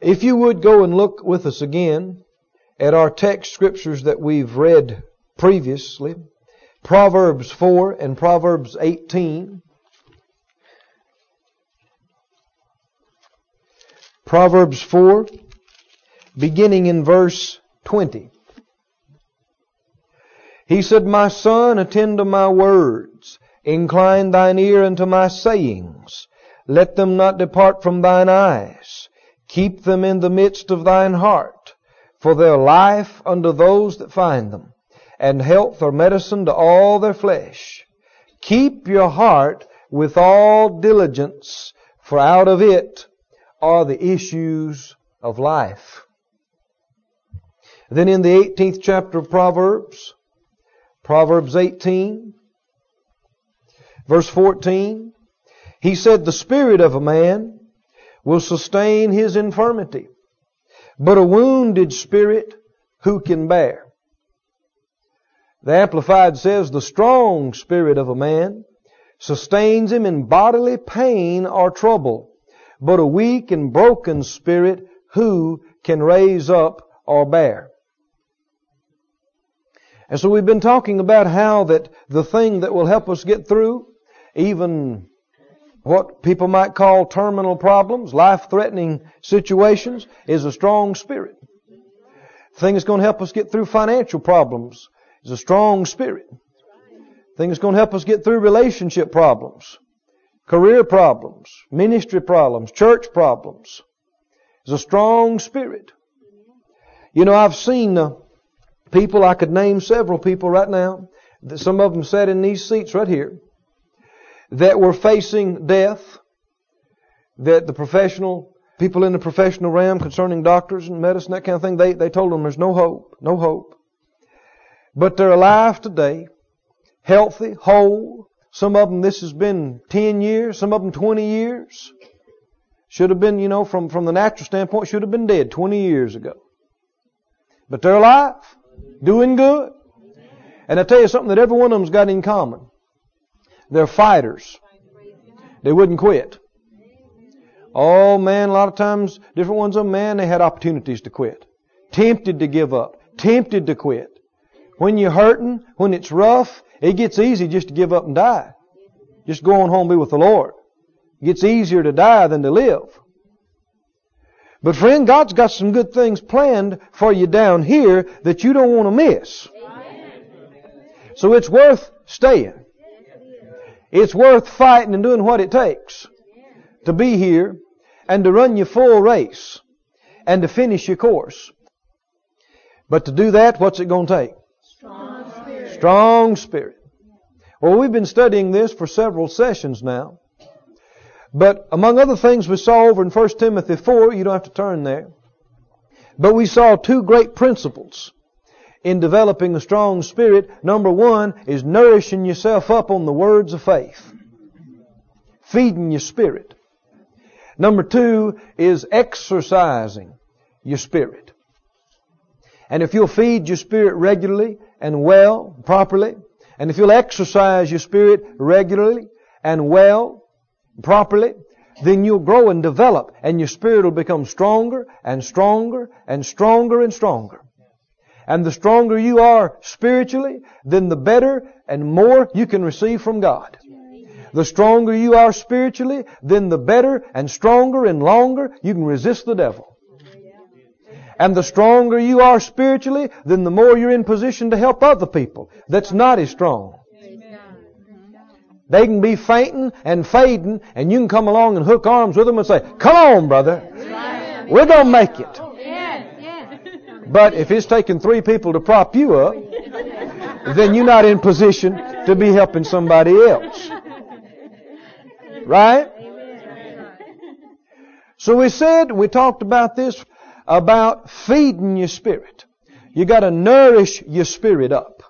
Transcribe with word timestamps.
If 0.00 0.22
you 0.22 0.36
would 0.36 0.62
go 0.62 0.84
and 0.84 0.96
look 0.96 1.22
with 1.22 1.46
us 1.46 1.62
again 1.62 2.24
at 2.78 2.94
our 2.94 3.10
text 3.10 3.52
scriptures 3.52 4.02
that 4.02 4.20
we've 4.20 4.56
read 4.56 5.02
previously, 5.38 6.14
Proverbs 6.82 7.50
4 7.50 7.92
and 7.92 8.16
Proverbs 8.16 8.76
18. 8.78 9.62
Proverbs 14.26 14.82
4, 14.82 15.26
beginning 16.36 16.86
in 16.86 17.04
verse 17.04 17.60
20. 17.84 18.30
He 20.66 20.82
said, 20.82 21.06
My 21.06 21.28
son, 21.28 21.78
attend 21.78 22.18
to 22.18 22.24
my 22.24 22.48
words. 22.48 23.38
Incline 23.64 24.30
thine 24.30 24.58
ear 24.58 24.82
unto 24.82 25.06
my 25.06 25.28
sayings. 25.28 26.26
Let 26.66 26.96
them 26.96 27.16
not 27.16 27.38
depart 27.38 27.82
from 27.82 28.02
thine 28.02 28.28
eyes. 28.28 29.08
Keep 29.54 29.84
them 29.84 30.02
in 30.02 30.18
the 30.18 30.30
midst 30.30 30.72
of 30.72 30.82
thine 30.82 31.14
heart. 31.14 31.74
For 32.18 32.34
their 32.34 32.56
life 32.56 33.22
unto 33.24 33.52
those 33.52 33.98
that 33.98 34.10
find 34.10 34.52
them, 34.52 34.72
and 35.16 35.40
health 35.40 35.80
or 35.80 35.92
medicine 35.92 36.46
to 36.46 36.52
all 36.52 36.98
their 36.98 37.14
flesh. 37.14 37.84
Keep 38.40 38.88
your 38.88 39.08
heart 39.08 39.64
with 39.92 40.16
all 40.16 40.80
diligence, 40.80 41.72
for 42.02 42.18
out 42.18 42.48
of 42.48 42.62
it 42.62 43.06
are 43.62 43.84
the 43.84 44.04
issues 44.04 44.96
of 45.22 45.38
life. 45.38 46.02
Then 47.90 48.08
in 48.08 48.22
the 48.22 48.34
18th 48.34 48.80
chapter 48.82 49.18
of 49.18 49.30
Proverbs, 49.30 50.14
Proverbs 51.04 51.54
18, 51.54 52.34
verse 54.08 54.28
14, 54.28 55.12
he 55.80 55.94
said, 55.94 56.24
The 56.24 56.32
spirit 56.32 56.80
of 56.80 56.96
a 56.96 57.00
man 57.00 57.60
will 58.24 58.40
sustain 58.40 59.12
his 59.12 59.36
infirmity, 59.36 60.08
but 60.98 61.18
a 61.18 61.22
wounded 61.22 61.92
spirit 61.92 62.54
who 63.02 63.20
can 63.20 63.46
bear? 63.48 63.86
The 65.62 65.72
Amplified 65.72 66.36
says, 66.36 66.70
The 66.70 66.80
strong 66.80 67.54
spirit 67.54 67.98
of 67.98 68.08
a 68.08 68.14
man 68.14 68.64
sustains 69.18 69.92
him 69.92 70.04
in 70.04 70.24
bodily 70.24 70.76
pain 70.76 71.46
or 71.46 71.70
trouble, 71.70 72.32
but 72.80 73.00
a 73.00 73.06
weak 73.06 73.50
and 73.50 73.72
broken 73.72 74.22
spirit 74.22 74.86
who 75.12 75.62
can 75.82 76.02
raise 76.02 76.50
up 76.50 76.82
or 77.06 77.24
bear? 77.24 77.70
And 80.08 80.20
so 80.20 80.28
we've 80.28 80.44
been 80.44 80.60
talking 80.60 81.00
about 81.00 81.26
how 81.26 81.64
that 81.64 81.88
the 82.08 82.24
thing 82.24 82.60
that 82.60 82.74
will 82.74 82.86
help 82.86 83.08
us 83.08 83.24
get 83.24 83.48
through 83.48 83.86
even 84.34 85.08
what 85.84 86.22
people 86.22 86.48
might 86.48 86.74
call 86.74 87.06
terminal 87.06 87.56
problems, 87.56 88.12
life-threatening 88.12 89.02
situations, 89.22 90.06
is 90.26 90.44
a 90.44 90.50
strong 90.50 90.94
spirit. 90.96 91.36
The 92.54 92.60
thing 92.60 92.74
that's 92.74 92.84
going 92.84 92.98
to 92.98 93.04
help 93.04 93.22
us 93.22 93.32
get 93.32 93.52
through 93.52 93.66
financial 93.66 94.18
problems 94.18 94.88
is 95.22 95.30
a 95.30 95.36
strong 95.36 95.86
spirit. 95.86 96.26
The 96.30 97.36
thing 97.36 97.50
that's 97.50 97.60
going 97.60 97.74
to 97.74 97.78
help 97.78 97.94
us 97.94 98.04
get 98.04 98.24
through 98.24 98.38
relationship 98.38 99.12
problems, 99.12 99.78
career 100.46 100.84
problems, 100.84 101.52
ministry 101.70 102.20
problems, 102.20 102.72
church 102.72 103.12
problems 103.12 103.82
is 104.66 104.72
a 104.72 104.78
strong 104.78 105.38
spirit. 105.38 105.92
You 107.12 107.24
know, 107.24 107.34
I've 107.34 107.54
seen 107.54 107.96
uh, 107.96 108.14
people, 108.90 109.22
I 109.22 109.34
could 109.34 109.52
name 109.52 109.80
several 109.80 110.18
people 110.18 110.50
right 110.50 110.68
now, 110.68 111.08
That 111.44 111.58
some 111.58 111.78
of 111.78 111.92
them 111.92 112.04
sat 112.04 112.30
in 112.30 112.40
these 112.40 112.64
seats 112.64 112.94
right 112.94 113.06
here, 113.06 113.38
that 114.50 114.78
were 114.78 114.92
facing 114.92 115.66
death, 115.66 116.18
that 117.38 117.66
the 117.66 117.72
professional, 117.72 118.54
people 118.78 119.04
in 119.04 119.12
the 119.12 119.18
professional 119.18 119.70
realm 119.70 119.98
concerning 119.98 120.42
doctors 120.42 120.88
and 120.88 121.00
medicine, 121.00 121.32
that 121.32 121.44
kind 121.44 121.56
of 121.56 121.62
thing, 121.62 121.76
they, 121.76 121.92
they 121.92 122.10
told 122.10 122.32
them 122.32 122.42
there's 122.42 122.58
no 122.58 122.74
hope, 122.74 123.16
no 123.20 123.36
hope. 123.36 123.74
But 124.94 125.16
they're 125.16 125.32
alive 125.32 125.80
today, 125.80 126.28
healthy, 127.02 127.52
whole. 127.52 128.28
Some 128.52 128.76
of 128.76 128.88
them, 128.88 129.00
this 129.00 129.20
has 129.22 129.32
been 129.32 129.80
10 129.88 130.20
years, 130.20 130.58
some 130.58 130.72
of 130.72 130.82
them 130.82 130.92
20 130.92 131.26
years. 131.26 131.92
Should 132.88 133.10
have 133.10 133.18
been, 133.18 133.40
you 133.40 133.48
know, 133.48 133.64
from, 133.64 133.88
from 133.88 134.04
the 134.04 134.12
natural 134.12 134.46
standpoint, 134.46 134.86
should 134.86 135.02
have 135.02 135.10
been 135.10 135.26
dead 135.26 135.50
20 135.50 135.82
years 135.82 136.14
ago. 136.14 136.34
But 137.68 137.82
they're 137.82 137.96
alive. 137.96 138.34
Doing 139.02 139.34
good. 139.34 139.72
And 140.68 140.78
I 140.78 140.84
tell 140.84 141.00
you 141.00 141.08
something 141.08 141.28
that 141.28 141.38
every 141.38 141.56
one 141.56 141.72
of 141.72 141.78
them's 141.80 141.90
got 141.90 142.08
in 142.08 142.22
common. 142.22 142.60
They're 143.74 143.88
fighters. 143.88 144.60
They 145.64 145.72
wouldn't 145.72 145.98
quit. 145.98 146.38
Oh 147.74 148.18
man, 148.18 148.50
a 148.50 148.52
lot 148.52 148.68
of 148.68 148.76
times, 148.76 149.18
different 149.34 149.58
ones 149.58 149.74
of 149.74 149.84
them, 149.84 149.90
man, 149.90 150.16
they 150.16 150.26
had 150.26 150.40
opportunities 150.40 151.00
to 151.00 151.10
quit. 151.10 151.44
Tempted 151.90 152.38
to 152.38 152.46
give 152.46 152.72
up. 152.72 153.02
Tempted 153.16 153.66
to 153.66 153.74
quit. 153.74 154.20
When 154.78 154.96
you're 154.96 155.10
hurting, 155.10 155.64
when 155.76 155.92
it's 155.92 156.12
rough, 156.12 156.62
it 156.80 156.92
gets 156.92 157.18
easy 157.18 157.48
just 157.48 157.66
to 157.66 157.74
give 157.74 157.92
up 157.92 158.06
and 158.06 158.14
die. 158.14 158.52
Just 159.26 159.42
go 159.42 159.62
on 159.62 159.70
home 159.70 159.88
be 159.88 159.96
with 159.96 160.10
the 160.10 160.18
Lord. 160.18 160.54
It 161.20 161.24
gets 161.26 161.42
easier 161.42 161.82
to 161.82 161.90
die 161.90 162.28
than 162.28 162.42
to 162.42 162.52
live. 162.52 163.00
But 164.62 164.76
friend, 164.76 165.04
God's 165.04 165.32
got 165.32 165.50
some 165.50 165.72
good 165.72 165.92
things 165.92 166.20
planned 166.20 166.78
for 166.92 167.12
you 167.12 167.26
down 167.26 167.64
here 167.64 168.08
that 168.22 168.44
you 168.44 168.52
don't 168.52 168.76
want 168.76 168.86
to 168.86 168.92
miss. 168.92 169.48
So 171.16 171.32
it's 171.32 171.48
worth 171.48 171.90
staying. 172.06 172.63
It's 173.94 174.12
worth 174.12 174.48
fighting 174.48 174.92
and 174.92 175.04
doing 175.04 175.22
what 175.22 175.40
it 175.40 175.52
takes 175.52 176.08
to 176.84 176.92
be 176.92 177.16
here 177.16 177.56
and 178.08 178.24
to 178.24 178.32
run 178.32 178.56
your 178.56 178.66
full 178.66 179.00
race 179.00 179.60
and 180.26 180.42
to 180.42 180.48
finish 180.48 180.88
your 180.88 180.96
course. 180.96 181.52
But 182.88 183.04
to 183.04 183.12
do 183.12 183.30
that, 183.30 183.60
what's 183.60 183.78
it 183.78 183.86
going 183.86 184.08
to 184.08 184.16
take? 184.16 184.34
Strong 184.62 185.30
spirit. 185.30 185.74
Strong 185.74 186.36
spirit. 186.36 186.76
Well, 187.60 187.78
we've 187.78 187.92
been 187.92 188.04
studying 188.04 188.50
this 188.50 188.72
for 188.72 188.88
several 188.88 189.28
sessions 189.28 189.80
now. 189.80 190.18
But 191.32 191.68
among 191.70 192.00
other 192.00 192.16
things 192.16 192.48
we 192.48 192.56
saw 192.56 192.86
over 192.86 193.00
in 193.00 193.10
1 193.10 193.28
Timothy 193.38 193.76
4, 193.76 194.12
you 194.12 194.24
don't 194.24 194.32
have 194.32 194.42
to 194.42 194.50
turn 194.50 194.82
there. 194.82 195.06
But 196.18 196.34
we 196.34 196.46
saw 196.46 196.74
two 196.74 197.04
great 197.04 197.36
principles 197.36 198.12
in 198.84 199.00
developing 199.00 199.56
a 199.56 199.60
strong 199.60 200.02
spirit. 200.02 200.50
Number 200.62 200.90
one 200.90 201.34
is 201.46 201.64
nourishing 201.64 202.24
yourself 202.24 202.70
up 202.70 202.90
on 202.90 203.06
the 203.06 203.12
words 203.12 203.54
of 203.54 203.62
faith. 203.62 204.12
Feeding 205.42 205.90
your 205.90 206.00
spirit. 206.00 206.54
Number 207.56 207.82
two 207.82 208.38
is 208.58 208.86
exercising 208.90 210.14
your 210.62 210.78
spirit. 210.78 211.32
And 212.68 212.82
if 212.82 212.94
you'll 212.94 213.06
feed 213.06 213.48
your 213.48 213.56
spirit 213.56 213.94
regularly 213.94 214.58
and 214.80 215.02
well, 215.02 215.56
properly, 215.64 216.16
and 216.58 216.70
if 216.70 216.78
you'll 216.78 216.92
exercise 216.92 217.70
your 217.70 217.80
spirit 217.80 218.24
regularly 218.38 219.08
and 219.42 219.68
well, 219.68 220.24
properly, 220.82 221.34
then 221.82 222.04
you'll 222.04 222.18
grow 222.18 222.50
and 222.50 222.62
develop 222.62 223.14
and 223.22 223.40
your 223.40 223.48
spirit 223.48 223.84
will 223.84 223.90
become 223.90 224.24
stronger 224.24 224.86
and 225.04 225.24
stronger 225.24 225.90
and 226.06 226.24
stronger 226.24 226.82
and 226.82 226.92
stronger. 226.92 227.40
And 228.26 228.44
the 228.44 228.52
stronger 228.52 228.98
you 228.98 229.18
are 229.20 229.58
spiritually, 229.60 230.40
then 230.64 230.88
the 230.88 230.96
better 230.96 231.52
and 231.68 231.84
more 231.84 232.30
you 232.34 232.46
can 232.46 232.64
receive 232.64 233.02
from 233.02 233.20
God. 233.20 233.58
The 234.32 234.44
stronger 234.44 234.94
you 234.94 235.14
are 235.14 235.32
spiritually, 235.32 236.04
then 236.22 236.48
the 236.48 236.58
better 236.58 237.04
and 237.14 237.30
stronger 237.30 237.84
and 237.84 238.02
longer 238.02 238.50
you 238.62 238.74
can 238.74 238.84
resist 238.84 239.26
the 239.26 239.34
devil. 239.34 239.76
And 241.18 241.36
the 241.36 241.42
stronger 241.42 241.98
you 241.98 242.20
are 242.20 242.40
spiritually, 242.40 243.10
then 243.24 243.44
the 243.44 243.50
more 243.50 243.78
you're 243.78 243.90
in 243.90 244.02
position 244.02 244.50
to 244.50 244.56
help 244.56 244.82
other 244.82 245.06
people 245.06 245.50
that's 245.68 245.92
not 245.92 246.18
as 246.18 246.30
strong. 246.30 246.80
They 248.68 248.86
can 248.86 249.00
be 249.00 249.14
fainting 249.14 249.72
and 249.84 250.06
fading, 250.06 250.60
and 250.74 250.90
you 250.90 250.98
can 250.98 251.08
come 251.08 251.28
along 251.28 251.56
and 251.56 251.64
hook 251.66 251.86
arms 251.86 252.16
with 252.16 252.26
them 252.26 252.38
and 252.38 252.46
say, 252.46 252.60
Come 252.78 252.96
on, 252.96 253.28
brother. 253.28 253.62
We're 254.48 254.66
going 254.66 254.86
to 254.86 254.90
make 254.90 255.20
it. 255.20 255.53
But 257.06 257.34
if 257.34 257.50
it's 257.50 257.66
taking 257.66 258.00
three 258.00 258.20
people 258.20 258.52
to 258.52 258.60
prop 258.60 258.96
you 258.96 259.14
up, 259.14 259.34
then 260.54 260.74
you're 260.74 260.84
not 260.84 261.04
in 261.04 261.18
position 261.18 261.76
to 262.06 262.14
be 262.14 262.32
helping 262.32 262.64
somebody 262.64 263.12
else. 263.12 263.70
Right? 265.46 265.90
So 268.16 268.36
we 268.36 268.48
said, 268.48 268.90
we 268.90 269.08
talked 269.08 269.42
about 269.42 269.76
this, 269.76 270.02
about 270.46 271.10
feeding 271.10 271.76
your 271.76 271.88
spirit. 271.88 272.44
You 272.92 273.04
gotta 273.04 273.30
nourish 273.30 274.02
your 274.02 274.24
spirit 274.24 274.72
up 274.72 275.02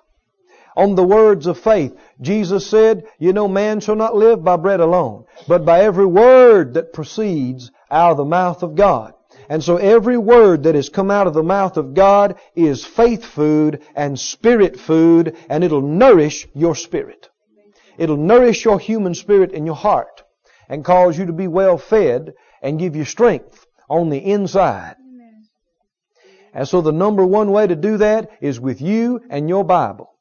on 0.75 0.95
the 0.95 1.03
words 1.03 1.47
of 1.47 1.59
faith. 1.59 1.95
Jesus 2.19 2.67
said, 2.69 3.05
you 3.19 3.31
know, 3.31 3.47
man 3.47 3.79
shall 3.79 3.95
not 3.95 4.15
live 4.15 4.43
by 4.43 4.57
bread 4.57 4.79
alone, 4.79 5.25
but 5.47 5.65
by 5.65 5.81
every 5.81 6.05
word 6.05 6.73
that 6.73 6.93
proceeds 6.93 7.71
out 7.89 8.11
of 8.11 8.17
the 8.17 8.25
mouth 8.25 8.63
of 8.63 8.75
God. 8.75 9.13
And 9.49 9.63
so 9.63 9.77
every 9.77 10.17
word 10.17 10.63
that 10.63 10.75
has 10.75 10.89
come 10.89 11.11
out 11.11 11.27
of 11.27 11.33
the 11.33 11.43
mouth 11.43 11.77
of 11.77 11.93
God 11.93 12.39
is 12.55 12.85
faith 12.85 13.23
food 13.23 13.83
and 13.95 14.19
spirit 14.19 14.79
food, 14.79 15.37
and 15.49 15.63
it'll 15.63 15.81
nourish 15.81 16.47
your 16.53 16.75
spirit. 16.75 17.29
It'll 17.97 18.17
nourish 18.17 18.65
your 18.65 18.79
human 18.79 19.13
spirit 19.13 19.53
and 19.53 19.65
your 19.65 19.75
heart, 19.75 20.23
and 20.67 20.83
cause 20.83 21.17
you 21.17 21.27
to 21.27 21.33
be 21.33 21.47
well 21.47 21.77
fed 21.77 22.33
and 22.61 22.79
give 22.79 22.95
you 22.95 23.05
strength 23.05 23.65
on 23.89 24.09
the 24.09 24.17
inside. 24.17 24.95
And 26.53 26.67
so 26.67 26.81
the 26.81 26.93
number 26.93 27.25
one 27.25 27.51
way 27.51 27.67
to 27.67 27.75
do 27.75 27.97
that 27.97 28.31
is 28.41 28.59
with 28.59 28.81
you 28.81 29.21
and 29.29 29.49
your 29.49 29.63
Bible. 29.63 30.11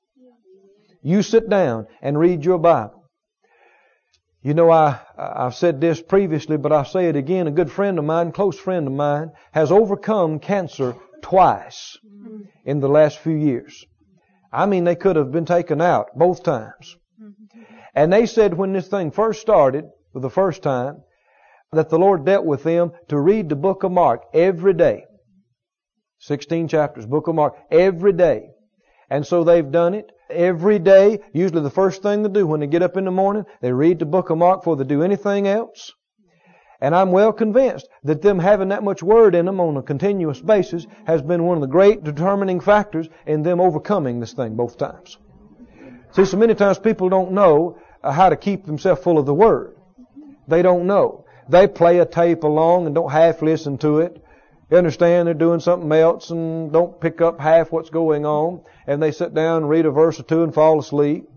You 1.02 1.22
sit 1.22 1.48
down 1.48 1.86
and 2.02 2.18
read 2.18 2.44
your 2.44 2.58
Bible. 2.58 3.03
You 4.44 4.52
know, 4.52 4.70
I, 4.70 5.00
I've 5.16 5.54
said 5.54 5.80
this 5.80 6.02
previously, 6.02 6.58
but 6.58 6.70
I'll 6.70 6.84
say 6.84 7.08
it 7.08 7.16
again. 7.16 7.46
A 7.46 7.50
good 7.50 7.72
friend 7.72 7.98
of 7.98 8.04
mine, 8.04 8.30
close 8.30 8.58
friend 8.58 8.86
of 8.86 8.92
mine, 8.92 9.30
has 9.52 9.72
overcome 9.72 10.38
cancer 10.38 10.94
twice 11.22 11.96
in 12.66 12.80
the 12.80 12.88
last 12.88 13.18
few 13.20 13.34
years. 13.34 13.86
I 14.52 14.66
mean, 14.66 14.84
they 14.84 14.96
could 14.96 15.16
have 15.16 15.32
been 15.32 15.46
taken 15.46 15.80
out 15.80 16.08
both 16.14 16.42
times. 16.42 16.94
And 17.94 18.12
they 18.12 18.26
said 18.26 18.52
when 18.52 18.74
this 18.74 18.86
thing 18.86 19.12
first 19.12 19.40
started, 19.40 19.86
for 20.12 20.20
the 20.20 20.28
first 20.28 20.62
time, 20.62 21.02
that 21.72 21.88
the 21.88 21.98
Lord 21.98 22.26
dealt 22.26 22.44
with 22.44 22.64
them 22.64 22.92
to 23.08 23.18
read 23.18 23.48
the 23.48 23.56
book 23.56 23.82
of 23.82 23.92
Mark 23.92 24.24
every 24.34 24.74
day. 24.74 25.04
16 26.18 26.68
chapters, 26.68 27.06
book 27.06 27.28
of 27.28 27.34
Mark, 27.34 27.54
every 27.70 28.12
day. 28.12 28.42
And 29.08 29.26
so 29.26 29.42
they've 29.42 29.70
done 29.70 29.94
it 29.94 30.12
every 30.30 30.78
day. 30.78 31.20
Usually 31.32 31.62
the 31.62 31.70
first 31.70 32.02
thing 32.02 32.22
they 32.22 32.28
do 32.28 32.46
when 32.46 32.60
they 32.60 32.66
get 32.66 32.82
up 32.82 32.96
in 32.96 33.04
the 33.04 33.10
morning, 33.10 33.44
they 33.60 33.72
read 33.72 33.98
the 33.98 34.06
book 34.06 34.30
of 34.30 34.38
Mark 34.38 34.60
before 34.60 34.76
they 34.76 34.84
do 34.84 35.02
anything 35.02 35.46
else. 35.46 35.92
And 36.80 36.94
I'm 36.94 37.12
well 37.12 37.32
convinced 37.32 37.88
that 38.02 38.20
them 38.20 38.38
having 38.38 38.68
that 38.68 38.82
much 38.82 39.02
word 39.02 39.34
in 39.34 39.46
them 39.46 39.60
on 39.60 39.76
a 39.76 39.82
continuous 39.82 40.40
basis 40.40 40.86
has 41.06 41.22
been 41.22 41.44
one 41.44 41.56
of 41.56 41.60
the 41.62 41.66
great 41.66 42.04
determining 42.04 42.60
factors 42.60 43.08
in 43.26 43.42
them 43.42 43.60
overcoming 43.60 44.20
this 44.20 44.34
thing 44.34 44.54
both 44.54 44.76
times. 44.76 45.18
See, 46.12 46.24
so 46.24 46.36
many 46.36 46.54
times 46.54 46.78
people 46.78 47.08
don't 47.08 47.32
know 47.32 47.78
uh, 48.02 48.12
how 48.12 48.28
to 48.28 48.36
keep 48.36 48.66
themselves 48.66 49.02
full 49.02 49.18
of 49.18 49.26
the 49.26 49.34
word. 49.34 49.76
They 50.46 50.62
don't 50.62 50.86
know. 50.86 51.24
They 51.48 51.66
play 51.66 51.98
a 51.98 52.06
tape 52.06 52.44
along 52.44 52.86
and 52.86 52.94
don't 52.94 53.10
half 53.10 53.42
listen 53.42 53.78
to 53.78 53.98
it. 53.98 54.23
You 54.70 54.78
understand 54.78 55.26
they're 55.26 55.34
doing 55.34 55.60
something 55.60 55.92
else 55.92 56.30
and 56.30 56.72
don't 56.72 57.00
pick 57.00 57.20
up 57.20 57.40
half 57.40 57.70
what's 57.70 57.90
going 57.90 58.24
on 58.24 58.62
and 58.86 59.02
they 59.02 59.12
sit 59.12 59.34
down 59.34 59.58
and 59.58 59.68
read 59.68 59.86
a 59.86 59.90
verse 59.90 60.18
or 60.18 60.22
two 60.22 60.42
and 60.42 60.54
fall 60.54 60.78
asleep. 60.78 61.28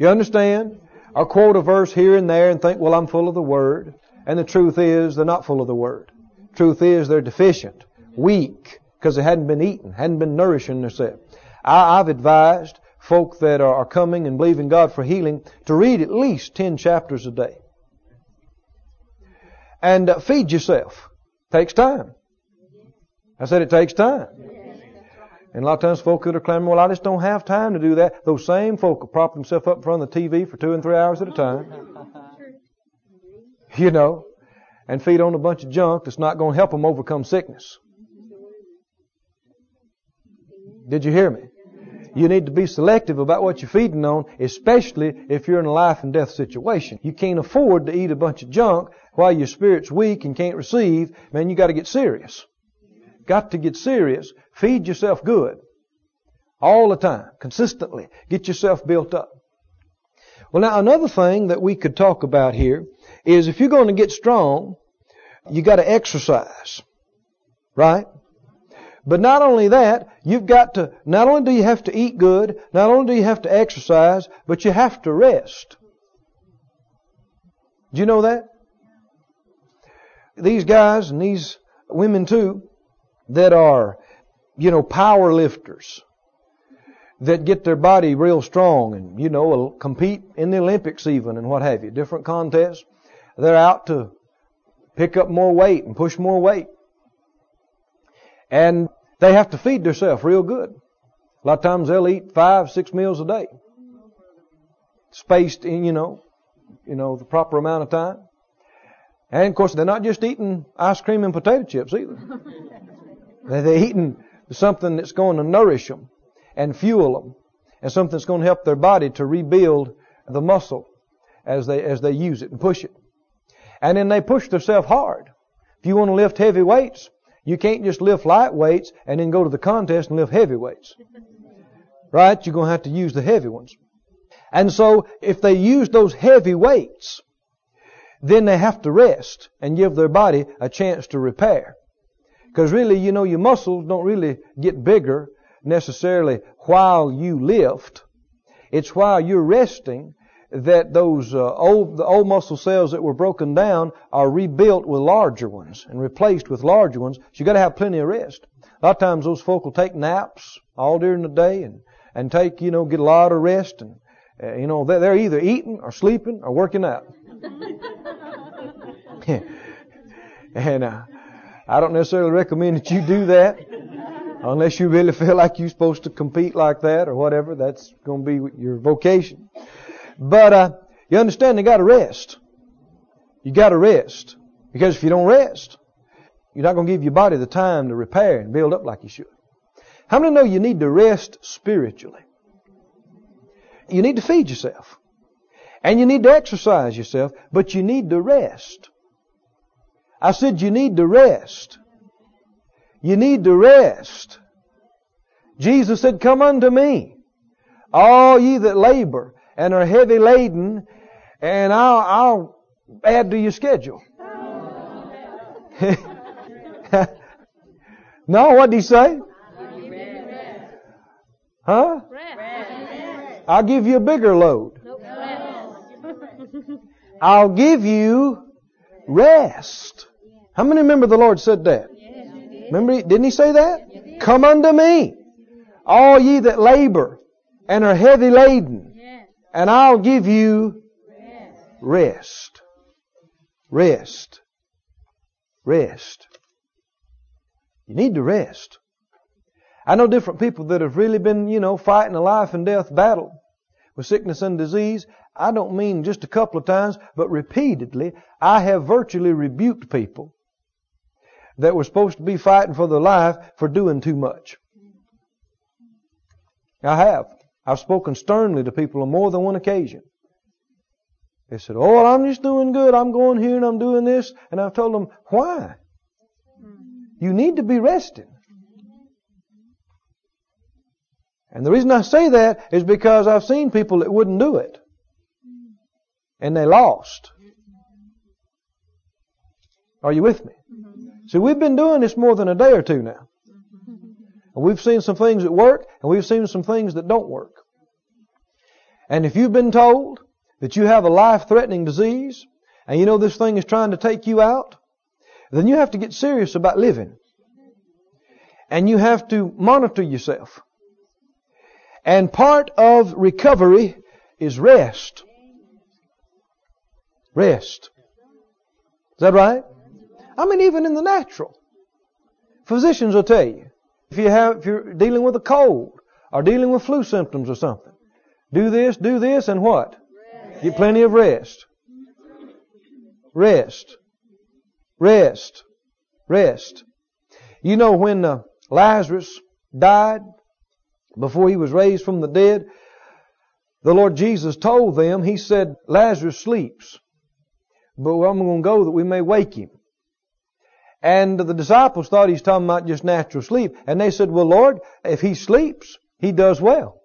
You 0.00 0.08
understand? 0.08 0.80
Or 1.14 1.26
quote 1.26 1.56
a 1.56 1.60
verse 1.60 1.92
here 1.92 2.16
and 2.16 2.30
there 2.30 2.48
and 2.48 2.62
think, 2.62 2.80
well, 2.80 2.94
I'm 2.94 3.06
full 3.06 3.28
of 3.28 3.34
the 3.34 3.42
Word. 3.42 3.94
And 4.26 4.38
the 4.38 4.44
truth 4.44 4.78
is, 4.78 5.14
they're 5.14 5.26
not 5.26 5.44
full 5.44 5.60
of 5.60 5.66
the 5.66 5.74
Word. 5.74 6.10
Truth 6.54 6.80
is, 6.80 7.06
they're 7.06 7.20
deficient, 7.20 7.84
weak, 8.16 8.80
because 8.98 9.16
they 9.16 9.22
hadn't 9.22 9.46
been 9.46 9.60
eating, 9.60 9.92
hadn't 9.92 10.18
been 10.18 10.36
nourishing 10.36 10.80
themselves. 10.80 11.20
I, 11.62 11.98
have 11.98 12.08
advised 12.08 12.78
folk 12.98 13.40
that 13.40 13.60
are, 13.60 13.84
coming 13.84 14.26
and 14.26 14.38
believing 14.38 14.70
God 14.70 14.94
for 14.94 15.04
healing 15.04 15.42
to 15.66 15.74
read 15.74 16.00
at 16.00 16.10
least 16.10 16.54
10 16.54 16.78
chapters 16.78 17.26
a 17.26 17.30
day. 17.30 17.58
And 19.82 20.08
uh, 20.08 20.18
feed 20.20 20.50
yourself. 20.50 21.09
Takes 21.50 21.72
time. 21.72 22.14
I 23.38 23.44
said 23.44 23.62
it 23.62 23.70
takes 23.70 23.92
time. 23.92 24.28
And 25.52 25.64
a 25.64 25.66
lot 25.66 25.74
of 25.74 25.80
times 25.80 26.00
folk 26.00 26.24
that 26.24 26.36
are 26.36 26.40
claiming, 26.40 26.68
well, 26.68 26.78
I 26.78 26.86
just 26.86 27.02
don't 27.02 27.22
have 27.22 27.44
time 27.44 27.72
to 27.72 27.80
do 27.80 27.96
that. 27.96 28.24
Those 28.24 28.46
same 28.46 28.76
folk 28.76 29.00
will 29.00 29.08
prop 29.08 29.34
themselves 29.34 29.66
up 29.66 29.78
in 29.78 29.82
front 29.82 30.02
of 30.02 30.10
the 30.10 30.20
TV 30.20 30.48
for 30.48 30.56
two 30.56 30.74
and 30.74 30.82
three 30.82 30.94
hours 30.94 31.20
at 31.22 31.28
a 31.28 31.32
time. 31.32 31.72
You 33.76 33.92
know, 33.92 34.24
and 34.88 35.00
feed 35.00 35.20
on 35.20 35.32
a 35.32 35.38
bunch 35.38 35.62
of 35.62 35.70
junk 35.70 36.02
that's 36.02 36.18
not 36.18 36.38
going 36.38 36.54
to 36.54 36.56
help 36.56 36.72
them 36.72 36.84
overcome 36.84 37.22
sickness. 37.22 37.78
Did 40.88 41.04
you 41.04 41.12
hear 41.12 41.30
me? 41.30 41.42
You 42.14 42.28
need 42.28 42.46
to 42.46 42.52
be 42.52 42.66
selective 42.66 43.18
about 43.18 43.42
what 43.42 43.62
you're 43.62 43.68
feeding 43.68 44.04
on, 44.04 44.24
especially 44.38 45.12
if 45.28 45.46
you're 45.46 45.60
in 45.60 45.66
a 45.66 45.72
life 45.72 46.02
and 46.02 46.12
death 46.12 46.30
situation. 46.30 46.98
You 47.02 47.12
can't 47.12 47.38
afford 47.38 47.86
to 47.86 47.96
eat 47.96 48.10
a 48.10 48.16
bunch 48.16 48.42
of 48.42 48.50
junk 48.50 48.88
while 49.14 49.32
your 49.32 49.46
spirit's 49.46 49.90
weak 49.90 50.24
and 50.24 50.34
can't 50.36 50.56
receive. 50.56 51.12
Man, 51.32 51.50
you 51.50 51.56
got 51.56 51.68
to 51.68 51.72
get 51.72 51.86
serious. 51.86 52.46
Got 53.26 53.52
to 53.52 53.58
get 53.58 53.76
serious. 53.76 54.32
Feed 54.54 54.88
yourself 54.88 55.22
good. 55.24 55.58
All 56.60 56.88
the 56.88 56.96
time. 56.96 57.30
Consistently. 57.40 58.08
Get 58.28 58.48
yourself 58.48 58.86
built 58.86 59.14
up. 59.14 59.30
Well 60.52 60.62
now 60.62 60.78
another 60.80 61.08
thing 61.08 61.48
that 61.48 61.62
we 61.62 61.76
could 61.76 61.96
talk 61.96 62.24
about 62.24 62.54
here 62.54 62.84
is 63.24 63.46
if 63.46 63.60
you're 63.60 63.68
going 63.68 63.86
to 63.86 63.92
get 63.92 64.10
strong, 64.10 64.74
you 65.48 65.62
got 65.62 65.76
to 65.76 65.88
exercise. 65.88 66.82
Right? 67.76 68.06
But 69.06 69.20
not 69.20 69.42
only 69.42 69.68
that, 69.68 70.08
you've 70.24 70.46
got 70.46 70.74
to, 70.74 70.92
not 71.04 71.28
only 71.28 71.42
do 71.42 71.56
you 71.56 71.62
have 71.62 71.84
to 71.84 71.96
eat 71.96 72.18
good, 72.18 72.58
not 72.72 72.90
only 72.90 73.06
do 73.06 73.18
you 73.18 73.24
have 73.24 73.42
to 73.42 73.52
exercise, 73.52 74.28
but 74.46 74.64
you 74.64 74.72
have 74.72 75.00
to 75.02 75.12
rest. 75.12 75.76
Do 77.92 78.00
you 78.00 78.06
know 78.06 78.22
that? 78.22 78.44
These 80.36 80.64
guys 80.64 81.10
and 81.10 81.20
these 81.20 81.58
women 81.88 82.26
too, 82.26 82.62
that 83.30 83.52
are, 83.52 83.98
you 84.56 84.70
know, 84.70 84.82
power 84.82 85.32
lifters, 85.32 86.02
that 87.20 87.44
get 87.44 87.64
their 87.64 87.76
body 87.76 88.14
real 88.14 88.42
strong 88.42 88.94
and, 88.94 89.20
you 89.20 89.28
know, 89.28 89.48
will 89.48 89.70
compete 89.70 90.22
in 90.36 90.50
the 90.50 90.58
Olympics 90.58 91.06
even 91.06 91.36
and 91.36 91.48
what 91.48 91.62
have 91.62 91.84
you, 91.84 91.90
different 91.90 92.24
contests. 92.24 92.84
They're 93.36 93.56
out 93.56 93.86
to 93.86 94.12
pick 94.96 95.16
up 95.16 95.28
more 95.28 95.52
weight 95.52 95.84
and 95.84 95.96
push 95.96 96.18
more 96.18 96.40
weight. 96.40 96.66
And 98.50 98.88
they 99.20 99.32
have 99.32 99.50
to 99.50 99.58
feed 99.58 99.84
themselves 99.84 100.24
real 100.24 100.42
good. 100.42 100.70
A 101.44 101.46
lot 101.46 101.58
of 101.58 101.62
times 101.62 101.88
they'll 101.88 102.08
eat 102.08 102.32
five, 102.32 102.70
six 102.70 102.92
meals 102.92 103.20
a 103.20 103.24
day. 103.24 103.46
Spaced 105.12 105.64
in, 105.64 105.84
you 105.84 105.92
know, 105.92 106.22
you 106.86 106.94
know, 106.94 107.16
the 107.16 107.24
proper 107.24 107.58
amount 107.58 107.82
of 107.82 107.90
time. 107.90 108.18
And 109.30 109.48
of 109.48 109.54
course 109.54 109.74
they're 109.74 109.84
not 109.84 110.02
just 110.02 110.24
eating 110.24 110.66
ice 110.76 111.00
cream 111.00 111.24
and 111.24 111.32
potato 111.32 111.64
chips 111.64 111.94
either. 111.94 112.18
they're 113.44 113.76
eating 113.76 114.16
something 114.50 114.96
that's 114.96 115.12
going 115.12 115.36
to 115.36 115.44
nourish 115.44 115.88
them 115.88 116.08
and 116.56 116.76
fuel 116.76 117.20
them 117.20 117.34
and 117.82 117.92
something 117.92 118.12
that's 118.12 118.24
going 118.24 118.40
to 118.40 118.46
help 118.46 118.64
their 118.64 118.76
body 118.76 119.10
to 119.10 119.24
rebuild 119.24 119.94
the 120.28 120.40
muscle 120.40 120.88
as 121.46 121.66
they, 121.66 121.82
as 121.82 122.00
they 122.00 122.12
use 122.12 122.42
it 122.42 122.50
and 122.50 122.60
push 122.60 122.84
it. 122.84 122.92
And 123.80 123.96
then 123.96 124.08
they 124.08 124.20
push 124.20 124.48
themselves 124.48 124.88
hard. 124.88 125.30
If 125.80 125.86
you 125.86 125.96
want 125.96 126.10
to 126.10 126.14
lift 126.14 126.36
heavy 126.36 126.62
weights, 126.62 127.08
you 127.44 127.56
can't 127.56 127.84
just 127.84 128.00
lift 128.00 128.26
light 128.26 128.54
weights 128.54 128.92
and 129.06 129.20
then 129.20 129.30
go 129.30 129.44
to 129.44 129.50
the 129.50 129.58
contest 129.58 130.10
and 130.10 130.18
lift 130.18 130.32
heavy 130.32 130.56
weights. 130.56 130.94
Right? 132.12 132.44
You're 132.44 132.52
going 132.52 132.66
to 132.66 132.72
have 132.72 132.82
to 132.82 132.90
use 132.90 133.12
the 133.12 133.22
heavy 133.22 133.48
ones. 133.48 133.74
And 134.52 134.72
so, 134.72 135.06
if 135.22 135.40
they 135.40 135.54
use 135.54 135.88
those 135.88 136.12
heavy 136.12 136.54
weights, 136.54 137.20
then 138.20 138.44
they 138.44 138.58
have 138.58 138.82
to 138.82 138.90
rest 138.90 139.48
and 139.60 139.76
give 139.76 139.94
their 139.94 140.08
body 140.08 140.44
a 140.60 140.68
chance 140.68 141.06
to 141.08 141.18
repair. 141.18 141.76
Because 142.48 142.72
really, 142.72 142.98
you 142.98 143.12
know, 143.12 143.24
your 143.24 143.38
muscles 143.38 143.86
don't 143.86 144.04
really 144.04 144.38
get 144.60 144.82
bigger 144.82 145.28
necessarily 145.62 146.40
while 146.60 147.12
you 147.12 147.38
lift. 147.38 148.02
It's 148.72 148.94
while 148.94 149.20
you're 149.20 149.42
resting 149.42 150.14
that 150.52 150.92
those 150.92 151.34
uh, 151.34 151.54
old 151.54 151.96
the 151.96 152.04
old 152.04 152.26
muscle 152.26 152.56
cells 152.56 152.90
that 152.90 153.02
were 153.02 153.14
broken 153.14 153.54
down 153.54 153.92
are 154.12 154.30
rebuilt 154.30 154.86
with 154.86 155.00
larger 155.00 155.48
ones 155.48 155.86
and 155.88 156.00
replaced 156.00 156.50
with 156.50 156.64
larger 156.64 157.00
ones. 157.00 157.16
So 157.18 157.24
you 157.34 157.44
got 157.44 157.52
to 157.54 157.60
have 157.60 157.76
plenty 157.76 157.98
of 157.98 158.08
rest. 158.08 158.46
A 158.62 158.86
lot 158.86 158.96
of 158.96 158.98
times 158.98 159.24
those 159.24 159.40
folk 159.40 159.64
will 159.64 159.72
take 159.72 159.94
naps 159.94 160.58
all 160.76 160.98
during 160.98 161.22
the 161.22 161.28
day 161.28 161.62
and 161.62 161.80
and 162.14 162.32
take 162.32 162.60
you 162.60 162.70
know 162.70 162.84
get 162.84 163.00
a 163.00 163.04
lot 163.04 163.32
of 163.32 163.40
rest 163.40 163.80
and 163.80 163.96
uh, 164.42 164.56
you 164.56 164.66
know 164.66 164.84
they're 164.84 165.16
either 165.16 165.38
eating 165.38 165.78
or 165.82 165.92
sleeping 165.92 166.40
or 166.42 166.52
working 166.52 166.84
out. 166.84 167.06
and 170.54 170.84
uh, 170.84 171.02
I 171.68 171.78
don't 171.80 171.92
necessarily 171.92 172.32
recommend 172.32 172.76
that 172.78 172.90
you 172.90 173.00
do 173.00 173.26
that 173.26 173.60
unless 174.42 174.80
you 174.80 174.88
really 174.88 175.12
feel 175.12 175.36
like 175.36 175.58
you're 175.58 175.68
supposed 175.68 176.02
to 176.04 176.10
compete 176.10 176.54
like 176.54 176.80
that 176.80 177.08
or 177.08 177.14
whatever. 177.14 177.54
That's 177.54 177.94
going 178.04 178.24
to 178.24 178.26
be 178.26 178.60
your 178.60 178.78
vocation. 178.78 179.48
But 180.20 180.52
uh, 180.52 180.72
you 181.08 181.18
understand 181.18 181.56
they 181.56 181.62
got 181.62 181.78
to 181.78 181.84
rest. 181.84 182.36
You 183.42 183.52
got 183.52 183.70
to 183.70 183.78
rest 183.78 184.36
because 184.70 184.96
if 184.96 185.02
you 185.02 185.08
don't 185.08 185.26
rest, 185.26 185.78
you're 186.54 186.62
not 186.62 186.74
going 186.74 186.86
to 186.86 186.92
give 186.92 187.02
your 187.02 187.12
body 187.12 187.38
the 187.38 187.46
time 187.46 187.88
to 187.88 187.94
repair 187.94 188.38
and 188.40 188.52
build 188.52 188.74
up 188.74 188.84
like 188.84 189.02
you 189.02 189.08
should. 189.08 189.26
How 190.08 190.18
many 190.18 190.34
know 190.34 190.42
you 190.42 190.60
need 190.60 190.80
to 190.80 190.90
rest 190.90 191.38
spiritually? 191.40 192.20
You 193.88 194.02
need 194.02 194.16
to 194.16 194.22
feed 194.22 194.50
yourself. 194.50 194.98
And 195.82 195.98
you 195.98 196.04
need 196.04 196.24
to 196.24 196.30
exercise 196.30 196.98
yourself, 196.98 197.32
but 197.50 197.74
you 197.74 197.82
need 197.82 198.10
to 198.10 198.20
rest. 198.20 198.90
I 200.20 200.32
said 200.32 200.60
you 200.60 200.70
need 200.70 200.98
to 200.98 201.06
rest. 201.06 201.78
You 203.00 203.16
need 203.16 203.44
to 203.44 203.54
rest. 203.54 204.38
Jesus 205.58 206.02
said, 206.02 206.20
Come 206.20 206.42
unto 206.42 206.68
me, 206.68 207.16
all 207.90 208.38
ye 208.38 208.58
that 208.58 208.76
labor 208.76 209.34
and 209.56 209.74
are 209.74 209.86
heavy 209.86 210.18
laden, 210.18 210.86
and 211.40 211.72
I'll, 211.72 211.98
I'll 211.98 212.56
add 213.04 213.30
to 213.30 213.38
your 213.38 213.52
schedule. 213.52 214.02
no, 218.26 218.50
what 218.50 218.70
did 218.70 218.76
he 218.76 218.82
say? 218.82 219.20
Huh? 221.64 222.00
I'll 223.46 223.62
give 223.62 223.86
you 223.86 223.96
a 223.96 224.00
bigger 224.00 224.36
load. 224.36 224.80
I'll 227.20 227.50
give 227.50 227.84
you 227.84 228.42
rest. 229.06 230.06
How 230.54 230.64
many 230.64 230.80
remember 230.80 231.06
the 231.06 231.18
Lord 231.18 231.38
said 231.40 231.64
that? 231.64 231.90
Remember, 232.72 233.02
didn't 233.02 233.24
He 233.24 233.30
say 233.30 233.52
that? 233.52 234.20
Come 234.20 234.44
unto 234.44 234.72
me, 234.72 235.16
all 235.84 236.18
ye 236.18 236.40
that 236.40 236.60
labor 236.60 237.20
and 237.68 237.84
are 237.84 237.94
heavy 237.94 238.30
laden, 238.30 238.89
and 239.52 239.70
I'll 239.70 239.98
give 239.98 240.26
you 240.26 240.82
rest. 241.80 242.62
Rest. 243.70 244.40
Rest. 245.64 246.26
You 247.86 247.94
need 247.94 248.14
to 248.14 248.22
rest. 248.22 248.78
I 249.86 249.94
know 249.96 250.06
different 250.06 250.38
people 250.38 250.66
that 250.66 250.80
have 250.80 250.96
really 250.96 251.18
been, 251.18 251.48
you 251.48 251.58
know, 251.58 251.76
fighting 251.76 252.14
a 252.14 252.20
life 252.20 252.54
and 252.54 252.64
death 252.64 252.94
battle 252.94 253.32
with 253.96 254.06
sickness 254.06 254.42
and 254.42 254.56
disease. 254.58 255.06
I 255.34 255.52
don't 255.52 255.74
mean 255.74 256.04
just 256.04 256.22
a 256.22 256.28
couple 256.28 256.58
of 256.58 256.66
times, 256.66 256.98
but 257.16 257.30
repeatedly. 257.30 258.12
I 258.40 258.60
have 258.60 258.84
virtually 258.84 259.32
rebuked 259.32 259.90
people 259.90 260.34
that 261.58 261.74
were 261.74 261.84
supposed 261.84 262.18
to 262.18 262.22
be 262.22 262.36
fighting 262.36 262.74
for 262.74 262.88
their 262.88 263.00
life 263.00 263.36
for 263.56 263.68
doing 263.68 264.00
too 264.00 264.16
much. 264.16 264.56
I 266.82 266.96
have. 266.96 267.26
I've 267.70 267.78
spoken 267.78 268.16
sternly 268.16 268.64
to 268.64 268.72
people 268.72 269.02
on 269.02 269.10
more 269.10 269.30
than 269.30 269.42
one 269.42 269.54
occasion. 269.54 270.02
They 271.50 271.58
said, 271.58 271.76
Oh, 271.76 271.94
well, 271.94 272.06
I'm 272.06 272.26
just 272.26 272.42
doing 272.42 272.72
good. 272.72 272.94
I'm 272.94 273.12
going 273.12 273.40
here 273.40 273.54
and 273.54 273.64
I'm 273.64 273.78
doing 273.78 274.04
this. 274.04 274.32
And 274.50 274.60
I've 274.60 274.74
told 274.74 274.92
them, 274.92 275.06
Why? 275.26 275.76
You 277.20 277.32
need 277.32 277.56
to 277.56 277.62
be 277.62 277.78
resting. 277.78 278.26
And 281.52 281.64
the 281.64 281.70
reason 281.70 281.92
I 281.92 282.02
say 282.02 282.30
that 282.30 282.68
is 282.72 282.82
because 282.82 283.28
I've 283.28 283.44
seen 283.44 283.70
people 283.70 284.00
that 284.00 284.12
wouldn't 284.12 284.40
do 284.40 284.56
it. 284.56 284.76
And 286.40 286.56
they 286.56 286.66
lost. 286.66 287.30
Are 290.02 290.12
you 290.12 290.22
with 290.22 290.44
me? 290.44 290.52
See, 291.28 291.38
we've 291.38 291.58
been 291.58 291.76
doing 291.76 292.00
this 292.00 292.16
more 292.16 292.34
than 292.34 292.48
a 292.48 292.54
day 292.56 292.72
or 292.72 292.82
two 292.82 293.02
now. 293.02 293.28
And 294.56 294.64
we've 294.64 294.80
seen 294.80 295.00
some 295.02 295.14
things 295.14 295.44
that 295.44 295.52
work, 295.52 295.86
and 296.02 296.10
we've 296.10 296.26
seen 296.26 296.48
some 296.48 296.64
things 296.64 296.94
that 296.94 297.06
don't 297.06 297.28
work. 297.28 297.59
And 299.10 299.26
if 299.26 299.34
you've 299.34 299.52
been 299.52 299.72
told 299.72 300.20
that 300.60 300.76
you 300.76 300.86
have 300.86 301.04
a 301.04 301.10
life-threatening 301.10 301.84
disease, 301.84 302.46
and 302.86 302.98
you 302.98 303.06
know 303.06 303.18
this 303.18 303.36
thing 303.36 303.58
is 303.58 303.64
trying 303.64 303.90
to 303.90 303.96
take 303.96 304.28
you 304.28 304.40
out, 304.40 304.76
then 305.50 305.66
you 305.66 305.76
have 305.76 305.90
to 305.90 305.98
get 305.98 306.12
serious 306.12 306.54
about 306.54 306.78
living. 306.78 307.16
And 308.70 308.88
you 308.88 308.98
have 308.98 309.26
to 309.28 309.52
monitor 309.58 310.00
yourself. 310.00 310.60
And 312.04 312.32
part 312.32 312.70
of 312.78 313.12
recovery 313.14 313.96
is 314.38 314.60
rest. 314.60 315.24
Rest. 317.34 317.90
Is 319.12 319.18
that 319.18 319.34
right? 319.34 319.64
I 320.38 320.46
mean, 320.46 320.60
even 320.60 320.86
in 320.86 320.94
the 320.94 321.02
natural. 321.02 321.58
Physicians 322.64 323.16
will 323.16 323.24
tell 323.24 323.44
you, 323.44 323.66
if 324.10 324.18
you 324.18 324.28
have, 324.28 324.58
if 324.58 324.66
you're 324.66 324.94
dealing 324.94 325.24
with 325.24 325.34
a 325.34 325.40
cold, 325.40 325.98
or 326.32 326.42
dealing 326.42 326.70
with 326.70 326.84
flu 326.84 327.02
symptoms 327.02 327.50
or 327.50 327.56
something, 327.56 327.92
do 328.52 328.70
this, 328.70 328.96
do 328.96 329.18
this, 329.18 329.48
and 329.48 329.62
what? 329.62 329.96
Rest. 330.44 330.62
Get 330.62 330.76
plenty 330.76 331.02
of 331.02 331.12
rest. 331.12 331.66
Rest. 333.32 333.96
Rest. 334.98 335.64
Rest. 336.28 336.84
You 337.62 337.76
know 337.76 337.92
when 337.92 338.24
uh, 338.24 338.42
Lazarus 338.70 339.40
died, 339.76 340.22
before 341.18 341.48
he 341.48 341.56
was 341.56 341.72
raised 341.72 342.04
from 342.04 342.20
the 342.20 342.28
dead, 342.28 342.66
the 343.82 343.94
Lord 343.94 344.16
Jesus 344.16 344.56
told 344.56 344.96
them, 344.96 345.22
He 345.22 345.36
said, 345.36 345.76
Lazarus 345.86 346.38
sleeps, 346.38 346.98
but 347.96 348.12
I'm 348.12 348.38
going 348.38 348.62
to 348.62 348.64
go 348.64 348.84
that 348.84 348.90
we 348.90 349.04
may 349.04 349.20
wake 349.20 349.54
him. 349.54 349.70
And 351.02 351.40
the 351.40 351.54
disciples 351.54 352.08
thought 352.08 352.28
he's 352.28 352.42
talking 352.42 352.66
about 352.66 352.86
just 352.86 353.04
natural 353.04 353.42
sleep. 353.42 353.76
And 353.86 354.00
they 354.00 354.10
said, 354.10 354.30
well, 354.30 354.46
Lord, 354.46 354.80
if 355.04 355.20
he 355.20 355.34
sleeps, 355.34 355.98
he 356.18 356.30
does 356.32 356.60
well. 356.60 356.99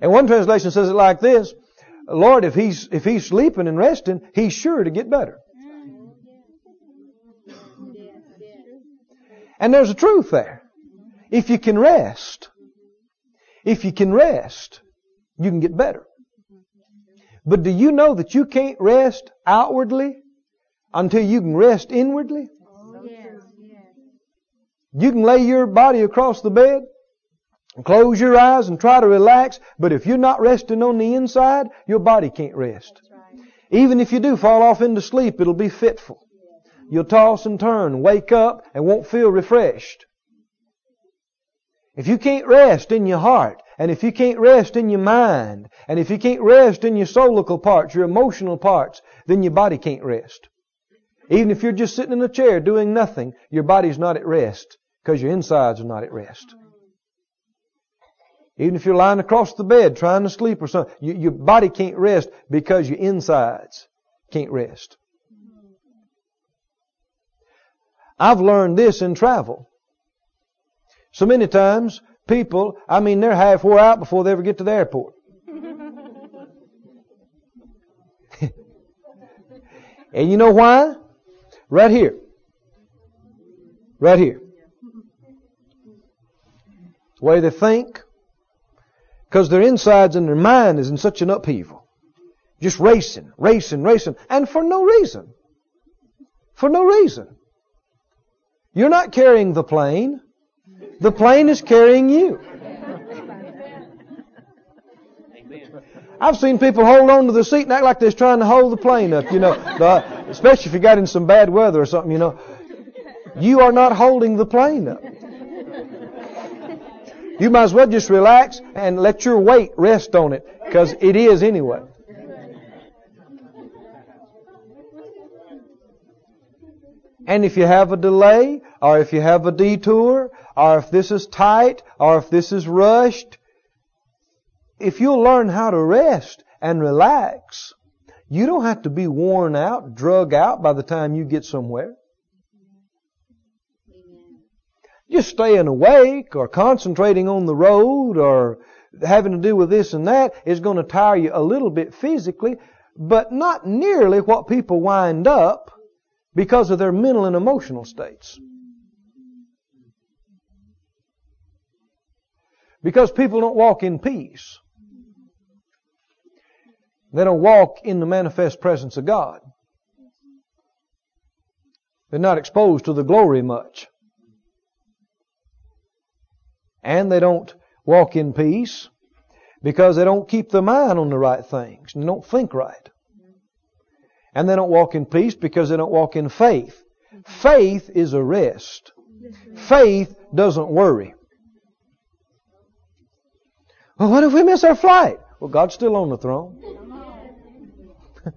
And 0.00 0.10
one 0.10 0.26
translation 0.26 0.70
says 0.70 0.88
it 0.88 0.94
like 0.94 1.20
this, 1.20 1.52
Lord, 2.08 2.44
if 2.44 2.54
he's, 2.54 2.88
if 2.90 3.04
he's 3.04 3.26
sleeping 3.26 3.68
and 3.68 3.76
resting, 3.76 4.20
he's 4.34 4.52
sure 4.52 4.82
to 4.82 4.90
get 4.90 5.10
better. 5.10 5.38
And 9.60 9.74
there's 9.74 9.90
a 9.90 9.94
truth 9.94 10.30
there. 10.30 10.62
If 11.30 11.50
you 11.50 11.58
can 11.58 11.78
rest, 11.78 12.48
if 13.64 13.84
you 13.84 13.92
can 13.92 14.12
rest, 14.12 14.80
you 15.38 15.50
can 15.50 15.60
get 15.60 15.76
better. 15.76 16.06
But 17.44 17.62
do 17.62 17.70
you 17.70 17.92
know 17.92 18.14
that 18.14 18.34
you 18.34 18.46
can't 18.46 18.78
rest 18.80 19.30
outwardly 19.46 20.16
until 20.94 21.22
you 21.22 21.40
can 21.40 21.54
rest 21.54 21.92
inwardly? 21.92 22.48
Oh, 22.66 23.04
you 24.92 25.12
can 25.12 25.22
lay 25.22 25.44
your 25.44 25.66
body 25.66 26.00
across 26.00 26.40
the 26.40 26.50
bed 26.50 26.82
close 27.84 28.20
your 28.20 28.38
eyes 28.38 28.68
and 28.68 28.80
try 28.80 29.00
to 29.00 29.08
relax, 29.08 29.60
but 29.78 29.92
if 29.92 30.06
you're 30.06 30.18
not 30.18 30.40
resting 30.40 30.82
on 30.82 30.98
the 30.98 31.14
inside, 31.14 31.68
your 31.86 31.98
body 32.00 32.30
can't 32.30 32.54
rest. 32.54 33.00
Even 33.70 34.00
if 34.00 34.12
you 34.12 34.20
do 34.20 34.36
fall 34.36 34.62
off 34.62 34.82
into 34.82 35.00
sleep, 35.00 35.40
it'll 35.40 35.54
be 35.54 35.68
fitful. 35.68 36.26
You'll 36.90 37.04
toss 37.04 37.46
and 37.46 37.58
turn, 37.58 38.02
wake 38.02 38.32
up, 38.32 38.66
and 38.74 38.84
won't 38.84 39.06
feel 39.06 39.30
refreshed. 39.30 40.06
If 41.94 42.08
you 42.08 42.18
can't 42.18 42.46
rest 42.46 42.90
in 42.90 43.06
your 43.06 43.18
heart, 43.18 43.62
and 43.78 43.90
if 43.90 44.02
you 44.02 44.12
can't 44.12 44.38
rest 44.38 44.76
in 44.76 44.90
your 44.90 45.00
mind, 45.00 45.68
and 45.86 45.98
if 45.98 46.10
you 46.10 46.18
can't 46.18 46.42
rest 46.42 46.84
in 46.84 46.96
your 46.96 47.06
soulical 47.06 47.62
parts, 47.62 47.94
your 47.94 48.04
emotional 48.04 48.58
parts, 48.58 49.00
then 49.26 49.42
your 49.42 49.52
body 49.52 49.78
can't 49.78 50.02
rest. 50.02 50.48
Even 51.28 51.50
if 51.50 51.62
you're 51.62 51.72
just 51.72 51.94
sitting 51.94 52.12
in 52.12 52.22
a 52.22 52.28
chair 52.28 52.58
doing 52.58 52.92
nothing, 52.92 53.32
your 53.50 53.62
body's 53.62 53.98
not 53.98 54.16
at 54.16 54.26
rest 54.26 54.76
because 55.04 55.22
your 55.22 55.30
insides 55.30 55.80
are 55.80 55.84
not 55.84 56.02
at 56.02 56.12
rest. 56.12 56.54
Even 58.60 58.76
if 58.76 58.84
you're 58.84 58.94
lying 58.94 59.18
across 59.20 59.54
the 59.54 59.64
bed 59.64 59.96
trying 59.96 60.22
to 60.22 60.28
sleep 60.28 60.60
or 60.60 60.66
something, 60.66 60.94
you, 61.00 61.14
your 61.14 61.32
body 61.32 61.70
can't 61.70 61.96
rest 61.96 62.28
because 62.50 62.90
your 62.90 62.98
insides 62.98 63.88
can't 64.30 64.50
rest. 64.50 64.98
I've 68.18 68.42
learned 68.42 68.76
this 68.76 69.00
in 69.00 69.14
travel. 69.14 69.70
So 71.10 71.24
many 71.24 71.46
times, 71.46 72.02
people, 72.28 72.76
I 72.86 73.00
mean, 73.00 73.20
they're 73.20 73.34
half 73.34 73.64
wore 73.64 73.78
out 73.78 73.98
before 73.98 74.24
they 74.24 74.32
ever 74.32 74.42
get 74.42 74.58
to 74.58 74.64
the 74.64 74.72
airport. 74.72 75.14
and 80.12 80.30
you 80.30 80.36
know 80.36 80.50
why? 80.50 80.96
Right 81.70 81.90
here. 81.90 82.16
Right 83.98 84.18
here. 84.18 84.42
The 87.18 87.24
way 87.24 87.40
they 87.40 87.48
think. 87.48 88.02
Because 89.30 89.48
their 89.48 89.62
insides 89.62 90.16
and 90.16 90.26
their 90.26 90.34
mind 90.34 90.80
is 90.80 90.90
in 90.90 90.96
such 90.96 91.22
an 91.22 91.30
upheaval. 91.30 91.86
Just 92.60 92.80
racing, 92.80 93.32
racing, 93.38 93.84
racing. 93.84 94.16
And 94.28 94.48
for 94.48 94.64
no 94.64 94.82
reason. 94.82 95.32
For 96.54 96.68
no 96.68 96.84
reason. 96.84 97.36
You're 98.74 98.88
not 98.88 99.12
carrying 99.12 99.52
the 99.52 99.62
plane. 99.62 100.20
The 101.00 101.12
plane 101.12 101.48
is 101.48 101.62
carrying 101.62 102.10
you. 102.10 102.40
I've 106.20 106.36
seen 106.36 106.58
people 106.58 106.84
hold 106.84 107.08
on 107.08 107.26
to 107.26 107.32
the 107.32 107.44
seat 107.44 107.62
and 107.62 107.72
act 107.72 107.84
like 107.84 108.00
they're 108.00 108.12
trying 108.12 108.40
to 108.40 108.46
hold 108.46 108.72
the 108.72 108.76
plane 108.76 109.12
up, 109.12 109.32
you 109.32 109.38
know, 109.38 109.54
the, 109.54 110.04
especially 110.28 110.66
if 110.66 110.74
you 110.74 110.80
got 110.80 110.98
in 110.98 111.06
some 111.06 111.26
bad 111.26 111.48
weather 111.48 111.80
or 111.80 111.86
something, 111.86 112.12
you 112.12 112.18
know. 112.18 112.38
You 113.38 113.60
are 113.60 113.72
not 113.72 113.92
holding 113.96 114.36
the 114.36 114.44
plane 114.44 114.88
up. 114.88 115.02
You 117.40 117.48
might 117.48 117.62
as 117.62 117.72
well 117.72 117.86
just 117.86 118.10
relax 118.10 118.60
and 118.74 119.00
let 119.00 119.24
your 119.24 119.38
weight 119.38 119.70
rest 119.78 120.14
on 120.14 120.34
it, 120.34 120.46
because 120.64 120.94
it 121.00 121.16
is 121.16 121.42
anyway. 121.42 121.80
And 127.26 127.44
if 127.44 127.56
you 127.56 127.64
have 127.64 127.92
a 127.92 127.96
delay, 127.96 128.60
or 128.82 128.98
if 128.98 129.12
you 129.14 129.22
have 129.22 129.46
a 129.46 129.52
detour, 129.52 130.30
or 130.56 130.78
if 130.78 130.90
this 130.90 131.10
is 131.10 131.26
tight, 131.26 131.82
or 131.98 132.18
if 132.18 132.28
this 132.28 132.52
is 132.52 132.68
rushed, 132.68 133.38
if 134.78 135.00
you'll 135.00 135.22
learn 135.22 135.48
how 135.48 135.70
to 135.70 135.82
rest 135.82 136.44
and 136.60 136.82
relax, 136.82 137.72
you 138.28 138.44
don't 138.46 138.64
have 138.64 138.82
to 138.82 138.90
be 138.90 139.06
worn 139.06 139.56
out, 139.56 139.94
drug 139.94 140.34
out 140.34 140.62
by 140.62 140.74
the 140.74 140.82
time 140.82 141.14
you 141.14 141.24
get 141.24 141.44
somewhere. 141.44 141.94
Just 145.10 145.30
staying 145.30 145.66
awake 145.66 146.36
or 146.36 146.46
concentrating 146.46 147.28
on 147.28 147.46
the 147.46 147.54
road 147.54 148.16
or 148.16 148.58
having 149.02 149.32
to 149.32 149.38
do 149.38 149.56
with 149.56 149.70
this 149.70 149.92
and 149.92 150.06
that 150.06 150.34
is 150.44 150.60
going 150.60 150.76
to 150.76 150.82
tire 150.82 151.16
you 151.16 151.30
a 151.32 151.42
little 151.42 151.70
bit 151.70 151.94
physically, 151.94 152.56
but 152.96 153.32
not 153.32 153.66
nearly 153.66 154.20
what 154.20 154.48
people 154.48 154.80
wind 154.80 155.26
up 155.26 155.72
because 156.34 156.70
of 156.70 156.78
their 156.78 156.92
mental 156.92 157.24
and 157.24 157.34
emotional 157.34 157.84
states. 157.84 158.38
Because 162.82 163.10
people 163.10 163.40
don't 163.40 163.56
walk 163.56 163.82
in 163.82 163.98
peace. 163.98 164.58
They 167.12 167.24
don't 167.24 167.42
walk 167.42 167.80
in 167.84 168.00
the 168.00 168.06
manifest 168.06 168.60
presence 168.60 168.96
of 168.96 169.04
God. 169.04 169.40
They're 172.10 172.20
not 172.20 172.38
exposed 172.38 172.84
to 172.86 172.92
the 172.92 173.02
glory 173.02 173.42
much. 173.42 173.86
And 176.82 177.10
they 177.10 177.20
don't 177.20 177.52
walk 177.84 178.16
in 178.16 178.32
peace 178.32 178.88
because 179.62 179.96
they 179.96 180.04
don't 180.04 180.28
keep 180.28 180.50
their 180.50 180.62
mind 180.62 180.98
on 180.98 181.10
the 181.10 181.18
right 181.18 181.44
things 181.44 181.94
and 181.94 182.06
don't 182.06 182.24
think 182.24 182.54
right. 182.54 182.88
And 184.34 184.48
they 184.48 184.56
don't 184.56 184.70
walk 184.70 184.94
in 184.94 185.06
peace 185.06 185.34
because 185.34 185.68
they 185.68 185.76
don't 185.76 185.90
walk 185.90 186.16
in 186.16 186.28
faith. 186.28 186.84
Faith 187.26 187.90
is 187.94 188.14
a 188.14 188.22
rest. 188.22 188.92
Faith 189.56 190.14
doesn't 190.34 190.68
worry. 190.68 191.14
Well, 193.98 194.10
what 194.10 194.24
if 194.24 194.32
we 194.32 194.42
miss 194.42 194.64
our 194.64 194.74
flight? 194.76 195.18
Well, 195.40 195.50
God's 195.50 195.74
still 195.74 195.94
on 195.96 196.08
the 196.08 196.16
throne. 196.16 196.56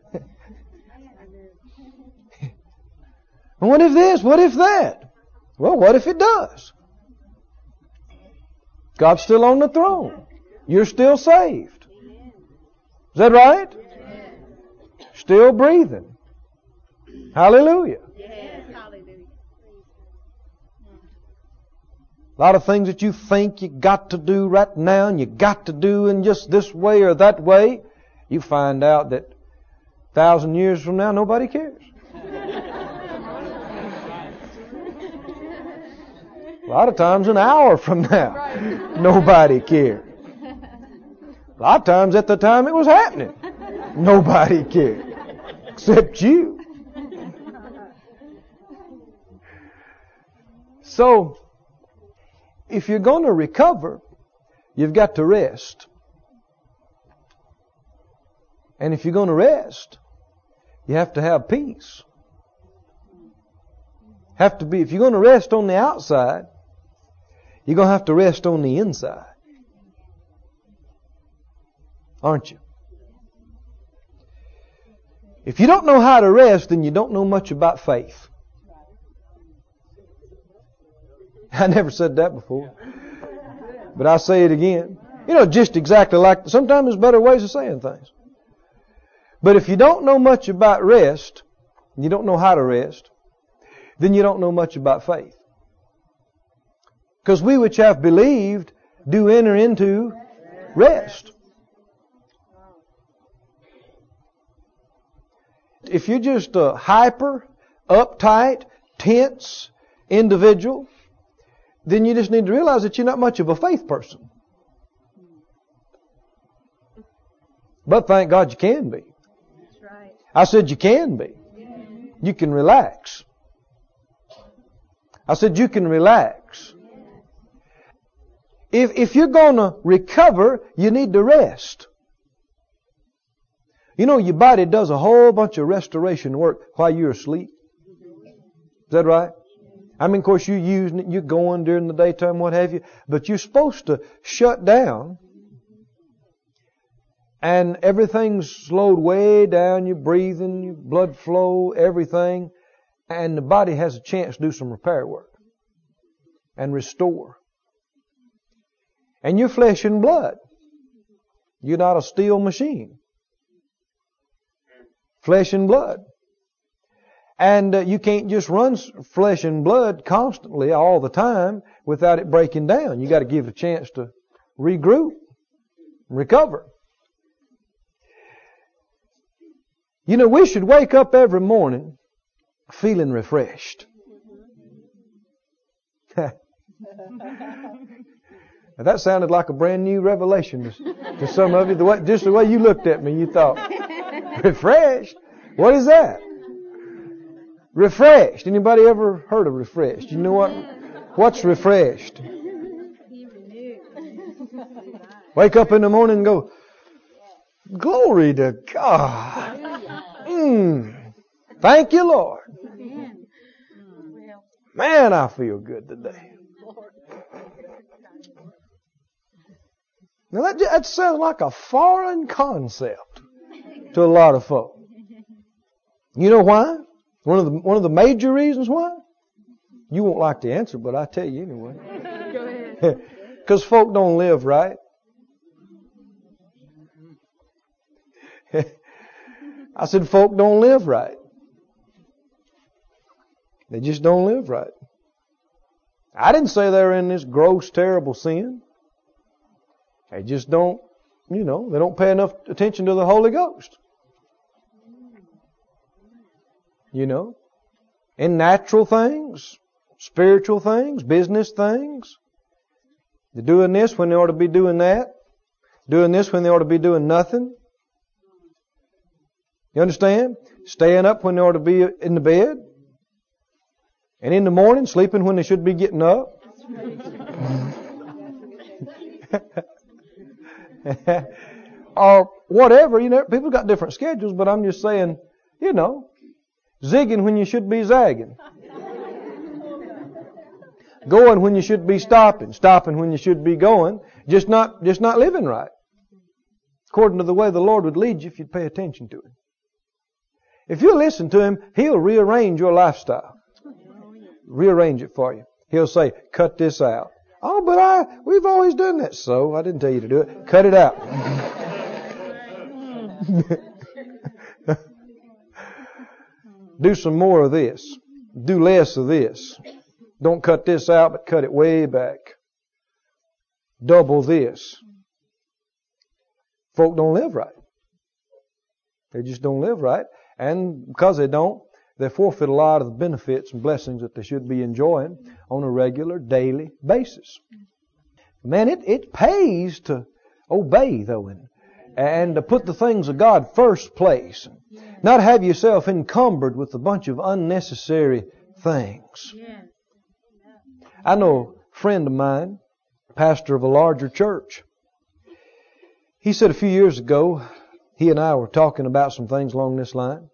what 3.60 3.82
if 3.82 3.94
this? 3.94 4.22
What 4.24 4.40
if 4.40 4.56
that? 4.56 5.14
Well, 5.58 5.78
what 5.78 5.96
if 5.96 6.08
it 6.08 6.20
does? 6.20 6.74
God's 9.04 9.22
still 9.22 9.44
on 9.44 9.60
the 9.60 9.68
throne. 9.68 10.26
You're 10.66 10.86
still 10.86 11.18
saved. 11.18 11.88
Is 13.14 13.16
that 13.16 13.34
right? 13.34 13.70
Still 15.14 15.52
breathing. 15.52 16.16
Hallelujah. 17.36 18.00
A 22.38 22.42
lot 22.42 22.56
of 22.56 22.64
things 22.64 22.88
that 22.88 23.02
you 23.02 23.12
think 23.12 23.62
you 23.62 23.68
got 23.68 24.12
to 24.12 24.18
do 24.18 24.48
right 24.48 24.78
now 24.78 25.10
and 25.10 25.20
you 25.20 25.26
got 25.26 25.66
to 25.66 25.74
do 25.74 26.08
in 26.08 26.24
just 26.24 26.50
this 26.50 26.74
way 26.74 27.02
or 27.02 27.14
that 27.16 27.42
way, 27.42 27.82
you 28.30 28.40
find 28.40 28.86
out 28.86 29.10
that 29.10 29.26
a 30.12 30.16
thousand 30.16 30.56
years 30.56 30.82
from 30.82 30.96
now 30.96 31.12
nobody 31.12 31.50
cares. 31.50 31.84
A 36.66 36.70
lot 36.70 36.88
of 36.88 36.96
times 36.96 37.28
an 37.28 37.38
hour 37.38 37.78
from 37.78 38.04
now, 38.04 38.56
nobody 38.98 39.60
cared. 39.68 40.04
A 41.60 41.62
lot 41.62 41.82
of 41.82 41.86
times 41.86 42.16
at 42.16 42.26
the 42.26 42.38
time 42.38 42.68
it 42.68 42.74
was 42.74 42.88
happening, 42.88 43.34
nobody 43.96 44.64
cared. 44.64 45.06
Except 45.68 46.22
you. 46.22 46.60
So, 50.82 51.40
if 52.70 52.88
you're 52.88 53.00
going 53.00 53.24
to 53.24 53.32
recover, 53.32 54.00
you've 54.76 54.94
got 54.94 55.16
to 55.16 55.26
rest. 55.26 55.88
And 58.80 58.94
if 58.94 59.04
you're 59.04 59.14
going 59.14 59.28
to 59.28 59.34
rest, 59.34 59.98
you 60.88 60.96
have 60.96 61.14
to 61.14 61.22
have 61.22 61.48
peace. 61.48 62.04
Have 64.36 64.58
to 64.60 64.66
be, 64.66 64.82
if 64.82 64.92
you're 64.92 65.00
going 65.00 65.14
to 65.14 65.20
rest 65.20 65.54
on 65.54 65.68
the 65.68 65.76
outside, 65.76 66.46
you're 67.66 67.76
going 67.76 67.88
to 67.88 67.92
have 67.92 68.06
to 68.06 68.14
rest 68.14 68.46
on 68.46 68.62
the 68.62 68.78
inside. 68.78 69.26
Aren't 72.22 72.52
you? 72.52 72.60
If 75.46 75.60
you 75.60 75.68
don't 75.68 75.86
know 75.86 76.00
how 76.00 76.22
to 76.22 76.32
rest, 76.32 76.70
then 76.70 76.84
you 76.84 76.92
don't 76.92 77.12
know 77.12 77.26
much 77.26 77.52
about 77.52 77.80
faith. 77.80 78.30
I 81.52 81.68
never 81.68 81.92
said 81.92 82.16
that 82.16 82.34
before. 82.34 82.74
But 83.96 84.08
I'll 84.08 84.20
say 84.20 84.46
it 84.46 84.52
again. 84.52 84.98
You 85.28 85.34
know, 85.34 85.46
just 85.46 85.76
exactly 85.78 86.18
like, 86.18 86.48
sometimes 86.48 86.86
there's 86.86 86.98
better 86.98 87.20
ways 87.20 87.44
of 87.44 87.52
saying 87.52 87.82
things. 87.82 88.12
But 89.42 89.58
if 89.58 89.68
you 89.68 89.76
don't 89.76 90.06
know 90.06 90.18
much 90.18 90.48
about 90.48 90.84
rest, 90.84 91.44
you 91.98 92.10
don't 92.10 92.26
know 92.26 92.38
how 92.38 92.56
to 92.56 92.64
rest, 92.64 93.10
then 94.00 94.14
you 94.14 94.24
don't 94.24 94.40
know 94.40 94.52
much 94.52 94.76
about 94.76 95.06
faith. 95.06 95.36
Because 97.24 97.42
we 97.42 97.58
which 97.58 97.78
have 97.78 98.02
believed 98.02 98.74
do 99.08 99.30
enter 99.30 99.56
into 99.56 100.14
rest. 100.76 101.32
If 105.86 106.08
you're 106.10 106.20
just 106.20 106.56
a 106.56 106.74
hyper, 106.74 107.48
uptight, 107.90 108.64
tense 108.98 109.70
individual, 110.10 110.88
then 111.86 112.06
you 112.06 112.14
just 112.14 112.32
need 112.32 112.46
to 112.46 112.52
realize 112.52 112.84
that 112.84 112.98
you're 112.98 113.06
not 113.06 113.20
much 113.20 113.40
of 113.40 113.50
a 113.50 113.56
faith 113.56 113.88
person. 113.88 114.30
But 117.86 118.08
thank 118.08 118.30
God 118.30 118.52
you 118.52 118.58
can 118.58 118.90
be. 118.90 119.04
I 120.36 120.46
said 120.46 120.70
you 120.70 120.78
can 120.78 121.18
be. 121.18 121.34
You 122.22 122.34
can 122.34 122.54
relax. 122.54 123.24
I 125.28 125.36
said 125.36 125.58
you 125.58 125.70
can 125.70 125.88
relax. 125.88 126.43
If, 128.74 128.92
if 128.96 129.16
you're 129.16 129.28
going 129.28 129.58
to 129.58 129.76
recover, 129.84 130.64
you 130.76 130.90
need 130.90 131.14
to 131.14 131.24
rest. 131.24 131.88
You 133.96 134.08
know, 134.08 134.18
your 134.18 134.34
body 134.34 134.66
does 134.66 134.90
a 134.90 134.98
whole 134.98 135.32
bunch 135.32 135.60
of 135.60 135.68
restoration 135.68 136.36
work 136.36 136.62
while 136.76 136.90
you're 136.90 137.12
asleep. 137.12 137.50
Is 137.88 138.90
that 138.90 139.06
right? 139.06 139.30
I 140.00 140.08
mean, 140.08 140.22
of 140.22 140.26
course, 140.26 140.48
you're 140.48 140.58
using 140.58 141.00
it, 141.00 141.06
you're 141.08 141.22
going 141.22 141.66
during 141.66 141.88
the 141.88 141.94
daytime, 141.94 142.40
what 142.40 142.54
have 142.54 142.74
you, 142.74 142.82
but 143.08 143.30
you're 143.30 143.38
supposed 143.38 143.86
to 143.86 144.02
shut 144.24 144.66
down 144.66 145.20
and 147.44 147.78
everything's 147.84 148.50
slowed 148.50 148.98
way 148.98 149.46
down, 149.46 149.86
you're 149.86 149.96
breathing, 149.96 150.64
your 150.64 150.76
blood 150.76 151.16
flow, 151.16 151.72
everything, 151.72 152.50
and 153.08 153.38
the 153.38 153.42
body 153.42 153.76
has 153.76 153.96
a 153.96 154.02
chance 154.02 154.38
to 154.38 154.42
do 154.42 154.52
some 154.52 154.72
repair 154.72 155.06
work 155.06 155.30
and 156.58 156.74
restore. 156.74 157.38
And 159.24 159.40
you're 159.40 159.50
flesh 159.50 159.86
and 159.86 160.02
blood. 160.02 160.36
You're 161.62 161.78
not 161.78 161.96
a 161.96 162.02
steel 162.02 162.40
machine. 162.40 163.00
Flesh 165.22 165.54
and 165.54 165.68
blood. 165.68 166.00
And 167.40 167.74
uh, 167.74 167.80
you 167.80 168.00
can't 168.00 168.30
just 168.30 168.50
run 168.50 168.76
flesh 168.76 169.46
and 169.46 169.64
blood 169.64 170.04
constantly 170.06 170.74
all 170.74 171.00
the 171.00 171.10
time 171.10 171.62
without 171.86 172.20
it 172.20 172.30
breaking 172.30 172.68
down. 172.68 173.00
You 173.00 173.08
got 173.08 173.20
to 173.20 173.26
give 173.26 173.48
it 173.48 173.52
a 173.52 173.54
chance 173.54 173.90
to 173.92 174.10
regroup, 174.60 175.12
recover. 176.10 176.66
You 180.06 180.18
know, 180.18 180.28
we 180.28 180.46
should 180.46 180.66
wake 180.66 180.94
up 180.94 181.16
every 181.16 181.40
morning 181.40 181.98
feeling 182.72 183.12
refreshed. 183.12 183.86
now 188.78 188.84
that 188.86 189.00
sounded 189.00 189.30
like 189.30 189.50
a 189.50 189.54
brand 189.54 189.84
new 189.84 190.02
revelation 190.02 190.72
to, 190.72 190.94
to 191.20 191.28
some 191.28 191.54
of 191.54 191.70
you. 191.70 191.76
The 191.76 191.86
way, 191.86 192.02
just 192.04 192.24
the 192.24 192.32
way 192.32 192.46
you 192.46 192.60
looked 192.60 192.88
at 192.88 193.04
me, 193.04 193.14
you 193.14 193.28
thought, 193.28 193.58
refreshed? 194.44 195.16
What 195.56 195.76
is 195.76 195.86
that? 195.86 196.20
Refreshed. 197.74 198.48
Anybody 198.48 198.84
ever 198.84 199.26
heard 199.28 199.48
of 199.48 199.54
refreshed? 199.54 200.12
You 200.12 200.18
know 200.18 200.34
what? 200.34 200.52
What's 201.16 201.44
refreshed? 201.44 202.22
Wake 205.36 205.56
up 205.56 205.72
in 205.72 205.82
the 205.82 205.90
morning 205.90 206.18
and 206.18 206.26
go, 206.26 206.52
Glory 207.78 208.34
to 208.34 208.56
God. 208.72 209.60
Mm. 210.28 211.14
Thank 211.62 211.94
you, 211.94 212.08
Lord. 212.08 212.42
Man, 214.76 215.14
I 215.14 215.28
feel 215.28 215.60
good 215.60 215.88
today. 215.88 216.33
Now 220.34 220.42
that, 220.42 220.58
that 220.58 220.86
sounds 220.88 221.20
like 221.20 221.42
a 221.42 221.52
foreign 221.52 222.26
concept 222.26 223.22
to 223.94 224.02
a 224.02 224.06
lot 224.06 224.34
of 224.34 224.44
folk. 224.44 224.80
You 226.16 226.32
know 226.32 226.42
why? 226.42 226.78
One 227.22 227.38
of 227.38 227.46
the 227.46 227.52
one 227.52 227.78
of 227.78 227.84
the 227.84 227.90
major 227.90 228.34
reasons 228.34 228.68
why? 228.68 228.98
You 229.92 230.04
won't 230.04 230.18
like 230.18 230.42
the 230.42 230.52
answer, 230.52 230.80
but 230.80 230.96
I 230.96 231.06
tell 231.06 231.30
you 231.30 231.44
anyway. 231.44 231.74
Go 232.34 232.46
ahead. 232.46 233.02
Because 233.44 233.62
folk 233.62 233.94
don't 233.94 234.18
live 234.18 234.46
right. 234.46 234.78
I 239.76 239.86
said, 239.86 240.08
folk 240.08 240.38
don't 240.38 240.62
live 240.62 240.88
right. 240.88 241.18
They 243.70 243.82
just 243.82 244.02
don't 244.02 244.26
live 244.26 244.48
right. 244.48 244.72
I 246.16 246.32
didn't 246.32 246.52
say 246.52 246.72
they're 246.72 246.94
in 246.94 247.10
this 247.10 247.26
gross, 247.26 247.70
terrible 247.70 248.14
sin. 248.14 248.62
They 250.14 250.22
just 250.22 250.50
don't, 250.50 250.80
you 251.32 251.44
know, 251.44 251.70
they 251.72 251.80
don't 251.80 251.98
pay 251.98 252.12
enough 252.12 252.34
attention 252.48 252.86
to 252.86 252.94
the 252.94 253.06
Holy 253.06 253.32
Ghost. 253.32 253.78
You 256.92 257.08
know? 257.08 257.36
In 258.18 258.38
natural 258.38 258.86
things, 258.86 259.58
spiritual 259.98 260.60
things, 260.60 261.02
business 261.02 261.52
things. 261.52 262.16
They're 263.34 263.44
doing 263.44 263.74
this 263.74 263.98
when 263.98 264.10
they 264.10 264.16
ought 264.16 264.28
to 264.28 264.34
be 264.34 264.48
doing 264.48 264.78
that. 264.78 265.08
Doing 265.90 266.12
this 266.12 266.32
when 266.32 266.44
they 266.44 266.50
ought 266.50 266.60
to 266.60 266.66
be 266.66 266.78
doing 266.78 267.08
nothing. 267.08 267.56
You 269.74 269.82
understand? 269.82 270.36
Staying 270.66 271.08
up 271.08 271.24
when 271.24 271.36
they 271.36 271.42
ought 271.42 271.54
to 271.54 271.60
be 271.60 271.88
in 272.02 272.14
the 272.14 272.22
bed. 272.22 272.58
And 274.22 274.32
in 274.34 274.44
the 274.44 274.52
morning, 274.52 274.86
sleeping 274.86 275.26
when 275.26 275.38
they 275.38 275.44
should 275.44 275.64
be 275.64 275.74
getting 275.74 276.04
up. 276.04 276.28
or 281.96 282.30
whatever, 282.48 283.00
you 283.00 283.10
know, 283.10 283.24
people 283.24 283.50
got 283.50 283.68
different 283.68 283.94
schedules, 283.94 284.34
but 284.34 284.48
I'm 284.48 284.64
just 284.64 284.82
saying, 284.82 285.18
you 285.60 285.74
know, 285.74 286.10
zigging 286.84 287.24
when 287.24 287.38
you 287.38 287.46
should 287.46 287.70
be 287.70 287.84
zagging. 287.84 288.36
going 291.08 291.42
when 291.42 291.56
you 291.56 291.62
should 291.62 291.86
be 291.86 292.00
stopping, 292.00 292.54
stopping 292.54 292.98
when 292.98 293.12
you 293.12 293.18
should 293.18 293.44
be 293.44 293.56
going, 293.56 294.00
just 294.28 294.48
not, 294.48 294.84
just 294.84 295.02
not 295.02 295.20
living 295.20 295.46
right. 295.46 295.70
According 296.90 297.18
to 297.18 297.24
the 297.24 297.34
way 297.34 297.50
the 297.50 297.60
Lord 297.60 297.86
would 297.86 297.98
lead 297.98 298.22
you 298.22 298.28
if 298.28 298.40
you'd 298.40 298.52
pay 298.52 298.66
attention 298.66 299.10
to 299.10 299.18
Him. 299.18 299.36
If 300.68 300.82
you 300.82 300.96
listen 300.96 301.30
to 301.32 301.40
Him, 301.40 301.58
He'll 301.76 302.00
rearrange 302.00 302.60
your 302.60 302.74
lifestyle. 302.74 303.34
Rearrange 304.48 305.02
it 305.02 305.12
for 305.16 305.34
you. 305.34 305.44
He'll 305.70 305.88
say, 305.88 306.12
cut 306.32 306.58
this 306.58 306.82
out. 306.82 307.12
Oh, 307.46 307.62
but 307.62 307.78
I, 307.78 308.06
we've 308.24 308.46
always 308.46 308.74
done 308.74 309.00
that. 309.00 309.16
So, 309.16 309.54
I 309.54 309.62
didn't 309.62 309.82
tell 309.82 309.92
you 309.92 310.00
to 310.00 310.08
do 310.08 310.22
it. 310.22 310.48
Cut 310.48 310.66
it 310.66 310.74
out. 310.74 310.98
do 316.82 316.96
some 316.96 317.18
more 317.18 317.42
of 317.42 317.52
this. 317.52 317.98
Do 318.46 318.64
less 318.64 318.96
of 318.96 319.08
this. 319.08 319.60
Don't 320.22 320.42
cut 320.42 320.66
this 320.66 320.90
out, 320.90 321.12
but 321.12 321.26
cut 321.26 321.44
it 321.44 321.52
way 321.52 321.86
back. 321.86 322.20
Double 323.86 324.22
this. 324.22 324.78
Folk 326.76 326.96
don't 326.96 327.14
live 327.14 327.36
right. 327.36 327.54
They 329.12 329.22
just 329.22 329.42
don't 329.42 329.60
live 329.60 329.80
right. 329.80 330.06
And 330.40 330.88
because 330.88 331.18
they 331.18 331.28
don't, 331.28 331.62
they 331.98 332.10
forfeit 332.10 332.50
a 332.50 332.54
lot 332.54 332.82
of 332.82 332.88
the 332.88 332.94
benefits 332.94 333.54
and 333.54 333.62
blessings 333.62 334.02
that 334.02 334.16
they 334.16 334.24
should 334.24 334.48
be 334.48 334.62
enjoying 334.62 335.18
on 335.50 335.64
a 335.64 335.70
regular, 335.70 336.20
daily 336.20 336.72
basis. 336.86 337.40
Man, 338.44 338.68
it, 338.68 338.80
it 338.86 339.14
pays 339.14 339.80
to 339.82 340.06
obey, 340.50 341.04
though, 341.04 341.28
and, 341.28 341.48
and 341.96 342.36
to 342.36 342.42
put 342.42 342.66
the 342.66 342.74
things 342.74 343.08
of 343.08 343.18
God 343.18 343.54
first 343.56 343.96
place. 343.96 344.48
Not 345.04 345.22
have 345.22 345.44
yourself 345.44 345.88
encumbered 345.88 346.56
with 346.56 346.74
a 346.74 346.80
bunch 346.80 347.08
of 347.08 347.20
unnecessary 347.24 348.24
things. 348.60 349.34
I 351.06 351.16
know 351.16 351.56
a 351.72 351.76
friend 351.76 352.08
of 352.08 352.14
mine, 352.14 352.60
pastor 353.16 353.56
of 353.56 353.64
a 353.64 353.68
larger 353.68 354.10
church. 354.10 354.64
He 356.20 356.34
said 356.34 356.50
a 356.50 356.56
few 356.56 356.70
years 356.70 357.00
ago, 357.00 357.46
he 357.98 358.10
and 358.10 358.20
I 358.20 358.36
were 358.36 358.48
talking 358.48 358.86
about 358.86 359.14
some 359.14 359.28
things 359.28 359.54
along 359.54 359.76
this 359.76 359.94
line. 359.94 360.30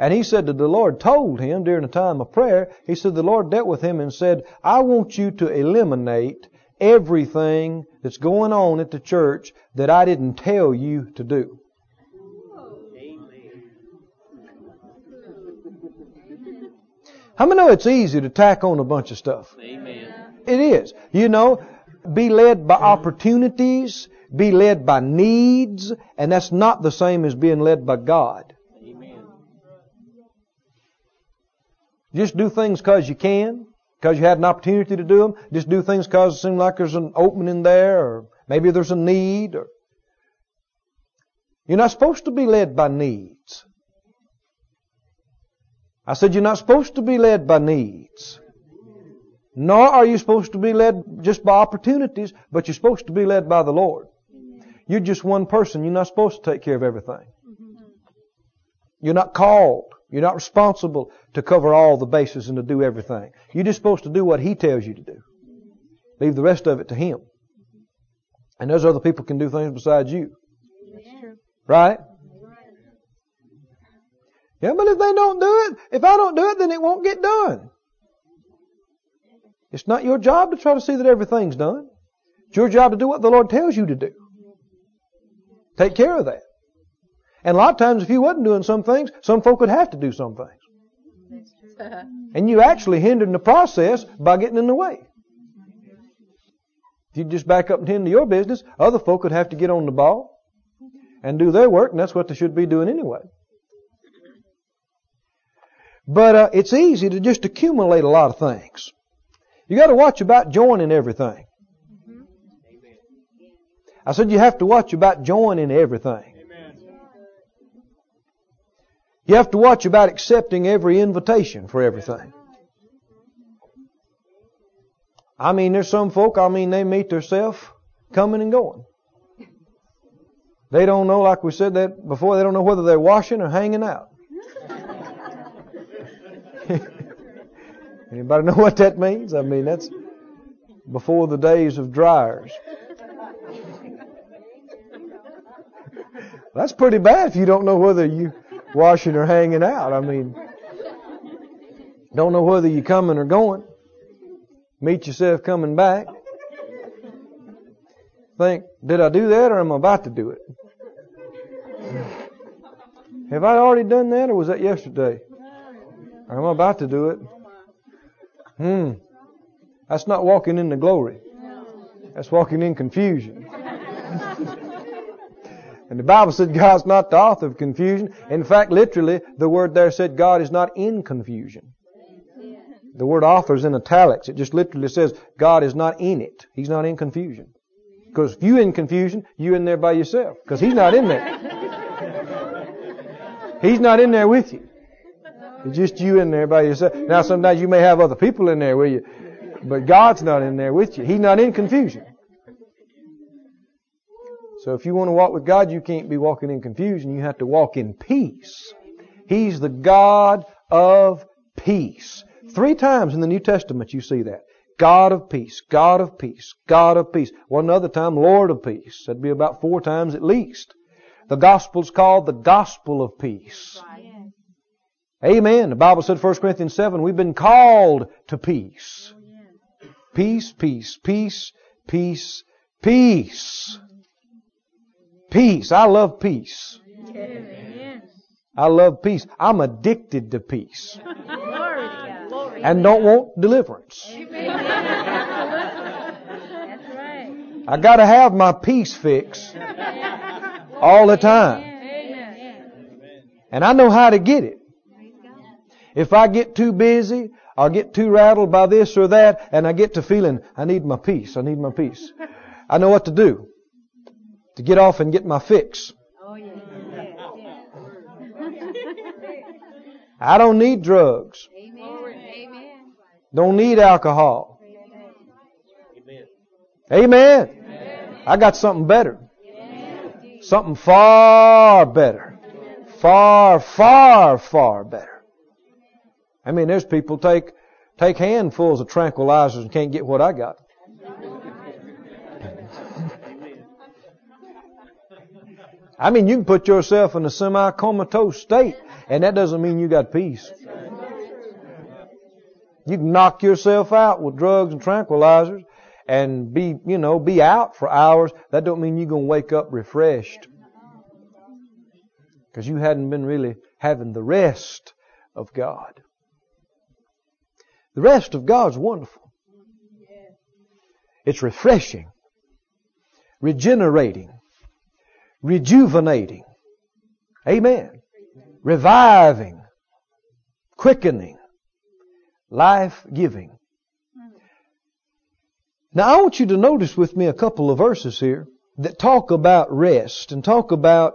And 0.00 0.14
he 0.14 0.22
said 0.22 0.46
that 0.46 0.56
the 0.56 0.66
Lord 0.66 0.98
told 0.98 1.40
him 1.40 1.62
during 1.62 1.84
a 1.84 1.88
time 1.88 2.22
of 2.22 2.32
prayer, 2.32 2.70
he 2.86 2.94
said 2.94 3.14
the 3.14 3.22
Lord 3.22 3.50
dealt 3.50 3.66
with 3.66 3.82
him 3.82 4.00
and 4.00 4.10
said, 4.10 4.44
I 4.64 4.80
want 4.80 5.18
you 5.18 5.30
to 5.32 5.48
eliminate 5.48 6.48
everything 6.80 7.84
that's 8.02 8.16
going 8.16 8.50
on 8.50 8.80
at 8.80 8.90
the 8.90 8.98
church 8.98 9.52
that 9.74 9.90
I 9.90 10.06
didn't 10.06 10.36
tell 10.36 10.72
you 10.72 11.10
to 11.16 11.22
do. 11.22 11.58
How 17.36 17.46
many 17.46 17.58
know 17.58 17.70
it's 17.70 17.86
easy 17.86 18.22
to 18.22 18.30
tack 18.30 18.64
on 18.64 18.78
a 18.78 18.84
bunch 18.84 19.10
of 19.10 19.18
stuff? 19.18 19.54
Amen. 19.60 20.14
It 20.46 20.60
is. 20.60 20.94
You 21.12 21.28
know, 21.28 21.62
be 22.10 22.30
led 22.30 22.66
by 22.66 22.76
opportunities, 22.76 24.08
be 24.34 24.50
led 24.50 24.86
by 24.86 25.00
needs, 25.00 25.92
and 26.16 26.32
that's 26.32 26.52
not 26.52 26.80
the 26.80 26.90
same 26.90 27.26
as 27.26 27.34
being 27.34 27.60
led 27.60 27.84
by 27.84 27.96
God. 27.96 28.54
Just 32.14 32.36
do 32.36 32.50
things 32.50 32.80
because 32.80 33.08
you 33.08 33.14
can, 33.14 33.66
because 34.00 34.18
you 34.18 34.24
had 34.24 34.38
an 34.38 34.44
opportunity 34.44 34.96
to 34.96 35.04
do 35.04 35.18
them. 35.18 35.34
Just 35.52 35.68
do 35.68 35.82
things 35.82 36.06
because 36.06 36.36
it 36.36 36.40
seems 36.40 36.58
like 36.58 36.76
there's 36.76 36.94
an 36.94 37.12
opening 37.14 37.62
there, 37.62 37.98
or 37.98 38.26
maybe 38.48 38.70
there's 38.70 38.90
a 38.90 38.96
need. 38.96 39.54
Or 39.54 39.68
you're 41.66 41.78
not 41.78 41.92
supposed 41.92 42.24
to 42.24 42.30
be 42.30 42.46
led 42.46 42.74
by 42.74 42.88
needs. 42.88 43.64
I 46.06 46.14
said 46.14 46.34
you're 46.34 46.42
not 46.42 46.58
supposed 46.58 46.96
to 46.96 47.02
be 47.02 47.18
led 47.18 47.46
by 47.46 47.58
needs. 47.58 48.40
Nor 49.54 49.88
are 49.88 50.06
you 50.06 50.18
supposed 50.18 50.52
to 50.52 50.58
be 50.58 50.72
led 50.72 51.02
just 51.22 51.44
by 51.44 51.52
opportunities, 51.52 52.32
but 52.50 52.66
you're 52.66 52.74
supposed 52.74 53.06
to 53.06 53.12
be 53.12 53.26
led 53.26 53.48
by 53.48 53.62
the 53.62 53.72
Lord. 53.72 54.06
You're 54.88 55.00
just 55.00 55.22
one 55.22 55.46
person. 55.46 55.84
You're 55.84 55.92
not 55.92 56.08
supposed 56.08 56.42
to 56.42 56.50
take 56.50 56.62
care 56.62 56.74
of 56.74 56.82
everything. 56.82 57.26
Mm-hmm. 57.48 57.84
You're 59.00 59.14
not 59.14 59.34
called 59.34 59.84
you're 60.10 60.22
not 60.22 60.34
responsible 60.34 61.12
to 61.34 61.42
cover 61.42 61.72
all 61.72 61.96
the 61.96 62.06
bases 62.06 62.48
and 62.48 62.56
to 62.56 62.62
do 62.62 62.82
everything. 62.82 63.30
You're 63.52 63.64
just 63.64 63.76
supposed 63.76 64.04
to 64.04 64.10
do 64.10 64.24
what 64.24 64.40
He 64.40 64.54
tells 64.54 64.84
you 64.84 64.94
to 64.94 65.02
do. 65.02 65.18
Leave 66.20 66.34
the 66.34 66.42
rest 66.42 66.66
of 66.66 66.80
it 66.80 66.88
to 66.88 66.94
Him. 66.94 67.20
And 68.58 68.70
those 68.70 68.84
other 68.84 69.00
people 69.00 69.24
can 69.24 69.38
do 69.38 69.48
things 69.48 69.72
besides 69.72 70.12
you. 70.12 70.32
Right? 71.66 71.98
Yeah, 74.60 74.74
but 74.76 74.88
if 74.88 74.98
they 74.98 75.12
don't 75.12 75.40
do 75.40 75.70
it, 75.70 75.96
if 75.96 76.04
I 76.04 76.16
don't 76.16 76.34
do 76.34 76.50
it, 76.50 76.58
then 76.58 76.70
it 76.70 76.82
won't 76.82 77.04
get 77.04 77.22
done. 77.22 77.70
It's 79.72 79.86
not 79.86 80.04
your 80.04 80.18
job 80.18 80.50
to 80.50 80.56
try 80.56 80.74
to 80.74 80.80
see 80.80 80.96
that 80.96 81.06
everything's 81.06 81.56
done. 81.56 81.88
It's 82.48 82.56
your 82.56 82.68
job 82.68 82.90
to 82.90 82.98
do 82.98 83.08
what 83.08 83.22
the 83.22 83.30
Lord 83.30 83.48
tells 83.48 83.76
you 83.76 83.86
to 83.86 83.94
do. 83.94 84.10
Take 85.78 85.94
care 85.94 86.18
of 86.18 86.26
that. 86.26 86.42
And 87.44 87.54
a 87.54 87.58
lot 87.58 87.70
of 87.70 87.78
times, 87.78 88.02
if 88.02 88.10
you 88.10 88.20
wasn't 88.20 88.44
doing 88.44 88.62
some 88.62 88.82
things, 88.82 89.10
some 89.22 89.42
folk 89.42 89.60
would 89.60 89.70
have 89.70 89.90
to 89.90 89.96
do 89.96 90.12
some 90.12 90.36
things. 90.36 90.50
And 92.34 92.50
you 92.50 92.60
actually 92.60 93.00
hindered 93.00 93.32
the 93.32 93.38
process 93.38 94.04
by 94.18 94.36
getting 94.36 94.58
in 94.58 94.66
the 94.66 94.74
way. 94.74 94.98
If 97.12 97.16
you 97.16 97.24
just 97.24 97.46
back 97.46 97.70
up 97.70 97.78
and 97.78 97.88
tend 97.88 98.04
to 98.04 98.10
your 98.10 98.26
business, 98.26 98.62
other 98.78 98.98
folk 98.98 99.24
would 99.24 99.32
have 99.32 99.48
to 99.48 99.56
get 99.56 99.70
on 99.70 99.86
the 99.86 99.92
ball 99.92 100.38
and 101.22 101.38
do 101.38 101.50
their 101.50 101.68
work, 101.68 101.90
and 101.90 101.98
that's 101.98 102.14
what 102.14 102.28
they 102.28 102.34
should 102.34 102.54
be 102.54 102.66
doing 102.66 102.88
anyway. 102.88 103.20
But 106.06 106.34
uh, 106.34 106.50
it's 106.52 106.72
easy 106.72 107.08
to 107.08 107.20
just 107.20 107.44
accumulate 107.44 108.04
a 108.04 108.08
lot 108.08 108.30
of 108.30 108.38
things. 108.38 108.90
You 109.68 109.76
got 109.76 109.88
to 109.88 109.94
watch 109.94 110.20
about 110.20 110.50
joining 110.50 110.92
everything. 110.92 111.46
I 114.04 114.12
said 114.12 114.30
you 114.30 114.38
have 114.38 114.58
to 114.58 114.66
watch 114.66 114.92
about 114.92 115.22
joining 115.22 115.70
everything. 115.70 116.29
You 119.30 119.36
have 119.36 119.52
to 119.52 119.58
watch 119.58 119.86
about 119.86 120.08
accepting 120.08 120.66
every 120.66 120.98
invitation 120.98 121.68
for 121.68 121.80
everything. 121.80 122.32
I 125.38 125.52
mean, 125.52 125.72
there's 125.72 125.88
some 125.88 126.10
folk, 126.10 126.36
I 126.36 126.48
mean, 126.48 126.70
they 126.70 126.82
meet 126.82 127.10
themselves 127.10 127.60
coming 128.12 128.42
and 128.42 128.50
going. 128.50 128.84
They 130.72 130.84
don't 130.84 131.06
know, 131.06 131.20
like 131.20 131.44
we 131.44 131.52
said 131.52 131.74
that 131.74 132.08
before, 132.08 132.36
they 132.36 132.42
don't 132.42 132.54
know 132.54 132.62
whether 132.62 132.82
they're 132.82 132.98
washing 132.98 133.40
or 133.40 133.48
hanging 133.48 133.84
out. 133.84 134.08
Anybody 138.10 138.42
know 138.46 138.54
what 138.54 138.78
that 138.78 138.98
means? 138.98 139.32
I 139.32 139.42
mean, 139.42 139.64
that's 139.64 139.88
before 140.90 141.28
the 141.28 141.38
days 141.38 141.78
of 141.78 141.92
dryers. 141.92 142.50
That's 146.52 146.72
pretty 146.72 146.98
bad 146.98 147.28
if 147.28 147.36
you 147.36 147.46
don't 147.46 147.64
know 147.64 147.76
whether 147.76 148.04
you 148.04 148.32
washing 148.74 149.16
or 149.16 149.26
hanging 149.26 149.62
out. 149.62 149.92
I 149.92 150.00
mean, 150.00 150.34
don't 152.14 152.32
know 152.32 152.42
whether 152.42 152.68
you're 152.68 152.82
coming 152.82 153.18
or 153.18 153.24
going. 153.24 153.62
Meet 154.80 155.06
yourself 155.06 155.42
coming 155.42 155.76
back. 155.76 156.06
Think, 158.38 158.64
did 158.84 159.00
I 159.00 159.10
do 159.10 159.28
that 159.28 159.52
or 159.52 159.60
am 159.60 159.70
I 159.72 159.76
about 159.76 160.04
to 160.04 160.10
do 160.10 160.30
it? 160.30 160.40
Have 163.30 163.44
I 163.44 163.58
already 163.58 163.88
done 163.88 164.10
that 164.10 164.30
or 164.30 164.34
was 164.34 164.48
that 164.48 164.60
yesterday? 164.60 165.20
Or 166.28 166.38
am 166.38 166.44
I 166.46 166.52
about 166.52 166.78
to 166.78 166.86
do 166.86 167.10
it? 167.10 167.18
Hmm. 168.56 168.92
That's 169.88 170.06
not 170.06 170.24
walking 170.24 170.58
in 170.58 170.68
the 170.68 170.76
glory. 170.76 171.18
That's 172.14 172.30
walking 172.30 172.62
in 172.62 172.74
confusion. 172.74 173.46
And 175.90 175.98
the 175.98 176.04
Bible 176.04 176.30
said 176.30 176.54
God's 176.54 176.86
not 176.86 177.10
the 177.10 177.18
author 177.18 177.46
of 177.46 177.58
confusion. 177.58 178.14
In 178.30 178.44
fact, 178.44 178.70
literally, 178.70 179.20
the 179.38 179.48
word 179.48 179.74
there 179.74 179.90
said 179.90 180.16
God 180.16 180.40
is 180.40 180.52
not 180.52 180.70
in 180.76 181.02
confusion. 181.02 181.74
The 182.94 183.06
word 183.06 183.24
author 183.24 183.54
is 183.54 183.64
in 183.64 183.74
italics. 183.74 184.28
It 184.28 184.36
just 184.36 184.54
literally 184.54 184.88
says 184.88 185.14
God 185.36 185.64
is 185.64 185.74
not 185.74 186.00
in 186.00 186.20
it. 186.20 186.46
He's 186.54 186.68
not 186.68 186.84
in 186.84 186.96
confusion. 186.96 187.48
Because 188.06 188.36
if 188.36 188.42
you're 188.42 188.60
in 188.60 188.72
confusion, 188.72 189.24
you're 189.36 189.56
in 189.56 189.64
there 189.64 189.76
by 189.76 189.92
yourself. 189.92 190.36
Because 190.44 190.60
He's 190.60 190.74
not 190.74 190.94
in 190.94 191.08
there. 191.08 191.38
He's 193.60 193.80
not 193.80 194.00
in 194.00 194.10
there 194.10 194.28
with 194.28 194.52
you. 194.52 194.68
It's 195.66 195.76
just 195.76 196.00
you 196.00 196.20
in 196.20 196.30
there 196.30 196.46
by 196.46 196.62
yourself. 196.62 196.94
Now 196.94 197.22
sometimes 197.22 197.60
you 197.60 197.68
may 197.68 197.80
have 197.80 198.00
other 198.00 198.14
people 198.14 198.48
in 198.48 198.58
there 198.60 198.76
with 198.76 198.92
you, 198.92 199.04
but 199.64 199.86
God's 199.86 200.22
not 200.22 200.42
in 200.42 200.56
there 200.56 200.72
with 200.72 200.96
you. 200.96 201.04
He's 201.04 201.20
not 201.20 201.38
in 201.38 201.52
confusion. 201.52 202.04
So 204.64 204.74
if 204.74 204.84
you 204.84 204.94
want 204.94 205.08
to 205.08 205.12
walk 205.12 205.32
with 205.32 205.46
God, 205.46 205.70
you 205.70 205.80
can't 205.80 206.10
be 206.10 206.18
walking 206.18 206.50
in 206.50 206.60
confusion. 206.60 207.14
You 207.14 207.22
have 207.22 207.38
to 207.38 207.46
walk 207.46 207.76
in 207.76 207.94
peace. 207.94 208.74
He's 209.26 209.58
the 209.58 209.70
God 209.70 210.44
of 210.70 211.24
peace. 211.56 212.24
Three 212.50 212.74
times 212.74 213.14
in 213.14 213.20
the 213.20 213.26
New 213.26 213.38
Testament 213.38 213.94
you 213.94 214.00
see 214.00 214.22
that. 214.22 214.42
God 214.78 215.12
of 215.12 215.28
peace, 215.30 215.62
God 215.70 216.00
of 216.00 216.18
peace, 216.18 216.54
God 216.66 216.96
of 216.96 217.12
peace. 217.12 217.30
One 217.48 217.70
other 217.70 217.88
time, 217.88 218.16
Lord 218.16 218.50
of 218.50 218.62
peace. 218.62 219.04
That'd 219.06 219.22
be 219.22 219.30
about 219.30 219.60
four 219.60 219.80
times 219.80 220.14
at 220.14 220.22
least. 220.22 220.74
The 221.28 221.36
gospel's 221.36 221.90
called 221.90 222.26
the 222.26 222.32
gospel 222.32 223.02
of 223.02 223.18
peace. 223.18 223.80
Amen. 225.24 225.70
The 225.70 225.76
Bible 225.76 226.02
said 226.02 226.22
1 226.22 226.34
Corinthians 226.36 226.74
7, 226.74 227.02
we've 227.02 227.16
been 227.16 227.34
called 227.34 228.06
to 228.28 228.38
peace. 228.38 229.14
Peace, 230.14 230.52
peace, 230.52 230.98
peace, 231.02 231.52
peace, 231.86 232.42
peace. 232.82 233.78
Peace. 235.30 235.70
I 235.72 235.84
love 235.84 236.18
peace. 236.20 236.80
I 238.56 238.66
love 238.66 239.02
peace. 239.02 239.26
I'm 239.38 239.60
addicted 239.60 240.32
to 240.32 240.40
peace. 240.40 240.98
And 242.62 242.82
don't 242.82 243.04
want 243.04 243.40
deliverance. 243.40 244.12
I 247.68 247.76
gotta 247.80 248.04
have 248.04 248.34
my 248.34 248.52
peace 248.52 248.92
fix 248.94 249.54
all 250.74 251.06
the 251.06 251.16
time. 251.16 251.62
And 253.52 253.64
I 253.64 253.72
know 253.72 253.90
how 253.90 254.10
to 254.10 254.18
get 254.18 254.44
it. 254.44 254.58
If 255.94 256.12
I 256.12 256.28
get 256.28 256.54
too 256.54 256.72
busy, 256.72 257.30
I'll 257.56 257.70
get 257.70 257.94
too 257.94 258.10
rattled 258.10 258.50
by 258.50 258.66
this 258.66 258.96
or 258.96 259.08
that, 259.08 259.48
and 259.52 259.66
I 259.66 259.72
get 259.72 259.94
to 259.94 260.02
feeling, 260.02 260.40
I 260.56 260.64
need 260.64 260.84
my 260.84 260.96
peace, 260.96 261.36
I 261.36 261.42
need 261.42 261.58
my 261.58 261.70
peace. 261.70 262.12
I 262.68 262.78
know 262.78 262.88
what 262.88 263.06
to 263.06 263.10
do 263.10 263.49
to 264.60 264.66
get 264.66 264.76
off 264.76 265.00
and 265.00 265.10
get 265.10 265.24
my 265.24 265.38
fix. 265.38 265.92
Oh, 266.22 266.36
I 270.20 270.36
don't 270.36 270.58
need 270.58 270.82
drugs. 270.82 271.48
Don't 273.34 273.56
need 273.56 273.78
alcohol. 273.78 274.60
Amen. 276.92 278.22
I 278.26 278.36
got 278.36 278.54
something 278.54 278.86
better. 278.86 279.18
Something 280.42 280.74
far 280.74 281.86
better. 281.86 282.38
Far, 282.98 283.60
far, 283.60 284.36
far 284.36 284.84
better. 284.84 285.24
I 286.44 286.52
mean, 286.52 286.68
there's 286.68 286.84
people 286.84 287.16
take 287.16 287.52
take 287.98 288.18
handfuls 288.18 288.80
of 288.80 288.88
tranquilizers 288.88 289.62
and 289.62 289.72
can't 289.72 289.92
get 289.92 290.04
what 290.04 290.20
I 290.20 290.32
got. 290.32 290.56
I 296.00 296.08
mean, 296.08 296.26
you 296.26 296.36
can 296.36 296.46
put 296.46 296.66
yourself 296.66 297.14
in 297.14 297.26
a 297.26 297.30
semi-comatose 297.30 298.40
state, 298.40 298.76
and 299.08 299.22
that 299.22 299.34
doesn't 299.34 299.60
mean 299.60 299.78
you 299.78 299.86
got 299.86 300.10
peace. 300.10 300.50
You 302.86 302.96
can 302.96 303.12
knock 303.12 303.42
yourself 303.42 303.92
out 303.92 304.22
with 304.22 304.36
drugs 304.36 304.72
and 304.72 304.82
tranquilizers 304.82 305.62
and 306.08 306.54
be, 306.54 306.74
you 306.86 306.96
know, 306.96 307.20
be 307.20 307.42
out 307.42 307.76
for 307.76 307.90
hours. 307.90 308.32
That 308.50 308.64
don't 308.64 308.80
mean 308.80 308.96
you're 308.96 309.06
going 309.06 309.24
to 309.24 309.28
wake 309.28 309.52
up 309.52 309.68
refreshed. 309.70 310.48
Because 312.50 312.66
you 312.66 312.76
hadn't 312.76 313.10
been 313.10 313.26
really 313.26 313.56
having 313.76 314.14
the 314.14 314.22
rest 314.22 314.94
of 315.36 315.52
God. 315.52 316.00
The 317.94 318.00
rest 318.00 318.34
of 318.34 318.46
God's 318.46 318.78
wonderful. 318.78 319.30
It's 321.26 321.42
refreshing, 321.42 322.10
regenerating, 323.40 324.32
rejuvenating. 325.42 326.44
Amen. 327.48 328.02
Reviving, 328.62 329.62
quickening, 330.76 331.38
life 332.50 333.06
giving. 333.12 333.56
Now 335.92 336.14
I 336.14 336.22
want 336.22 336.38
you 336.38 336.46
to 336.46 336.56
notice 336.56 336.96
with 336.96 337.16
me 337.16 337.26
a 337.26 337.32
couple 337.32 337.70
of 337.70 337.78
verses 337.78 338.20
here 338.20 338.46
that 338.78 338.98
talk 338.98 339.30
about 339.30 339.72
rest 339.72 340.30
and 340.30 340.44
talk 340.44 340.72
about 340.72 341.14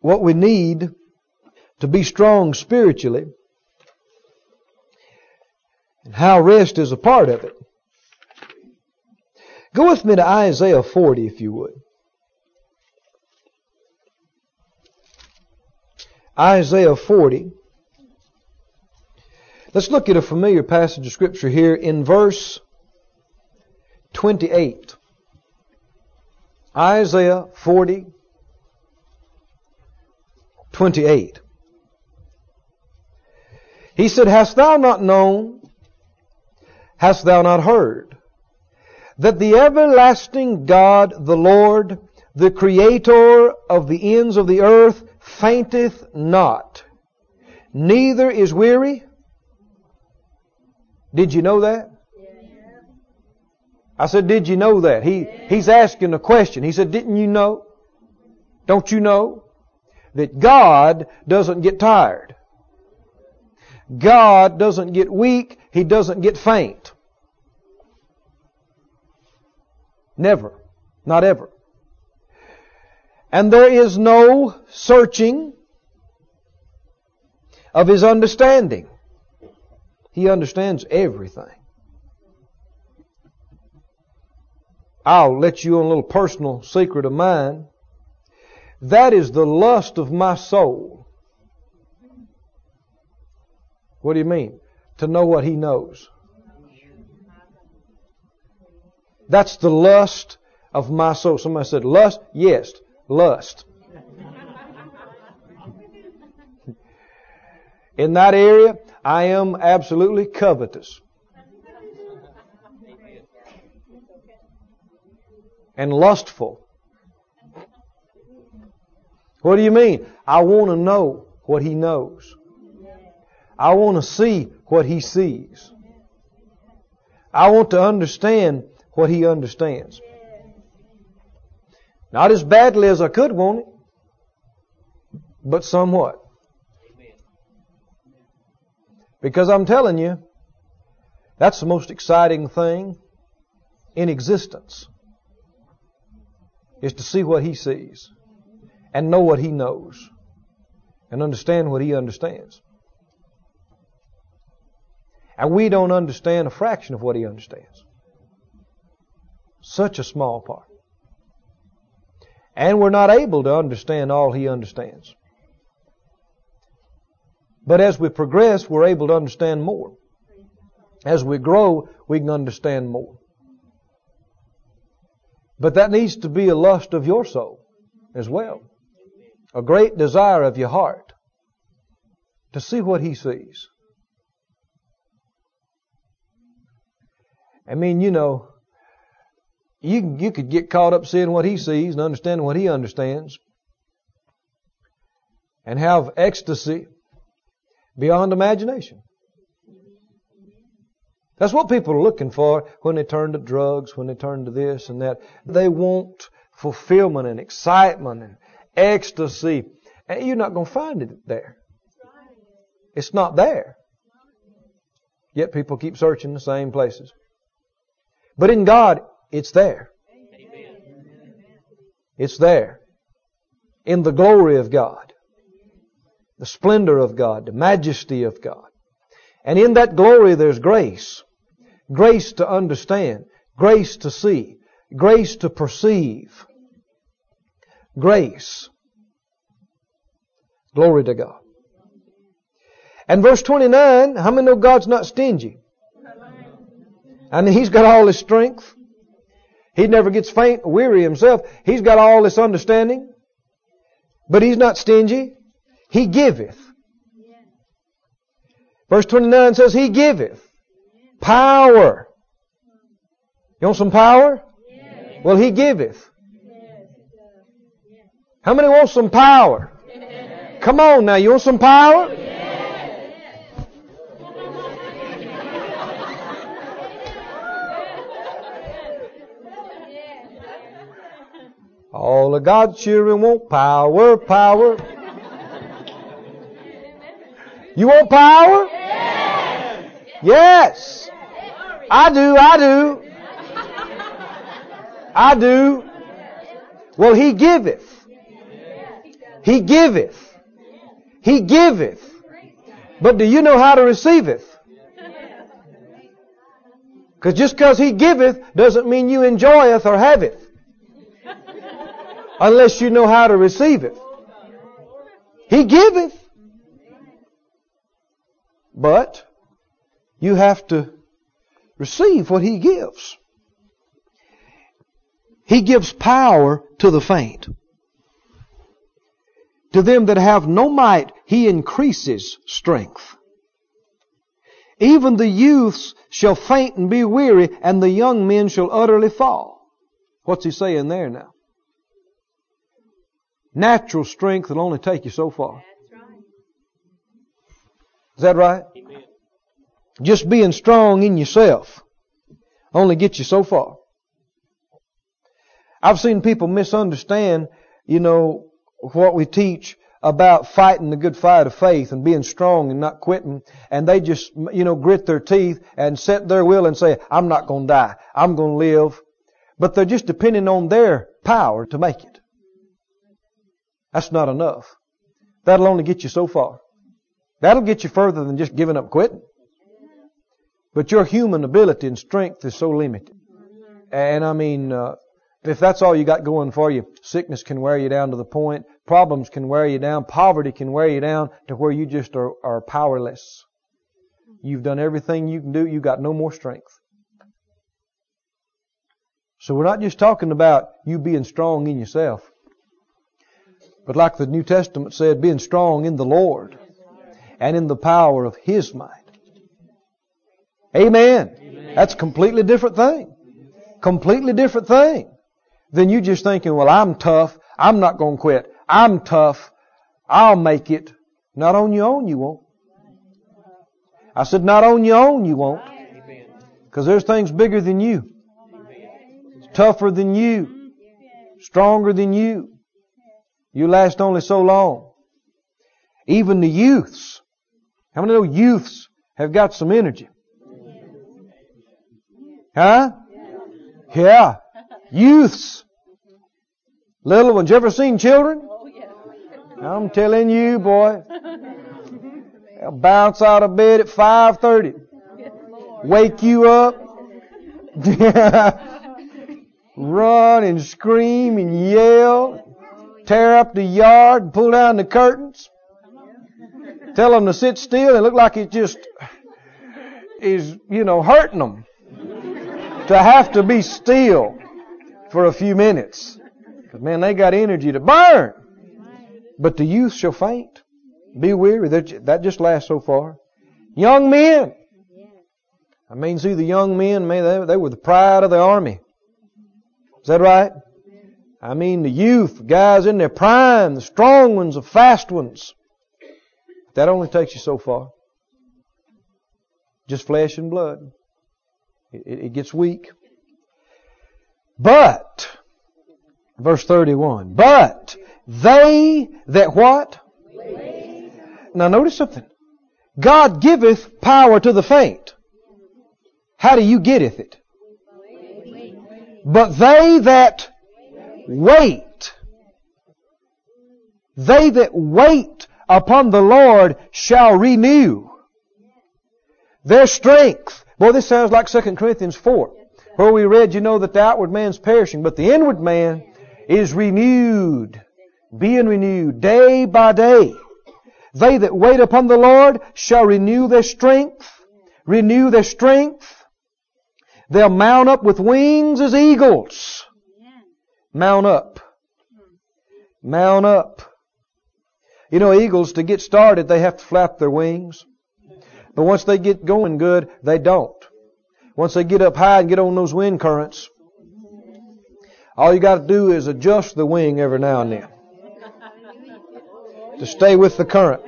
what 0.00 0.22
we 0.22 0.34
need 0.34 0.90
to 1.80 1.88
be 1.88 2.02
strong 2.02 2.54
spiritually 2.54 3.26
and 6.04 6.14
how 6.14 6.40
rest 6.40 6.78
is 6.78 6.92
a 6.92 6.96
part 6.96 7.28
of 7.28 7.44
it. 7.44 7.54
Go 9.74 9.90
with 9.90 10.04
me 10.04 10.16
to 10.16 10.26
Isaiah 10.26 10.82
40 10.82 11.26
if 11.26 11.40
you 11.40 11.52
would. 11.52 11.74
Isaiah 16.38 16.94
40. 16.94 17.50
Let's 19.74 19.90
look 19.90 20.08
at 20.08 20.16
a 20.16 20.22
familiar 20.22 20.62
passage 20.62 21.06
of 21.06 21.12
Scripture 21.12 21.48
here 21.48 21.74
in 21.74 22.04
verse 22.04 22.60
28. 24.12 24.94
Isaiah 26.76 27.46
40, 27.54 28.06
28. 30.72 31.40
He 33.96 34.08
said, 34.08 34.28
Hast 34.28 34.54
thou 34.54 34.76
not 34.76 35.02
known, 35.02 35.60
hast 36.96 37.24
thou 37.24 37.42
not 37.42 37.64
heard, 37.64 38.16
that 39.18 39.40
the 39.40 39.56
everlasting 39.56 40.66
God, 40.66 41.26
the 41.26 41.36
Lord, 41.36 41.98
the 42.36 42.52
Creator 42.52 43.52
of 43.68 43.88
the 43.88 44.16
ends 44.16 44.36
of 44.36 44.46
the 44.46 44.60
earth, 44.60 45.02
fainteth 45.28 46.14
not, 46.14 46.84
neither 47.72 48.30
is 48.30 48.52
weary? 48.52 49.04
Did 51.14 51.32
you 51.32 51.42
know 51.42 51.60
that? 51.60 51.90
I 53.98 54.06
said, 54.06 54.28
did 54.28 54.46
you 54.46 54.56
know 54.56 54.82
that? 54.82 55.02
He, 55.02 55.26
he's 55.48 55.68
asking 55.68 56.14
a 56.14 56.18
question. 56.18 56.62
He 56.62 56.72
said, 56.72 56.92
didn't 56.92 57.16
you 57.16 57.26
know? 57.26 57.66
Don't 58.66 58.90
you 58.92 59.00
know? 59.00 59.44
That 60.14 60.38
God 60.38 61.06
doesn't 61.26 61.62
get 61.62 61.80
tired. 61.80 62.36
God 63.96 64.58
doesn't 64.58 64.92
get 64.92 65.12
weak. 65.12 65.58
He 65.72 65.82
doesn't 65.82 66.20
get 66.20 66.38
faint. 66.38 66.92
Never. 70.16 70.52
Not 71.04 71.24
ever. 71.24 71.50
And 73.30 73.52
there 73.52 73.70
is 73.70 73.98
no 73.98 74.54
searching 74.70 75.52
of 77.74 77.88
His 77.88 78.02
understanding. 78.02 78.88
He 80.12 80.28
understands 80.28 80.84
everything. 80.90 81.54
I'll 85.04 85.38
let 85.38 85.64
you 85.64 85.78
on 85.78 85.84
a 85.84 85.88
little 85.88 86.02
personal 86.02 86.62
secret 86.62 87.04
of 87.04 87.12
mine. 87.12 87.66
That 88.82 89.12
is 89.12 89.30
the 89.30 89.46
lust 89.46 89.98
of 89.98 90.12
my 90.12 90.34
soul. 90.34 91.06
What 94.00 94.14
do 94.14 94.18
you 94.20 94.24
mean? 94.24 94.60
To 94.98 95.06
know 95.06 95.26
what 95.26 95.44
He 95.44 95.56
knows. 95.56 96.08
That's 99.28 99.56
the 99.58 99.70
lust 99.70 100.38
of 100.72 100.90
my 100.90 101.12
soul. 101.12 101.38
Somebody 101.38 101.68
said, 101.68 101.84
lust? 101.84 102.20
Yes, 102.32 102.72
lust. 103.08 103.64
In 107.96 108.12
that 108.12 108.34
area, 108.34 108.78
I 109.04 109.24
am 109.24 109.56
absolutely 109.56 110.26
covetous. 110.26 111.00
And 115.76 115.92
lustful. 115.92 116.66
What 119.42 119.56
do 119.56 119.62
you 119.62 119.70
mean? 119.70 120.06
I 120.26 120.42
want 120.42 120.70
to 120.70 120.76
know 120.76 121.26
what 121.44 121.62
he 121.62 121.74
knows. 121.74 122.36
I 123.58 123.74
want 123.74 123.96
to 123.96 124.02
see 124.02 124.52
what 124.66 124.86
he 124.86 125.00
sees. 125.00 125.72
I 127.32 127.50
want 127.50 127.70
to 127.70 127.82
understand 127.82 128.64
what 128.92 129.10
he 129.10 129.26
understands. 129.26 130.00
Not 132.12 132.30
as 132.30 132.42
badly 132.42 132.88
as 132.88 133.00
I 133.00 133.08
could 133.08 133.32
want 133.32 133.60
it, 133.60 133.66
but 135.44 135.64
somewhat. 135.64 136.16
Because 139.20 139.48
I'm 139.48 139.66
telling 139.66 139.98
you, 139.98 140.22
that's 141.38 141.60
the 141.60 141.66
most 141.66 141.90
exciting 141.90 142.48
thing 142.48 142.96
in 143.94 144.08
existence. 144.08 144.86
Is 146.80 146.92
to 146.94 147.02
see 147.02 147.24
what 147.24 147.42
he 147.42 147.54
sees 147.54 148.10
and 148.94 149.10
know 149.10 149.20
what 149.20 149.40
he 149.40 149.48
knows 149.48 150.08
and 151.10 151.22
understand 151.22 151.70
what 151.70 151.82
he 151.82 151.94
understands. 151.94 152.62
And 155.36 155.50
we 155.50 155.68
don't 155.68 155.92
understand 155.92 156.46
a 156.46 156.50
fraction 156.50 156.94
of 156.94 157.02
what 157.02 157.16
he 157.16 157.26
understands. 157.26 157.84
Such 159.60 159.98
a 159.98 160.04
small 160.04 160.40
part. 160.40 160.66
And 162.58 162.80
we're 162.80 162.90
not 162.90 163.08
able 163.08 163.44
to 163.44 163.54
understand 163.54 164.10
all 164.10 164.32
he 164.32 164.48
understands. 164.48 165.14
But 167.64 167.80
as 167.80 168.00
we 168.00 168.08
progress, 168.08 168.68
we're 168.68 168.86
able 168.86 169.06
to 169.06 169.14
understand 169.14 169.62
more. 169.62 169.92
As 171.04 171.22
we 171.22 171.38
grow, 171.38 171.88
we 172.08 172.18
can 172.18 172.30
understand 172.30 172.90
more. 172.90 173.20
But 175.60 175.74
that 175.74 175.92
needs 175.92 176.16
to 176.16 176.28
be 176.28 176.48
a 176.48 176.56
lust 176.56 176.94
of 176.94 177.06
your 177.06 177.24
soul 177.24 177.60
as 178.12 178.28
well. 178.28 178.60
A 179.54 179.62
great 179.62 179.96
desire 179.96 180.42
of 180.42 180.58
your 180.58 180.68
heart 180.68 181.12
to 182.54 182.60
see 182.60 182.80
what 182.80 183.00
He 183.00 183.14
sees. 183.14 183.68
I 187.68 187.76
mean, 187.76 188.00
you 188.00 188.10
know, 188.10 188.48
you, 189.80 190.16
you 190.18 190.32
could 190.32 190.48
get 190.48 190.70
caught 190.70 190.92
up 190.92 191.06
seeing 191.06 191.30
what 191.30 191.44
He 191.44 191.56
sees 191.56 191.94
and 191.94 192.00
understanding 192.00 192.44
what 192.44 192.56
He 192.56 192.68
understands 192.68 193.38
and 195.64 195.78
have 195.78 196.10
ecstasy 196.16 196.86
beyond 197.98 198.32
imagination. 198.32 199.02
That's 201.38 201.52
what 201.52 201.68
people 201.68 201.94
are 201.94 202.02
looking 202.02 202.30
for 202.30 202.68
when 202.82 202.96
they 202.96 203.04
turn 203.04 203.32
to 203.32 203.38
drugs, 203.38 203.96
when 203.96 204.08
they 204.08 204.14
turn 204.14 204.46
to 204.46 204.50
this 204.50 204.88
and 204.88 205.02
that. 205.02 205.18
They 205.46 205.68
want 205.68 206.28
fulfillment 206.56 207.28
and 207.28 207.38
excitement 207.38 208.22
and 208.22 208.36
ecstasy. 208.76 209.64
And 210.08 210.26
you're 210.26 210.36
not 210.36 210.54
going 210.54 210.66
to 210.66 210.72
find 210.72 211.02
it 211.02 211.10
there. 211.26 211.56
It's 212.96 213.14
not 213.14 213.36
there. 213.36 213.76
Yet 215.34 215.52
people 215.52 215.76
keep 215.76 215.96
searching 215.96 216.34
the 216.34 216.40
same 216.40 216.72
places. 216.72 217.12
But 218.36 218.50
in 218.50 218.64
God, 218.64 219.02
it's 219.30 219.50
there. 219.52 219.90
It's 222.16 222.38
there. 222.38 222.80
In 223.84 224.02
the 224.02 224.12
glory 224.12 224.56
of 224.56 224.70
God. 224.70 225.12
The 226.38 226.46
splendor 226.46 226.98
of 226.98 227.16
God. 227.16 227.46
The 227.46 227.52
majesty 227.52 228.24
of 228.24 228.40
God. 228.42 228.66
And 229.44 229.58
in 229.58 229.74
that 229.74 229.96
glory 229.96 230.34
there's 230.34 230.58
grace. 230.58 231.22
Grace 231.92 232.32
to 232.34 232.48
understand. 232.48 233.24
Grace 233.56 233.96
to 233.98 234.10
see. 234.10 234.56
Grace 234.94 235.36
to 235.36 235.50
perceive. 235.50 236.46
Grace. 237.98 238.68
Glory 240.74 241.04
to 241.04 241.14
God. 241.14 241.40
And 243.08 243.22
verse 243.22 243.42
29, 243.42 244.16
how 244.16 244.30
many 244.30 244.46
know 244.46 244.56
God's 244.56 244.86
not 244.86 245.06
stingy? 245.06 245.58
I 247.32 247.42
mean, 247.42 247.54
He's 247.54 247.70
got 247.70 247.84
all 247.84 248.06
His 248.06 248.18
strength. 248.18 248.74
He 249.78 249.86
never 249.86 250.10
gets 250.10 250.28
faint 250.28 250.62
or 250.64 250.72
weary 250.72 251.04
himself. 251.04 251.42
He's 251.64 251.82
got 251.82 251.98
all 251.98 252.24
this 252.24 252.36
understanding. 252.36 253.12
But 254.28 254.42
He's 254.42 254.56
not 254.56 254.76
stingy. 254.76 255.36
He 255.88 256.08
giveth. 256.08 256.58
Verse 258.90 259.06
29 259.06 259.54
says, 259.54 259.72
He 259.72 259.90
giveth. 259.90 260.44
Power. 261.20 262.08
You 263.60 263.68
want 263.68 263.76
some 263.76 263.92
power? 263.92 264.42
Well, 265.22 265.36
He 265.36 265.52
giveth. 265.52 266.10
How 268.42 268.54
many 268.54 268.68
want 268.68 268.90
some 268.90 269.10
power? 269.10 269.70
Come 270.60 270.80
on 270.80 271.04
now, 271.04 271.14
you 271.14 271.30
want 271.30 271.42
some 271.42 271.60
power? 271.60 272.12
All 281.98 282.32
of 282.36 282.44
God's 282.44 282.78
children 282.78 283.20
want 283.22 283.48
power, 283.48 284.16
power. 284.16 284.76
You 287.74 287.88
want 287.88 288.08
power? 288.08 288.68
Yes. 290.22 291.10
I 291.90 292.12
do, 292.14 292.36
I 292.36 292.56
do. 292.56 293.02
I 295.12 295.34
do. 295.34 295.90
Well, 296.96 297.14
He 297.14 297.32
giveth. 297.32 298.06
He 299.42 299.60
giveth. 299.62 300.38
He 301.20 301.40
giveth. 301.40 302.14
But 303.00 303.18
do 303.18 303.24
you 303.24 303.42
know 303.42 303.58
how 303.58 303.74
to 303.74 303.82
receiveth? 303.82 304.56
Because 307.16 307.34
just 307.34 307.56
because 307.56 307.76
He 307.76 307.90
giveth 307.90 308.40
doesn't 308.54 308.88
mean 308.88 309.08
you 309.08 309.24
enjoyeth 309.24 309.84
or 309.84 309.98
have 309.98 310.22
it. 310.22 310.47
Unless 312.40 312.80
you 312.80 312.90
know 312.90 313.06
how 313.06 313.28
to 313.28 313.36
receive 313.36 313.84
it. 313.84 313.96
He 315.48 315.64
giveth. 315.64 316.14
But 318.74 319.24
you 320.20 320.34
have 320.36 320.66
to 320.68 320.92
receive 321.78 322.30
what 322.30 322.42
He 322.42 322.58
gives. 322.58 323.16
He 325.44 325.62
gives 325.62 325.92
power 325.92 326.62
to 326.78 326.90
the 326.90 327.00
faint. 327.00 327.48
To 329.72 329.82
them 329.82 330.06
that 330.06 330.16
have 330.16 330.46
no 330.46 330.68
might, 330.68 331.12
He 331.24 331.48
increases 331.48 332.38
strength. 332.46 333.16
Even 334.78 335.16
the 335.16 335.26
youths 335.26 335.94
shall 336.08 336.36
faint 336.36 336.76
and 336.76 336.88
be 336.88 337.04
weary, 337.04 337.48
and 337.62 337.82
the 337.82 337.90
young 337.90 338.28
men 338.28 338.48
shall 338.48 338.70
utterly 338.70 339.10
fall. 339.10 339.66
What's 340.22 340.44
He 340.44 340.52
saying 340.52 340.88
there 340.88 341.10
now? 341.10 341.32
Natural 343.54 344.04
strength 344.04 344.50
will 344.50 344.60
only 344.60 344.78
take 344.78 345.04
you 345.04 345.10
so 345.10 345.30
far. 345.30 345.62
Is 348.16 348.22
that 348.22 348.36
right? 348.36 348.64
Amen. 348.76 349.02
Just 350.02 350.28
being 350.28 350.52
strong 350.52 351.02
in 351.02 351.16
yourself 351.16 351.82
only 352.74 352.96
gets 352.96 353.18
you 353.18 353.24
so 353.24 353.42
far. 353.42 353.76
I've 355.82 356.00
seen 356.00 356.20
people 356.20 356.48
misunderstand, 356.48 357.48
you 357.86 358.00
know, 358.00 358.50
what 358.80 359.14
we 359.14 359.24
teach 359.24 359.76
about 360.02 360.48
fighting 360.48 360.90
the 360.90 360.96
good 360.96 361.16
fight 361.16 361.46
of 361.46 361.54
faith 361.54 361.92
and 361.92 362.04
being 362.04 362.22
strong 362.22 362.70
and 362.70 362.80
not 362.80 363.00
quitting. 363.00 363.42
And 363.70 363.86
they 363.86 364.00
just, 364.00 364.32
you 364.52 364.64
know, 364.64 364.74
grit 364.74 365.06
their 365.06 365.20
teeth 365.20 365.60
and 365.76 365.98
set 365.98 366.28
their 366.28 366.44
will 366.44 366.66
and 366.66 366.76
say, 366.76 366.98
I'm 367.10 367.28
not 367.28 367.46
going 367.46 367.64
to 367.66 367.72
die. 367.72 367.96
I'm 368.14 368.36
going 368.36 368.52
to 368.52 368.56
live. 368.56 369.00
But 369.58 369.74
they're 369.74 369.84
just 369.84 370.06
depending 370.06 370.46
on 370.48 370.68
their 370.68 371.08
power 371.24 371.66
to 371.66 371.78
make 371.78 372.04
it. 372.04 372.17
That's 373.92 374.12
not 374.12 374.28
enough. 374.28 374.76
That'll 375.44 375.66
only 375.66 375.84
get 375.84 376.02
you 376.02 376.08
so 376.08 376.26
far. 376.26 376.60
That'll 377.40 377.62
get 377.62 377.84
you 377.84 377.90
further 377.90 378.24
than 378.24 378.36
just 378.36 378.54
giving 378.54 378.76
up 378.76 378.90
quitting. 378.90 379.22
But 380.74 380.92
your 380.92 381.04
human 381.04 381.44
ability 381.44 381.86
and 381.86 381.98
strength 381.98 382.44
is 382.44 382.54
so 382.54 382.70
limited. 382.70 383.16
And 383.90 384.24
I 384.24 384.32
mean, 384.32 384.72
uh, 384.72 384.96
if 385.44 385.58
that's 385.58 385.82
all 385.82 385.96
you 385.96 386.04
got 386.04 386.24
going 386.24 386.50
for 386.50 386.70
you, 386.70 386.86
sickness 387.02 387.42
can 387.42 387.60
wear 387.60 387.78
you 387.78 387.88
down 387.88 388.10
to 388.10 388.16
the 388.16 388.24
point, 388.24 388.66
problems 388.86 389.30
can 389.30 389.48
wear 389.48 389.66
you 389.66 389.78
down, 389.78 390.04
poverty 390.04 390.52
can 390.52 390.72
wear 390.72 390.88
you 390.88 391.00
down 391.00 391.30
to 391.48 391.56
where 391.56 391.70
you 391.70 391.86
just 391.86 392.14
are, 392.16 392.32
are 392.44 392.60
powerless. 392.60 393.44
You've 394.42 394.62
done 394.62 394.78
everything 394.78 395.28
you 395.28 395.40
can 395.40 395.52
do, 395.52 395.66
you've 395.66 395.82
got 395.82 396.02
no 396.02 396.12
more 396.12 396.32
strength. 396.32 396.78
So 399.40 399.54
we're 399.54 399.64
not 399.64 399.80
just 399.80 399.98
talking 399.98 400.32
about 400.32 400.68
you 400.84 400.98
being 400.98 401.24
strong 401.24 401.68
in 401.68 401.78
yourself, 401.78 402.28
but 403.88 403.96
like 403.96 404.18
the 404.18 404.26
New 404.26 404.42
Testament 404.42 404.92
said, 404.92 405.22
being 405.22 405.38
strong 405.38 405.86
in 405.86 405.96
the 405.96 406.04
Lord 406.04 406.58
and 407.40 407.56
in 407.56 407.68
the 407.68 407.74
power 407.74 408.26
of 408.26 408.36
His 408.36 408.74
might. 408.74 408.90
Amen. 410.76 411.34
Amen. 411.40 411.74
That's 411.74 411.94
a 411.94 411.96
completely 411.96 412.42
different 412.42 412.76
thing. 412.76 413.16
Completely 413.80 414.34
different 414.34 414.68
thing 414.68 415.10
than 415.72 415.88
you 415.88 416.02
just 416.02 416.22
thinking, 416.22 416.54
well, 416.54 416.68
I'm 416.68 416.96
tough. 416.96 417.38
I'm 417.58 417.80
not 417.80 417.96
going 417.96 418.18
to 418.18 418.20
quit. 418.20 418.54
I'm 418.68 419.00
tough. 419.00 419.50
I'll 420.06 420.36
make 420.36 420.70
it. 420.70 420.92
Not 421.34 421.54
on 421.54 421.72
your 421.72 421.86
own, 421.86 422.08
you 422.08 422.18
won't. 422.18 422.42
I 424.14 424.24
said, 424.24 424.44
not 424.44 424.64
on 424.64 424.84
your 424.84 424.98
own, 424.98 425.24
you 425.24 425.36
won't. 425.36 425.62
Because 426.66 426.84
there's 426.84 427.04
things 427.04 427.32
bigger 427.32 427.62
than 427.62 427.80
you, 427.80 428.10
tougher 429.54 429.90
than 429.90 430.14
you, 430.14 430.72
stronger 431.40 431.94
than 431.94 432.12
you. 432.12 432.57
You 433.58 433.66
last 433.66 434.00
only 434.00 434.20
so 434.20 434.42
long. 434.42 434.92
Even 436.06 436.40
the 436.40 436.48
youths 436.48 437.20
how 437.98 438.02
many 438.02 438.14
know 438.14 438.22
youths 438.22 438.88
have 439.16 439.32
got 439.32 439.54
some 439.54 439.72
energy? 439.72 440.08
Huh? 442.54 442.92
Yeah. 443.92 444.36
Youths. 444.92 445.64
Little 447.02 447.34
ones. 447.34 447.50
You 447.50 447.56
ever 447.56 447.72
seen 447.72 447.98
children? 447.98 448.48
I'm 449.60 449.90
telling 449.90 450.30
you, 450.30 450.60
boy. 450.60 451.02
They'll 452.60 452.70
bounce 452.70 453.20
out 453.20 453.42
of 453.42 453.56
bed 453.56 453.80
at 453.80 453.88
5.30. 453.88 454.80
Wake 455.82 456.22
you 456.22 456.48
up. 456.48 456.76
Run 459.76 460.44
and 460.44 460.62
scream 460.62 461.38
and 461.38 461.68
yell. 461.68 462.47
Tear 463.08 463.38
up 463.38 463.54
the 463.54 463.62
yard 463.62 464.22
and 464.24 464.34
pull 464.34 464.50
down 464.50 464.76
the 464.76 464.84
curtains. 464.84 465.48
Tell 466.94 467.10
them 467.12 467.24
to 467.24 467.32
sit 467.32 467.56
still 467.56 467.94
and 467.94 468.04
look 468.04 468.12
like 468.12 468.36
it 468.36 468.50
just 468.50 468.76
is, 470.20 470.58
you 470.68 470.84
know, 470.84 471.00
hurting 471.02 471.38
them 471.38 471.64
to 472.86 472.98
have 472.98 473.32
to 473.32 473.42
be 473.42 473.62
still 473.62 474.36
for 475.10 475.24
a 475.24 475.32
few 475.32 475.56
minutes. 475.56 476.18
Because 476.62 476.82
man, 476.82 477.00
they 477.00 477.14
got 477.14 477.32
energy 477.32 477.72
to 477.72 477.80
burn. 477.80 478.34
But 479.38 479.56
the 479.56 479.64
youth 479.64 479.94
shall 479.94 480.12
faint, 480.12 480.62
be 481.18 481.32
weary. 481.32 481.70
That 481.70 482.20
just 482.22 482.40
lasts 482.40 482.68
so 482.68 482.78
far. 482.78 483.16
Young 483.74 484.10
men. 484.10 484.52
I 485.88 485.94
mean, 485.94 486.18
see 486.18 486.34
the 486.34 486.44
young 486.44 486.76
men, 486.76 487.08
man, 487.08 487.24
they, 487.24 487.46
they 487.46 487.56
were 487.56 487.70
the 487.70 487.78
pride 487.78 488.22
of 488.22 488.28
the 488.28 488.38
army. 488.38 488.80
Is 490.02 490.08
that 490.08 490.20
right? 490.20 490.52
I 491.40 491.54
mean 491.54 491.82
the 491.82 491.90
youth, 491.90 492.46
guys 492.46 492.86
in 492.86 492.98
their 492.98 493.08
prime, 493.08 493.74
the 493.74 493.80
strong 493.80 494.34
ones, 494.34 494.56
the 494.56 494.62
fast 494.62 495.10
ones. 495.10 495.54
That 496.74 496.88
only 496.88 497.08
takes 497.08 497.34
you 497.34 497.40
so 497.40 497.58
far. 497.58 497.90
Just 499.88 500.06
flesh 500.06 500.36
and 500.38 500.50
blood. 500.50 500.78
It, 501.92 502.24
it 502.24 502.32
gets 502.32 502.52
weak. 502.52 502.88
But, 504.58 505.28
verse 506.38 506.64
31, 506.64 507.34
but 507.34 507.96
they 508.26 509.08
that 509.28 509.54
what? 509.54 510.00
Now 511.54 511.68
notice 511.68 511.96
something. 511.96 512.26
God 512.98 513.40
giveth 513.40 514.00
power 514.00 514.40
to 514.40 514.52
the 514.52 514.62
faint. 514.62 515.14
How 516.36 516.56
do 516.56 516.62
you 516.62 516.80
getteth 516.80 517.20
it? 517.20 517.36
But 519.24 519.50
they 519.50 519.98
that 520.00 520.50
wait, 521.28 522.12
they 524.16 524.50
that 524.50 524.70
wait 524.74 525.46
upon 525.68 526.10
the 526.10 526.22
Lord 526.22 526.76
shall 526.90 527.36
renew 527.38 528.08
their 529.64 529.86
strength. 529.86 530.64
Boy, 530.78 530.92
this 530.92 531.06
sounds 531.06 531.30
like 531.30 531.48
2 531.48 531.60
Corinthians 531.76 532.16
4, 532.16 532.52
where 532.96 533.12
we 533.12 533.24
read, 533.24 533.54
you 533.54 533.60
know, 533.60 533.78
that 533.78 533.92
the 533.92 534.00
outward 534.00 534.32
man's 534.32 534.58
perishing, 534.58 535.02
but 535.02 535.16
the 535.16 535.32
inward 535.32 535.60
man 535.60 536.04
is 536.48 536.72
renewed, 536.72 537.80
being 538.36 538.66
renewed 538.66 539.20
day 539.20 539.66
by 539.66 539.92
day. 539.92 540.34
They 541.14 541.38
that 541.38 541.54
wait 541.54 541.80
upon 541.80 542.06
the 542.06 542.16
Lord 542.16 542.60
shall 542.74 543.04
renew 543.04 543.48
their 543.48 543.62
strength, 543.62 544.30
renew 544.86 545.30
their 545.30 545.42
strength. 545.42 546.24
They'll 547.30 547.50
mount 547.50 547.88
up 547.88 548.02
with 548.02 548.18
wings 548.18 548.80
as 548.80 548.94
eagles. 548.94 549.84
Mount 550.92 551.26
up. 551.26 551.60
Hmm. 552.14 553.10
Mount 553.10 553.46
up. 553.46 553.82
You 555.10 555.18
know, 555.18 555.32
eagles, 555.32 555.74
to 555.74 555.82
get 555.82 556.00
started, 556.00 556.48
they 556.48 556.60
have 556.60 556.76
to 556.78 556.84
flap 556.84 557.18
their 557.18 557.30
wings. 557.30 557.86
But 558.74 558.84
once 558.84 559.04
they 559.04 559.18
get 559.18 559.44
going 559.44 559.78
good, 559.78 560.08
they 560.22 560.38
don't. 560.38 560.76
Once 561.56 561.74
they 561.74 561.84
get 561.84 562.02
up 562.02 562.16
high 562.16 562.40
and 562.40 562.48
get 562.48 562.58
on 562.58 562.74
those 562.74 562.94
wind 562.94 563.20
currents, 563.20 563.68
all 565.36 565.54
you 565.54 565.60
got 565.60 565.76
to 565.76 565.86
do 565.86 566.12
is 566.12 566.26
adjust 566.26 566.74
the 566.74 566.86
wing 566.86 567.20
every 567.20 567.38
now 567.38 567.62
and 567.62 567.72
then 567.72 567.88
to 569.98 570.06
stay 570.06 570.36
with 570.36 570.56
the 570.56 570.64
current. 570.64 571.02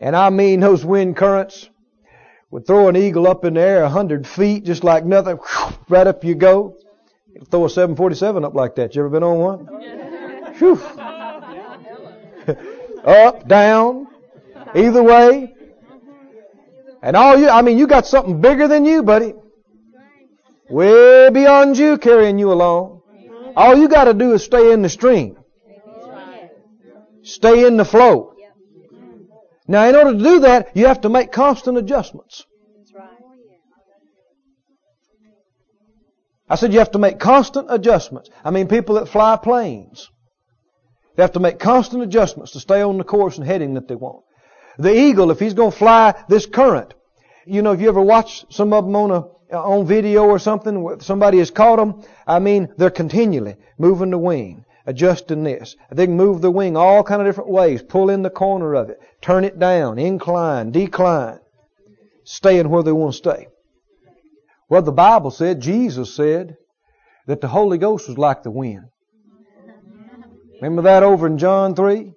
And 0.00 0.16
I 0.16 0.30
mean 0.30 0.60
those 0.60 0.84
wind 0.84 1.16
currents 1.16 1.69
would 2.50 2.66
throw 2.66 2.88
an 2.88 2.96
eagle 2.96 3.26
up 3.26 3.44
in 3.44 3.54
the 3.54 3.60
air 3.60 3.82
a 3.82 3.88
hundred 3.88 4.26
feet 4.26 4.64
just 4.64 4.84
like 4.84 5.04
nothing. 5.04 5.38
Right 5.88 6.06
up 6.06 6.24
you 6.24 6.34
go. 6.34 6.76
Throw 7.50 7.64
a 7.64 7.70
747 7.70 8.44
up 8.44 8.54
like 8.54 8.74
that. 8.76 8.94
You 8.94 9.02
ever 9.02 9.10
been 9.10 9.22
on 9.22 9.38
one? 9.38 9.58
Whew. 10.58 10.80
up, 13.04 13.46
down, 13.46 14.08
either 14.74 15.02
way. 15.02 15.54
And 17.02 17.16
all 17.16 17.38
you, 17.38 17.48
I 17.48 17.62
mean, 17.62 17.78
you 17.78 17.86
got 17.86 18.06
something 18.06 18.40
bigger 18.40 18.68
than 18.68 18.84
you, 18.84 19.02
buddy. 19.02 19.34
Way 20.68 21.30
beyond 21.30 21.78
you 21.78 21.98
carrying 21.98 22.38
you 22.38 22.52
along. 22.52 23.02
All 23.56 23.76
you 23.76 23.88
got 23.88 24.04
to 24.04 24.14
do 24.14 24.34
is 24.34 24.44
stay 24.44 24.72
in 24.72 24.82
the 24.82 24.88
stream. 24.88 25.36
Stay 27.22 27.66
in 27.66 27.76
the 27.76 27.84
flow. 27.84 28.29
Now, 29.70 29.88
in 29.88 29.94
order 29.94 30.14
to 30.14 30.18
do 30.18 30.40
that, 30.40 30.76
you 30.76 30.86
have 30.86 31.02
to 31.02 31.08
make 31.08 31.30
constant 31.30 31.78
adjustments. 31.78 32.44
I 36.48 36.56
said 36.56 36.72
you 36.72 36.80
have 36.80 36.90
to 36.90 36.98
make 36.98 37.20
constant 37.20 37.68
adjustments. 37.70 38.30
I 38.44 38.50
mean, 38.50 38.66
people 38.66 38.96
that 38.96 39.06
fly 39.06 39.36
planes, 39.36 40.10
they 41.14 41.22
have 41.22 41.34
to 41.34 41.38
make 41.38 41.60
constant 41.60 42.02
adjustments 42.02 42.50
to 42.52 42.58
stay 42.58 42.82
on 42.82 42.98
the 42.98 43.04
course 43.04 43.38
and 43.38 43.46
heading 43.46 43.74
that 43.74 43.86
they 43.86 43.94
want. 43.94 44.24
The 44.76 44.92
eagle, 44.92 45.30
if 45.30 45.38
he's 45.38 45.54
going 45.54 45.70
to 45.70 45.78
fly 45.78 46.20
this 46.28 46.46
current, 46.46 46.92
you 47.46 47.62
know, 47.62 47.70
if 47.70 47.80
you 47.80 47.88
ever 47.88 48.02
watch 48.02 48.44
some 48.50 48.72
of 48.72 48.84
them 48.84 48.96
on 48.96 49.12
a 49.12 49.56
on 49.56 49.86
video 49.86 50.24
or 50.24 50.40
something, 50.40 50.98
somebody 50.98 51.38
has 51.38 51.52
caught 51.52 51.76
them. 51.76 52.02
I 52.26 52.40
mean, 52.40 52.74
they're 52.76 52.90
continually 52.90 53.54
moving 53.78 54.10
the 54.10 54.18
wing, 54.18 54.64
adjusting 54.90 55.44
this. 55.44 55.76
They 55.92 56.06
can 56.06 56.16
move 56.16 56.42
the 56.42 56.50
wing 56.50 56.76
all 56.76 57.04
kind 57.04 57.22
of 57.22 57.28
different 57.28 57.50
ways. 57.50 57.82
Pull 57.82 58.10
in 58.10 58.22
the 58.22 58.30
corner 58.30 58.74
of 58.74 58.90
it, 58.90 58.98
turn 59.22 59.44
it 59.44 59.58
down, 59.58 59.98
incline, 59.98 60.72
decline, 60.72 61.38
staying 62.24 62.68
where 62.68 62.82
they 62.82 62.92
want 62.92 63.12
to 63.12 63.18
stay. 63.18 63.46
Well, 64.68 64.82
the 64.82 64.92
Bible 64.92 65.30
said, 65.30 65.60
Jesus 65.60 66.14
said, 66.14 66.56
that 67.26 67.40
the 67.40 67.48
Holy 67.48 67.78
Ghost 67.78 68.08
was 68.08 68.18
like 68.18 68.42
the 68.42 68.50
wind. 68.50 68.86
Remember 70.60 70.82
that 70.82 71.02
over 71.02 71.26
in 71.26 71.38
John 71.38 71.74
3? 71.74 72.12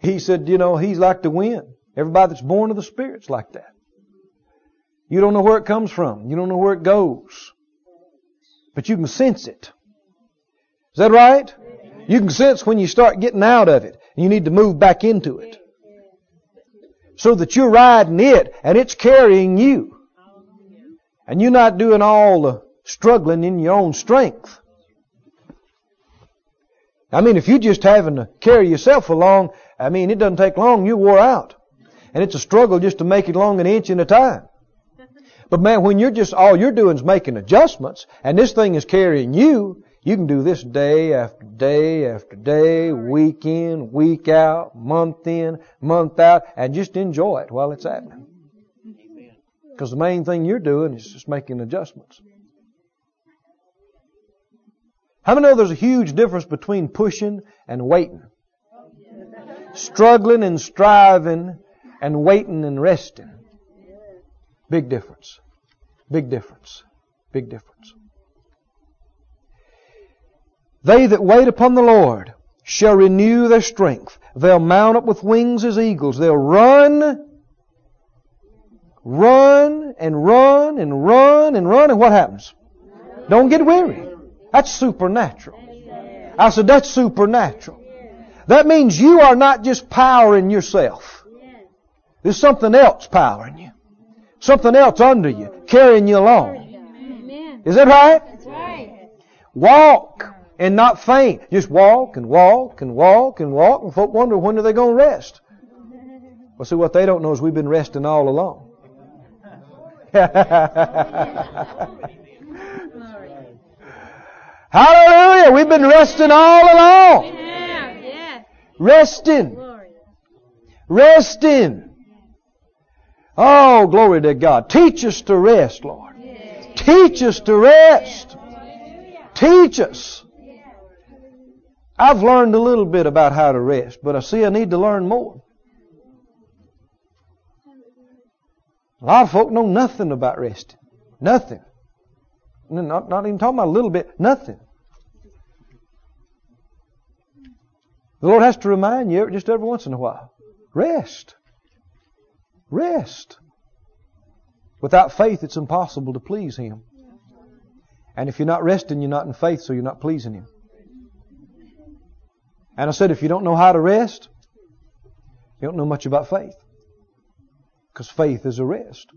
He 0.00 0.18
said, 0.18 0.48
you 0.48 0.58
know, 0.58 0.76
He's 0.76 0.98
like 0.98 1.22
the 1.22 1.30
wind. 1.30 1.62
Everybody 1.96 2.30
that's 2.30 2.42
born 2.42 2.70
of 2.70 2.76
the 2.76 2.82
Spirit's 2.82 3.30
like 3.30 3.52
that. 3.52 3.72
You 5.08 5.20
don't 5.20 5.34
know 5.34 5.42
where 5.42 5.58
it 5.58 5.66
comes 5.66 5.92
from. 5.92 6.28
You 6.28 6.36
don't 6.36 6.48
know 6.48 6.56
where 6.56 6.72
it 6.72 6.82
goes. 6.82 7.52
But 8.74 8.88
you 8.88 8.96
can 8.96 9.06
sense 9.06 9.46
it. 9.46 9.70
Is 10.94 10.98
that 10.98 11.10
right? 11.10 11.54
You 12.06 12.18
can 12.18 12.30
sense 12.30 12.66
when 12.66 12.78
you 12.78 12.86
start 12.86 13.20
getting 13.20 13.42
out 13.42 13.68
of 13.68 13.84
it. 13.84 13.98
And 14.16 14.22
you 14.22 14.28
need 14.28 14.44
to 14.44 14.50
move 14.50 14.78
back 14.78 15.04
into 15.04 15.38
it. 15.38 15.58
So 17.16 17.34
that 17.36 17.56
you're 17.56 17.70
riding 17.70 18.20
it 18.20 18.54
and 18.62 18.76
it's 18.76 18.94
carrying 18.94 19.56
you. 19.56 19.96
And 21.26 21.40
you're 21.40 21.50
not 21.50 21.78
doing 21.78 22.02
all 22.02 22.42
the 22.42 22.62
struggling 22.84 23.44
in 23.44 23.58
your 23.58 23.74
own 23.74 23.94
strength. 23.94 24.58
I 27.10 27.20
mean, 27.20 27.36
if 27.36 27.46
you're 27.48 27.58
just 27.58 27.82
having 27.82 28.16
to 28.16 28.28
carry 28.40 28.68
yourself 28.68 29.08
along, 29.08 29.50
I 29.78 29.90
mean, 29.90 30.10
it 30.10 30.18
doesn't 30.18 30.36
take 30.36 30.56
long, 30.56 30.86
you're 30.86 30.96
wore 30.96 31.18
out. 31.18 31.54
And 32.14 32.22
it's 32.22 32.34
a 32.34 32.38
struggle 32.38 32.80
just 32.80 32.98
to 32.98 33.04
make 33.04 33.28
it 33.28 33.36
along 33.36 33.60
an 33.60 33.66
inch 33.66 33.88
at 33.90 34.00
a 34.00 34.04
time. 34.04 34.48
But 35.48 35.60
man, 35.60 35.82
when 35.82 35.98
you're 35.98 36.10
just, 36.10 36.32
all 36.32 36.56
you're 36.56 36.72
doing 36.72 36.96
is 36.96 37.02
making 37.02 37.36
adjustments, 37.36 38.06
and 38.24 38.38
this 38.38 38.52
thing 38.52 38.74
is 38.74 38.86
carrying 38.86 39.34
you, 39.34 39.84
you 40.04 40.16
can 40.16 40.26
do 40.26 40.42
this 40.42 40.64
day 40.64 41.14
after 41.14 41.44
day 41.44 42.06
after 42.06 42.34
day, 42.34 42.92
week 42.92 43.46
in, 43.46 43.92
week 43.92 44.26
out, 44.28 44.74
month 44.74 45.26
in, 45.26 45.58
month 45.80 46.18
out, 46.18 46.42
and 46.56 46.74
just 46.74 46.96
enjoy 46.96 47.38
it 47.38 47.52
while 47.52 47.70
it's 47.70 47.84
happening. 47.84 48.26
Because 49.70 49.90
the 49.90 49.96
main 49.96 50.24
thing 50.24 50.44
you're 50.44 50.58
doing 50.58 50.94
is 50.94 51.06
just 51.06 51.28
making 51.28 51.60
adjustments. 51.60 52.20
How 55.22 55.34
many 55.34 55.46
know 55.46 55.54
there's 55.54 55.70
a 55.70 55.76
huge 55.76 56.14
difference 56.14 56.44
between 56.44 56.88
pushing 56.88 57.42
and 57.68 57.86
waiting? 57.86 58.24
Struggling 59.72 60.42
and 60.42 60.60
striving 60.60 61.58
and 62.00 62.24
waiting 62.24 62.64
and 62.64 62.82
resting. 62.82 63.30
Big 64.68 64.88
difference. 64.88 65.38
Big 66.10 66.28
difference. 66.28 66.82
Big 67.30 67.48
difference. 67.48 67.94
They 70.84 71.06
that 71.06 71.22
wait 71.22 71.48
upon 71.48 71.74
the 71.74 71.82
Lord 71.82 72.34
shall 72.64 72.94
renew 72.94 73.48
their 73.48 73.60
strength. 73.60 74.18
They'll 74.34 74.58
mount 74.58 74.96
up 74.96 75.04
with 75.04 75.22
wings 75.22 75.64
as 75.64 75.78
eagles. 75.78 76.18
They'll 76.18 76.36
run, 76.36 77.28
run, 79.04 79.94
and 79.98 80.24
run, 80.24 80.78
and 80.78 81.04
run, 81.04 81.54
and 81.54 81.68
run, 81.68 81.90
and 81.90 82.00
what 82.00 82.12
happens? 82.12 82.52
Don't 83.28 83.48
get 83.48 83.64
weary. 83.64 84.08
That's 84.52 84.70
supernatural. 84.72 85.58
I 86.38 86.50
said, 86.50 86.66
that's 86.66 86.90
supernatural. 86.90 87.80
That 88.48 88.66
means 88.66 89.00
you 89.00 89.20
are 89.20 89.36
not 89.36 89.62
just 89.62 89.88
powering 89.88 90.50
yourself. 90.50 91.24
There's 92.22 92.38
something 92.38 92.74
else 92.74 93.06
powering 93.06 93.58
you. 93.58 93.70
Something 94.40 94.74
else 94.74 95.00
under 95.00 95.28
you, 95.28 95.62
carrying 95.66 96.08
you 96.08 96.18
along. 96.18 96.56
Is 97.64 97.76
that 97.76 97.86
right? 97.86 98.22
Right. 98.44 99.10
Walk 99.54 100.34
and 100.62 100.76
not 100.76 101.02
faint. 101.02 101.42
Just 101.50 101.68
walk 101.68 102.16
and 102.16 102.26
walk 102.28 102.82
and 102.82 102.94
walk 102.94 103.40
and 103.40 103.50
walk, 103.52 103.82
and 103.82 103.92
folk 103.92 104.14
wonder 104.14 104.38
when 104.38 104.56
are 104.58 104.62
they 104.62 104.72
going 104.72 104.96
to 104.96 105.04
rest. 105.04 105.40
Well, 106.56 106.64
see, 106.64 106.76
what 106.76 106.92
they 106.92 107.04
don't 107.04 107.20
know 107.20 107.32
is 107.32 107.40
we've 107.40 107.52
been 107.52 107.68
resting 107.68 108.06
all 108.06 108.28
along. 108.28 108.70
Hallelujah! 114.70 115.50
We've 115.50 115.68
been 115.68 115.82
resting 115.82 116.30
all 116.30 116.62
along. 116.62 117.36
Resting. 118.78 119.58
Resting. 120.88 121.90
Oh, 123.36 123.88
glory 123.88 124.20
to 124.22 124.34
God. 124.34 124.70
Teach 124.70 125.04
us 125.04 125.22
to 125.22 125.36
rest, 125.36 125.84
Lord. 125.84 126.14
Teach 126.76 127.20
us 127.22 127.40
to 127.40 127.56
rest. 127.56 128.36
Teach 129.34 129.80
us. 129.80 130.22
I've 132.02 132.20
learned 132.20 132.52
a 132.56 132.58
little 132.58 132.84
bit 132.84 133.06
about 133.06 133.32
how 133.32 133.52
to 133.52 133.60
rest, 133.60 134.00
but 134.02 134.16
I 134.16 134.20
see 134.20 134.44
I 134.44 134.48
need 134.48 134.70
to 134.70 134.76
learn 134.76 135.06
more. 135.06 135.40
A 139.00 139.04
lot 139.04 139.22
of 139.22 139.30
folk 139.30 139.52
know 139.52 139.68
nothing 139.68 140.10
about 140.10 140.40
resting. 140.40 140.80
Nothing. 141.20 141.60
Not, 142.68 143.08
not 143.08 143.24
even 143.24 143.38
talking 143.38 143.56
about 143.56 143.68
a 143.68 143.70
little 143.70 143.90
bit. 143.90 144.18
Nothing. 144.18 144.58
The 148.20 148.26
Lord 148.26 148.42
has 148.42 148.56
to 148.58 148.68
remind 148.68 149.12
you 149.12 149.30
just 149.30 149.48
every 149.48 149.64
once 149.64 149.86
in 149.86 149.92
a 149.92 149.98
while. 149.98 150.32
Rest. 150.74 151.36
Rest. 152.68 153.38
Without 154.80 155.12
faith, 155.12 155.44
it's 155.44 155.56
impossible 155.56 156.14
to 156.14 156.20
please 156.20 156.56
Him. 156.56 156.82
And 158.16 158.28
if 158.28 158.40
you're 158.40 158.46
not 158.46 158.64
resting, 158.64 159.00
you're 159.00 159.08
not 159.08 159.26
in 159.26 159.34
faith, 159.34 159.60
so 159.60 159.72
you're 159.72 159.84
not 159.84 160.00
pleasing 160.00 160.34
Him. 160.34 160.46
And 162.76 162.88
I 162.88 162.92
said, 162.92 163.10
if 163.10 163.22
you 163.22 163.28
don't 163.28 163.44
know 163.44 163.56
how 163.56 163.72
to 163.72 163.80
rest, 163.80 164.28
you 165.60 165.68
don't 165.68 165.76
know 165.76 165.86
much 165.86 166.06
about 166.06 166.30
faith. 166.30 166.56
Because 167.92 168.08
faith 168.08 168.46
is 168.46 168.58
a 168.58 168.64
rest. 168.64 169.10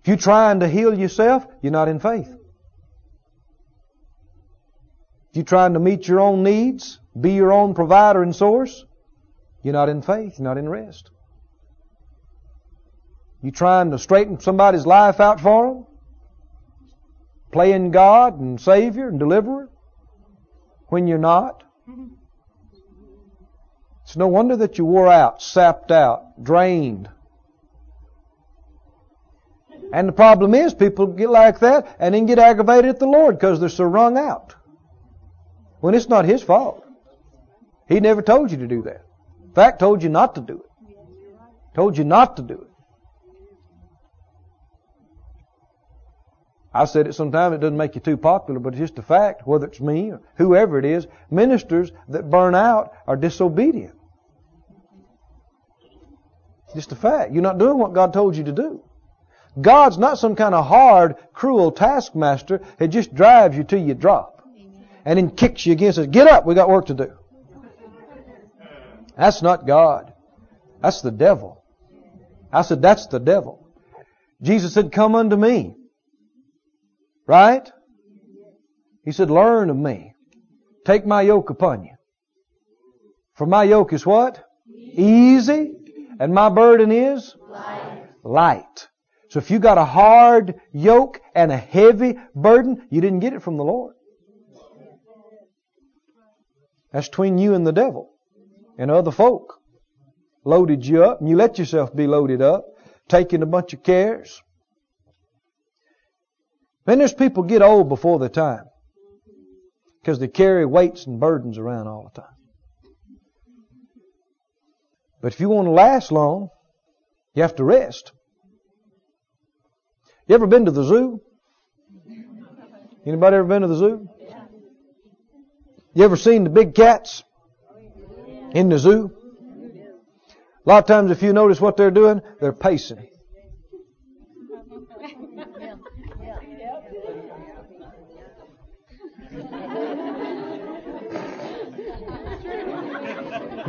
If 0.00 0.08
you're 0.08 0.16
trying 0.16 0.60
to 0.60 0.68
heal 0.68 0.98
yourself, 0.98 1.46
you're 1.60 1.72
not 1.72 1.88
in 1.88 2.00
faith. 2.00 2.28
If 5.30 5.36
you're 5.36 5.44
trying 5.44 5.74
to 5.74 5.80
meet 5.80 6.08
your 6.08 6.20
own 6.20 6.42
needs, 6.42 6.98
be 7.18 7.32
your 7.32 7.52
own 7.52 7.74
provider 7.74 8.22
and 8.22 8.34
source, 8.34 8.84
you're 9.62 9.74
not 9.74 9.88
in 9.88 10.02
faith, 10.02 10.38
you're 10.38 10.44
not 10.44 10.58
in 10.58 10.68
rest. 10.68 11.10
You're 13.42 13.52
trying 13.52 13.90
to 13.90 13.98
straighten 13.98 14.40
somebody's 14.40 14.86
life 14.86 15.20
out 15.20 15.40
for 15.40 15.66
them? 15.66 15.86
Playing 17.52 17.90
God 17.90 18.40
and 18.40 18.60
Savior 18.60 19.08
and 19.08 19.18
Deliverer 19.18 19.68
when 20.92 21.06
you're 21.06 21.16
not? 21.16 21.64
It's 24.02 24.14
no 24.14 24.28
wonder 24.28 24.56
that 24.56 24.76
you 24.76 24.84
wore 24.84 25.08
out, 25.08 25.40
sapped 25.40 25.90
out, 25.90 26.44
drained. 26.44 27.08
And 29.90 30.06
the 30.06 30.12
problem 30.12 30.54
is 30.54 30.74
people 30.74 31.06
get 31.06 31.30
like 31.30 31.60
that 31.60 31.96
and 31.98 32.14
then 32.14 32.26
get 32.26 32.38
aggravated 32.38 32.90
at 32.90 32.98
the 32.98 33.06
Lord 33.06 33.38
because 33.38 33.58
they're 33.58 33.70
so 33.70 33.84
wrung 33.84 34.18
out. 34.18 34.54
When 35.80 35.94
it's 35.94 36.10
not 36.10 36.26
His 36.26 36.42
fault. 36.42 36.84
He 37.88 37.98
never 37.98 38.20
told 38.20 38.50
you 38.50 38.58
to 38.58 38.66
do 38.66 38.82
that. 38.82 39.02
In 39.44 39.52
fact, 39.54 39.78
told 39.78 40.02
you 40.02 40.10
not 40.10 40.34
to 40.34 40.42
do 40.42 40.62
it. 40.62 40.94
Told 41.74 41.96
you 41.96 42.04
not 42.04 42.36
to 42.36 42.42
do 42.42 42.54
it. 42.54 42.71
I 46.74 46.86
said 46.86 47.06
it 47.06 47.14
sometimes, 47.14 47.54
it 47.54 47.60
doesn't 47.60 47.76
make 47.76 47.94
you 47.94 48.00
too 48.00 48.16
popular, 48.16 48.58
but 48.58 48.72
it's 48.72 48.80
just 48.80 48.98
a 48.98 49.02
fact, 49.02 49.46
whether 49.46 49.66
it's 49.66 49.80
me 49.80 50.10
or 50.10 50.22
whoever 50.36 50.78
it 50.78 50.84
is, 50.84 51.06
ministers 51.30 51.92
that 52.08 52.30
burn 52.30 52.54
out 52.54 52.92
are 53.06 53.16
disobedient. 53.16 53.94
Just 56.74 56.92
a 56.92 56.96
fact. 56.96 57.32
You're 57.32 57.42
not 57.42 57.58
doing 57.58 57.76
what 57.76 57.92
God 57.92 58.14
told 58.14 58.36
you 58.36 58.44
to 58.44 58.52
do. 58.52 58.82
God's 59.60 59.98
not 59.98 60.18
some 60.18 60.34
kind 60.34 60.54
of 60.54 60.66
hard, 60.66 61.16
cruel 61.34 61.72
taskmaster 61.72 62.62
that 62.78 62.88
just 62.88 63.14
drives 63.14 63.54
you 63.54 63.64
till 63.64 63.80
you 63.80 63.92
drop. 63.92 64.42
And 65.04 65.18
then 65.18 65.30
kicks 65.30 65.66
you 65.66 65.72
again 65.72 65.88
and 65.88 65.94
says, 65.94 66.06
get 66.06 66.26
up, 66.26 66.46
we 66.46 66.54
got 66.54 66.70
work 66.70 66.86
to 66.86 66.94
do. 66.94 67.12
That's 69.16 69.42
not 69.42 69.66
God. 69.66 70.14
That's 70.80 71.02
the 71.02 71.10
devil. 71.10 71.62
I 72.50 72.62
said, 72.62 72.80
that's 72.80 73.08
the 73.08 73.18
devil. 73.18 73.68
Jesus 74.40 74.72
said, 74.72 74.90
come 74.90 75.14
unto 75.14 75.36
me. 75.36 75.76
Right? 77.26 77.70
He 79.04 79.12
said, 79.12 79.30
learn 79.30 79.70
of 79.70 79.76
me. 79.76 80.14
Take 80.84 81.06
my 81.06 81.22
yoke 81.22 81.50
upon 81.50 81.84
you. 81.84 81.94
For 83.34 83.46
my 83.46 83.64
yoke 83.64 83.92
is 83.92 84.04
what? 84.04 84.44
Easy. 84.68 85.74
And 86.20 86.34
my 86.34 86.48
burden 86.48 86.92
is? 86.92 87.34
Light. 87.48 88.08
Light. 88.22 88.88
So 89.30 89.38
if 89.38 89.50
you 89.50 89.58
got 89.58 89.78
a 89.78 89.84
hard 89.84 90.60
yoke 90.72 91.20
and 91.34 91.50
a 91.50 91.56
heavy 91.56 92.18
burden, 92.34 92.86
you 92.90 93.00
didn't 93.00 93.20
get 93.20 93.32
it 93.32 93.42
from 93.42 93.56
the 93.56 93.64
Lord. 93.64 93.94
That's 96.92 97.08
between 97.08 97.38
you 97.38 97.54
and 97.54 97.66
the 97.66 97.72
devil 97.72 98.10
and 98.78 98.90
other 98.90 99.10
folk. 99.10 99.54
Loaded 100.44 100.84
you 100.84 101.04
up 101.04 101.20
and 101.20 101.30
you 101.30 101.36
let 101.36 101.58
yourself 101.58 101.94
be 101.96 102.06
loaded 102.06 102.42
up, 102.42 102.66
taking 103.08 103.42
a 103.42 103.46
bunch 103.46 103.72
of 103.72 103.82
cares. 103.82 104.42
Then 106.84 106.98
there's 106.98 107.14
people 107.14 107.44
get 107.44 107.62
old 107.62 107.88
before 107.88 108.18
their 108.18 108.28
time 108.28 108.64
because 110.00 110.18
they 110.18 110.28
carry 110.28 110.66
weights 110.66 111.06
and 111.06 111.20
burdens 111.20 111.58
around 111.58 111.86
all 111.86 112.10
the 112.12 112.20
time. 112.20 112.30
But 115.20 115.32
if 115.32 115.40
you 115.40 115.48
want 115.48 115.66
to 115.66 115.70
last 115.70 116.10
long, 116.10 116.48
you 117.34 117.42
have 117.42 117.54
to 117.56 117.64
rest. 117.64 118.10
You 120.26 120.34
ever 120.34 120.46
been 120.46 120.64
to 120.64 120.72
the 120.72 120.82
zoo? 120.82 121.20
Anybody 123.06 123.36
ever 123.36 123.46
been 123.46 123.62
to 123.62 123.68
the 123.68 123.76
zoo? 123.76 124.08
You 125.94 126.04
ever 126.04 126.16
seen 126.16 126.44
the 126.44 126.50
big 126.50 126.74
cats 126.74 127.22
in 128.52 128.68
the 128.68 128.78
zoo? 128.78 129.10
A 130.64 130.68
lot 130.68 130.78
of 130.78 130.86
times 130.86 131.10
if 131.10 131.22
you 131.22 131.32
notice 131.32 131.60
what 131.60 131.76
they're 131.76 131.90
doing, 131.90 132.22
they're 132.40 132.52
pacing. 132.52 133.08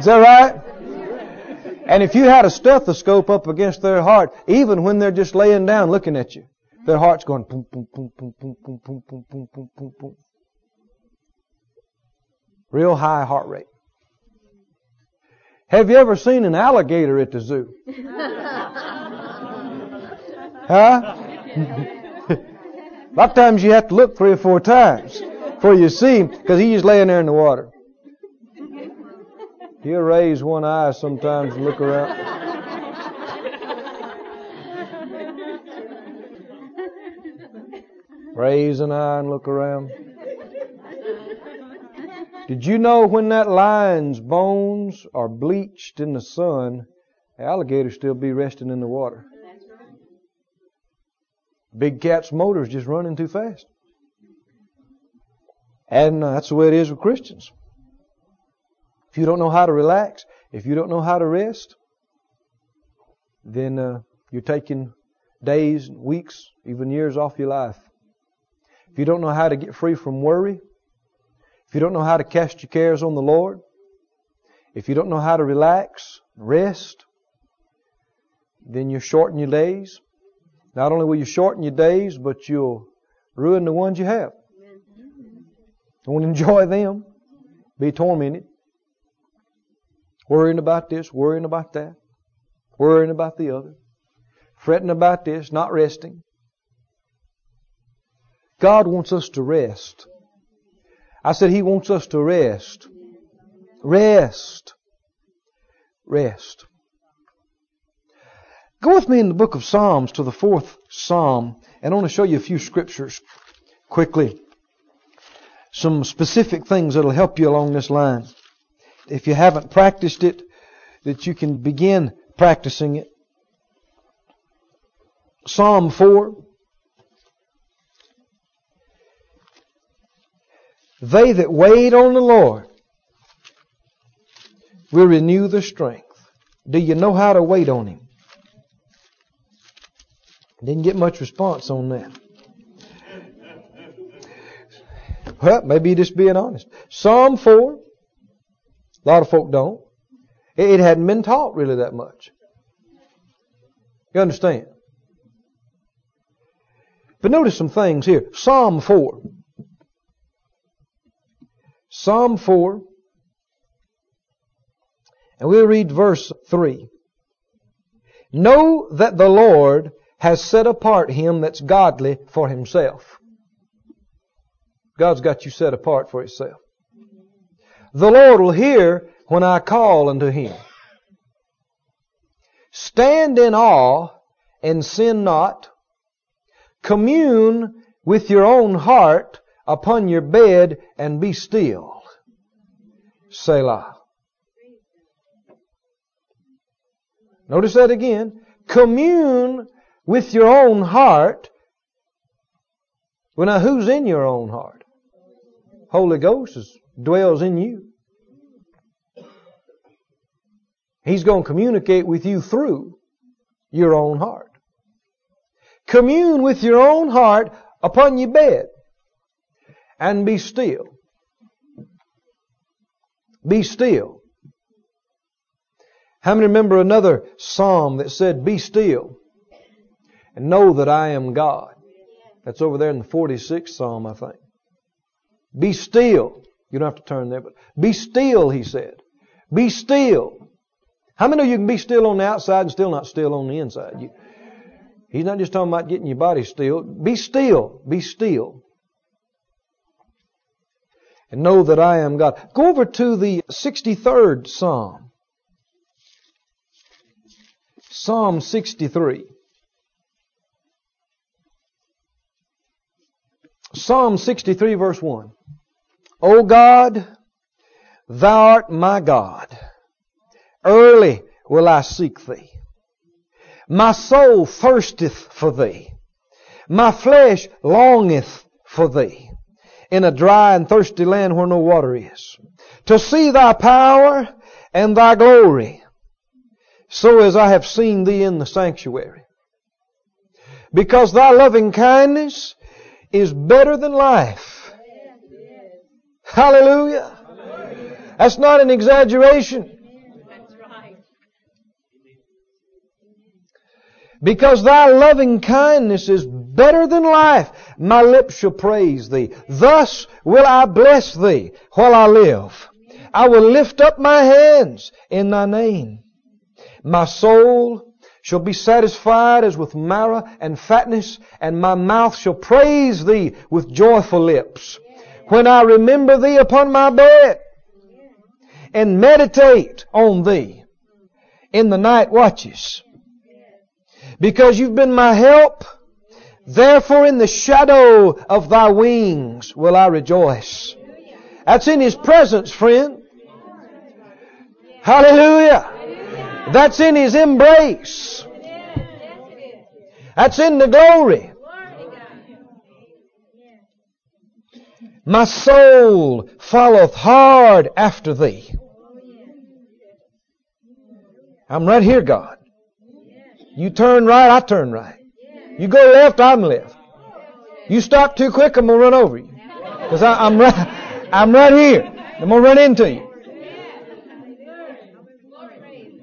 Is 0.04 0.08
that 0.08 0.18
right? 0.18 0.62
And 1.86 2.04
if 2.04 2.14
you 2.14 2.26
had 2.26 2.44
a 2.44 2.50
stethoscope 2.50 3.30
up 3.30 3.48
against 3.48 3.82
their 3.82 4.02
heart, 4.02 4.34
even 4.48 4.84
when 4.84 5.00
they're 5.00 5.12
just 5.12 5.34
laying 5.34 5.66
down 5.66 5.90
looking 5.90 6.18
at 6.18 6.36
you, 6.36 6.44
their 6.86 6.98
heart's 6.98 7.24
going 7.24 7.44
boom, 7.44 7.66
boom, 7.72 7.88
boom, 7.94 8.12
boom, 8.18 8.34
boom, 8.38 8.58
boom, 8.62 8.82
boom, 8.86 9.04
boom, 9.10 9.26
boom, 9.32 9.48
boom, 9.54 9.70
boom, 9.78 9.94
boom. 9.98 10.18
Real 12.70 12.98
high 12.98 13.24
heart 13.24 13.48
rate. 13.48 13.68
Have 15.68 15.90
you 15.90 15.96
ever 15.96 16.18
seen 16.18 16.44
an 16.44 16.54
alligator 16.54 17.18
at 17.20 17.32
the 17.32 17.40
zoo? 17.40 17.74
huh? 20.68 21.16
a 22.28 22.38
lot 23.14 23.30
of 23.30 23.36
times 23.36 23.64
you 23.64 23.72
have 23.72 23.88
to 23.88 23.96
look 23.96 24.18
three 24.18 24.34
or 24.34 24.38
four 24.38 24.60
times 24.60 25.22
before 25.56 25.76
you 25.76 25.88
see 25.88 26.18
him 26.18 26.28
because 26.28 26.60
he's 26.60 26.74
just 26.74 26.84
laying 26.84 27.08
there 27.08 27.22
in 27.22 27.26
the 27.26 27.32
water. 27.32 27.73
He'll 29.84 30.00
raise 30.00 30.42
one 30.42 30.64
eye 30.64 30.92
sometimes 30.92 31.54
and 31.56 31.66
look 31.66 31.82
around. 31.82 32.44
raise 38.36 38.80
an 38.80 38.92
eye 38.92 39.20
and 39.20 39.30
look 39.30 39.48
around. 39.48 39.92
Did 42.48 42.66
you 42.66 42.78
know 42.78 43.06
when 43.08 43.30
that 43.30 43.50
lion's 43.50 44.20
bones 44.20 45.06
are 45.14 45.30
bleached 45.30 46.00
in 46.00 46.14
the 46.14 46.22
sun, 46.22 46.86
the 47.38 47.44
alligator 47.44 47.92
still 47.92 48.14
be 48.14 48.32
resting 48.32 48.70
in 48.70 48.80
the 48.80 48.88
water? 48.88 49.26
Big 51.78 52.00
cat's 52.00 52.32
motor's 52.32 52.70
just 52.70 52.88
running 52.88 53.16
too 53.16 53.28
fast. 53.28 53.66
And 55.90 56.24
that's 56.24 56.50
the 56.50 56.56
way 56.56 56.68
it 56.68 56.74
is 56.74 56.90
with 56.90 57.00
Christians. 57.00 57.52
If 59.14 59.20
you 59.20 59.28
don't 59.28 59.38
know 59.38 59.52
how 59.52 59.68
to 59.68 59.72
relax, 59.72 60.26
if 60.52 60.66
you 60.66 60.74
don't 60.74 60.90
know 60.90 61.00
how 61.00 61.20
to 61.20 61.26
rest, 61.28 61.76
then 63.46 63.78
uh, 63.78 64.00
you're 64.32 64.42
taking 64.42 64.92
days, 65.44 65.88
weeks, 65.92 66.50
even 66.66 66.90
years 66.90 67.16
off 67.16 67.38
your 67.38 67.50
life. 67.50 67.78
If 68.92 68.98
you 68.98 69.06
don't 69.06 69.22
know 69.22 69.30
how 69.30 69.50
to 69.50 69.56
get 69.56 69.76
free 69.76 69.94
from 69.94 70.24
worry, 70.24 70.60
if 71.68 71.76
you 71.76 71.80
don't 71.80 71.94
know 71.94 72.02
how 72.02 72.18
to 72.18 72.24
cast 72.24 72.64
your 72.64 72.70
cares 72.70 73.04
on 73.04 73.14
the 73.14 73.22
Lord, 73.22 73.60
if 74.74 74.90
you 74.90 74.96
don't 74.96 75.10
know 75.10 75.20
how 75.20 75.38
to 75.38 75.44
relax, 75.44 76.20
rest, 76.36 77.06
then 78.66 78.90
you 78.90 79.00
shorten 79.00 79.38
your 79.38 79.52
days. 79.52 80.02
Not 80.74 80.92
only 80.92 81.06
will 81.06 81.20
you 81.20 81.26
shorten 81.26 81.62
your 81.62 81.76
days, 81.76 82.18
but 82.18 82.50
you'll 82.50 82.88
ruin 83.36 83.64
the 83.64 83.74
ones 83.74 84.00
you 84.00 84.06
have. 84.06 84.32
Don't 86.04 86.24
enjoy 86.24 86.66
them. 86.66 87.06
Be 87.80 87.92
tormented. 87.92 88.46
Worrying 90.30 90.60
about 90.60 90.90
this, 90.90 91.14
worrying 91.14 91.46
about 91.46 91.74
that, 91.74 91.96
worrying 92.80 93.12
about 93.12 93.38
the 93.38 93.52
other, 93.52 93.76
fretting 94.58 94.90
about 94.90 95.26
this, 95.26 95.52
not 95.52 95.72
resting. 95.72 96.24
God 98.60 98.88
wants 98.88 99.12
us 99.12 99.30
to 99.30 99.42
rest. 99.42 100.08
I 101.24 101.34
said 101.34 101.50
He 101.50 101.62
wants 101.62 101.90
us 101.90 102.08
to 102.08 102.20
rest. 102.22 102.88
Rest. 103.84 104.74
Rest. 106.06 106.66
Go 108.82 108.96
with 108.96 109.08
me 109.08 109.20
in 109.20 109.30
the 109.30 109.34
book 109.34 109.56
of 109.56 109.64
Psalms 109.64 110.12
to 110.14 110.24
the 110.24 110.32
fourth 110.32 110.78
Psalm, 110.90 111.58
and 111.82 111.94
I 111.94 111.96
want 111.96 112.06
to 112.06 112.14
show 112.14 112.24
you 112.24 112.38
a 112.38 112.42
few 112.42 112.60
scriptures 112.60 113.22
quickly. 113.90 114.40
Some 115.72 116.04
specific 116.04 116.66
things 116.66 116.96
that'll 116.96 117.12
help 117.12 117.40
you 117.40 117.50
along 117.50 117.74
this 117.74 117.90
line. 117.90 118.28
If 119.08 119.28
you 119.28 119.34
haven't 119.34 119.72
practiced 119.72 120.24
it, 120.24 120.42
that 121.04 121.28
you 121.28 121.36
can 121.36 121.58
begin 121.58 122.14
practicing 122.38 122.96
it. 122.96 123.10
Psalm 125.46 125.90
4. 125.90 126.36
They 131.02 131.34
that 131.34 131.52
wait 131.52 131.94
on 131.94 132.14
the 132.14 132.22
Lord 132.22 132.68
will 134.92 135.08
renew 135.08 135.50
their 135.50 135.62
strength. 135.62 136.06
Do 136.70 136.80
you 136.80 136.96
know 136.96 137.14
how 137.14 137.34
to 137.34 137.44
wait 137.44 137.68
on 137.68 137.88
Him? 137.88 138.08
Didn't 140.64 140.84
get 140.84 140.96
much 140.96 141.20
response 141.20 141.70
on 141.70 141.90
that. 141.90 142.12
Well, 145.42 145.62
maybe 145.66 145.94
just 145.94 146.16
being 146.16 146.38
honest. 146.38 146.68
Psalm 146.90 147.36
4. 147.36 147.80
A 149.06 149.10
lot 149.10 149.22
of 149.22 149.30
folk 149.30 149.52
don't. 149.52 149.82
It 150.56 150.80
hadn't 150.80 151.08
been 151.08 151.24
taught 151.24 151.56
really 151.56 151.76
that 151.78 151.94
much. 151.94 152.32
You 154.14 154.22
understand? 154.22 154.68
But 157.22 157.32
notice 157.32 157.58
some 157.58 157.70
things 157.70 158.06
here. 158.06 158.26
Psalm 158.34 158.82
4. 158.82 159.22
Psalm 161.90 162.38
4. 162.38 162.82
And 165.40 165.50
we'll 165.50 165.68
read 165.68 165.92
verse 165.92 166.32
3. 166.50 166.88
Know 168.32 168.90
that 168.92 169.18
the 169.18 169.30
Lord 169.30 169.92
has 170.20 170.44
set 170.44 170.68
apart 170.68 171.12
him 171.12 171.42
that's 171.42 171.62
godly 171.62 172.18
for 172.30 172.48
himself. 172.48 173.18
God's 174.98 175.22
got 175.22 175.46
you 175.46 175.52
set 175.52 175.74
apart 175.74 176.12
for 176.12 176.22
himself. 176.22 176.63
The 177.94 178.10
Lord 178.10 178.42
will 178.42 178.52
hear 178.52 179.10
when 179.28 179.44
I 179.44 179.60
call 179.60 180.10
unto 180.10 180.28
him. 180.28 180.56
Stand 182.72 183.38
in 183.38 183.54
awe 183.54 184.10
and 184.64 184.84
sin 184.84 185.24
not. 185.24 185.70
Commune 186.82 187.84
with 188.04 188.30
your 188.30 188.46
own 188.46 188.76
heart 188.76 189.40
upon 189.68 190.08
your 190.08 190.22
bed 190.22 190.78
and 190.98 191.22
be 191.22 191.34
still. 191.34 192.02
Selah. 193.30 193.96
Notice 197.48 197.74
that 197.74 197.92
again. 197.92 198.42
Commune 198.68 199.68
with 200.06 200.34
your 200.34 200.48
own 200.48 200.82
heart. 200.82 201.50
Well, 203.36 203.48
now, 203.48 203.60
who's 203.60 203.88
in 203.88 204.06
your 204.06 204.26
own 204.26 204.50
heart? 204.50 204.84
Holy 205.90 206.18
Ghost 206.18 206.58
is, 206.58 206.78
dwells 207.02 207.42
in 207.42 207.58
you. 207.58 207.90
He's 211.04 211.24
going 211.24 211.44
to 211.44 211.48
communicate 211.48 212.06
with 212.06 212.26
you 212.26 212.42
through 212.42 212.98
your 213.72 213.94
own 213.94 214.20
heart. 214.20 214.52
Commune 215.88 216.42
with 216.44 216.64
your 216.64 216.80
own 216.80 217.10
heart 217.10 217.52
upon 217.82 218.18
your 218.18 218.32
bed 218.32 218.68
and 220.00 220.26
be 220.26 220.38
still. 220.38 220.86
Be 223.46 223.64
still. 223.64 224.22
How 226.22 226.36
many 226.36 226.48
remember 226.48 226.80
another 226.80 227.26
psalm 227.38 227.98
that 227.98 228.10
said, 228.10 228.46
Be 228.46 228.58
still 228.58 229.18
and 230.36 230.50
know 230.50 230.74
that 230.74 230.88
I 230.88 231.10
am 231.10 231.34
God? 231.34 231.76
That's 232.46 232.62
over 232.62 232.78
there 232.78 232.90
in 232.90 233.00
the 233.00 233.06
46th 233.06 233.70
psalm, 233.70 234.06
I 234.06 234.14
think. 234.14 234.36
Be 235.58 235.74
still. 235.74 236.44
You 236.74 236.80
don't 236.80 236.88
have 236.88 236.96
to 236.96 237.04
turn 237.04 237.30
there, 237.30 237.40
but 237.40 237.54
be 237.80 237.94
still, 237.94 238.50
he 238.50 238.64
said. 238.64 238.96
Be 239.54 239.70
still. 239.70 240.50
How 241.14 241.28
many 241.28 241.44
of 241.44 241.48
you 241.48 241.58
can 241.58 241.68
be 241.68 241.78
still 241.78 242.08
on 242.08 242.18
the 242.18 242.26
outside 242.26 242.62
and 242.62 242.72
still 242.72 242.90
not 242.90 243.06
still 243.06 243.36
on 243.36 243.48
the 243.48 243.60
inside? 243.60 244.02
You, 244.02 244.10
he's 245.08 245.24
not 245.24 245.38
just 245.38 245.54
talking 245.54 245.72
about 245.72 245.88
getting 245.88 246.08
your 246.08 246.16
body 246.16 246.44
still. 246.44 246.82
Be 246.82 247.16
still. 247.16 247.80
Be 247.88 248.02
still. 248.02 248.64
And 251.30 251.44
know 251.44 251.62
that 251.62 251.78
I 251.78 252.00
am 252.00 252.18
God. 252.18 252.50
Go 252.56 252.66
over 252.70 252.86
to 252.86 253.18
the 253.18 253.44
63rd 253.52 254.48
Psalm. 254.48 255.12
Psalm 257.92 258.42
63. 258.42 259.26
Psalm 263.76 264.18
63 264.18 264.74
verse 264.74 265.00
1. 265.00 265.32
O 266.24 266.42
God, 266.42 267.06
thou 268.08 268.48
art 268.48 268.72
my 268.72 269.02
God. 269.02 269.48
Early 270.64 271.22
will 271.50 271.68
I 271.68 271.82
seek 271.82 272.26
thee. 272.26 272.50
My 273.68 273.92
soul 273.92 274.46
thirsteth 274.46 275.34
for 275.34 275.52
thee. 275.52 275.90
My 276.70 276.94
flesh 276.94 277.50
longeth 277.62 278.46
for 278.66 278.88
thee 278.88 279.32
in 279.92 280.06
a 280.06 280.12
dry 280.12 280.56
and 280.56 280.68
thirsty 280.68 281.04
land 281.04 281.36
where 281.36 281.46
no 281.46 281.58
water 281.58 281.94
is. 281.94 282.38
To 282.86 282.98
see 282.98 283.32
thy 283.32 283.52
power 283.52 284.34
and 284.74 284.96
thy 284.96 285.16
glory, 285.16 285.84
so 286.88 287.20
as 287.20 287.36
I 287.36 287.50
have 287.50 287.66
seen 287.66 288.06
thee 288.06 288.24
in 288.24 288.40
the 288.40 288.46
sanctuary. 288.46 289.24
Because 290.74 291.12
thy 291.12 291.32
loving 291.32 291.74
kindness 291.74 292.56
is 293.12 293.34
better 293.34 293.76
than 293.76 293.92
life. 293.92 294.63
Hallelujah. 296.34 298.16
That's 298.18 298.40
not 298.40 298.60
an 298.60 298.72
exaggeration. 298.72 299.78
That's 300.28 300.56
right. 300.56 300.98
Because 304.24 304.64
thy 304.64 304.88
loving 304.88 305.42
kindness 305.42 306.10
is 306.10 306.26
better 306.26 306.88
than 306.88 307.04
life, 307.04 307.52
my 307.78 308.02
lips 308.02 308.36
shall 308.36 308.50
praise 308.50 309.10
thee. 309.10 309.30
Thus 309.48 310.08
will 310.24 310.46
I 310.46 310.66
bless 310.66 311.14
thee 311.14 311.52
while 311.74 311.94
I 311.94 312.08
live. 312.08 312.70
I 313.14 313.28
will 313.30 313.52
lift 313.52 313.80
up 313.80 314.00
my 314.00 314.24
hands 314.24 314.92
in 315.12 315.30
thy 315.30 315.46
name. 315.46 316.00
My 316.84 317.06
soul 317.06 317.94
shall 318.24 318.40
be 318.40 318.54
satisfied 318.54 319.44
as 319.44 319.56
with 319.56 319.76
marrow 319.76 320.24
and 320.40 320.58
fatness, 320.58 321.20
and 321.40 321.62
my 321.62 321.76
mouth 321.76 322.16
shall 322.16 322.34
praise 322.34 323.06
thee 323.06 323.36
with 323.52 323.72
joyful 323.72 324.22
lips. 324.22 324.80
When 325.28 325.48
I 325.48 325.62
remember 325.62 326.18
thee 326.18 326.38
upon 326.38 326.72
my 326.72 326.90
bed 326.90 327.40
and 328.74 329.00
meditate 329.00 329.86
on 329.94 330.24
thee 330.24 330.64
in 331.52 331.70
the 331.70 331.78
night 331.78 332.12
watches 332.12 332.84
because 334.20 334.58
you've 334.58 334.76
been 334.76 334.94
my 334.94 335.14
help. 335.14 335.66
Therefore 336.46 337.06
in 337.06 337.18
the 337.18 337.28
shadow 337.28 338.12
of 338.12 338.50
thy 338.50 338.70
wings 338.70 339.56
will 339.56 339.76
I 339.76 339.88
rejoice. 339.88 340.76
That's 341.46 341.68
in 341.68 341.80
His 341.80 341.96
presence, 341.96 342.52
friend. 342.52 343.04
Hallelujah. 344.82 346.50
That's 346.52 346.80
in 346.80 346.96
His 346.96 347.16
embrace. 347.16 348.26
That's 350.16 350.40
in 350.40 350.58
the 350.58 350.68
glory. 350.68 351.33
My 355.06 355.26
soul 355.26 356.30
followeth 356.40 356.94
hard 356.94 357.70
after 357.76 358.14
thee. 358.14 358.54
I'm 361.50 361.66
right 361.66 361.84
here, 361.84 362.02
God. 362.02 362.38
You 363.58 363.70
turn 363.70 364.06
right, 364.06 364.30
I 364.30 364.40
turn 364.40 364.72
right. 364.72 364.96
You 365.60 365.68
go 365.68 365.92
left, 365.92 366.22
I'm 366.22 366.42
left. 366.42 366.76
You 367.68 367.82
stop 367.82 368.16
too 368.16 368.32
quick, 368.32 368.56
I'm 368.56 368.68
gonna 368.68 368.80
run 368.80 368.94
over 368.94 369.18
you. 369.18 369.30
Because 369.82 370.02
I'm 370.02 370.38
right, 370.38 371.08
I'm 371.12 371.34
right 371.34 371.54
here. 371.54 371.94
I'm 372.20 372.30
gonna 372.30 372.42
run 372.42 372.58
into 372.58 372.90
you. 372.90 373.10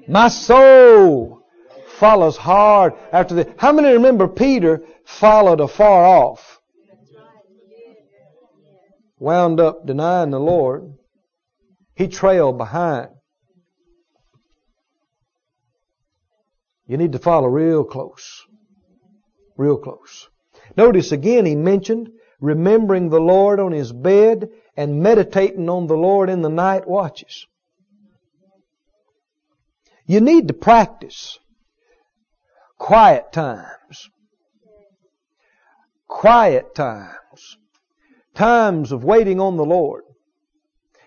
My 0.07 0.27
soul 0.27 1.41
follows 1.97 2.37
hard 2.37 2.93
after 3.11 3.33
this. 3.33 3.47
How 3.57 3.71
many 3.71 3.93
remember 3.93 4.27
Peter 4.27 4.83
followed 5.05 5.59
afar 5.59 6.05
off? 6.05 6.60
Wound 9.21 9.59
up 9.59 9.85
denying 9.85 10.31
the 10.31 10.39
Lord. 10.39 10.95
He 11.93 12.07
trailed 12.07 12.57
behind. 12.57 13.09
You 16.87 16.97
need 16.97 17.11
to 17.11 17.19
follow 17.19 17.47
real 17.47 17.83
close. 17.83 18.41
Real 19.57 19.77
close. 19.77 20.27
Notice 20.75 21.11
again 21.11 21.45
he 21.45 21.55
mentioned 21.55 22.09
remembering 22.39 23.09
the 23.09 23.19
Lord 23.19 23.59
on 23.59 23.73
his 23.73 23.93
bed 23.93 24.49
and 24.75 25.03
meditating 25.03 25.69
on 25.69 25.85
the 25.85 25.93
Lord 25.93 26.27
in 26.27 26.41
the 26.41 26.49
night 26.49 26.87
watches. 26.87 27.45
You 30.07 30.19
need 30.19 30.47
to 30.47 30.55
practice 30.55 31.37
quiet 32.79 33.31
times. 33.31 34.09
Quiet 36.07 36.73
times. 36.73 37.20
Times 38.35 38.91
of 38.91 39.03
waiting 39.03 39.39
on 39.39 39.57
the 39.57 39.65
Lord. 39.65 40.03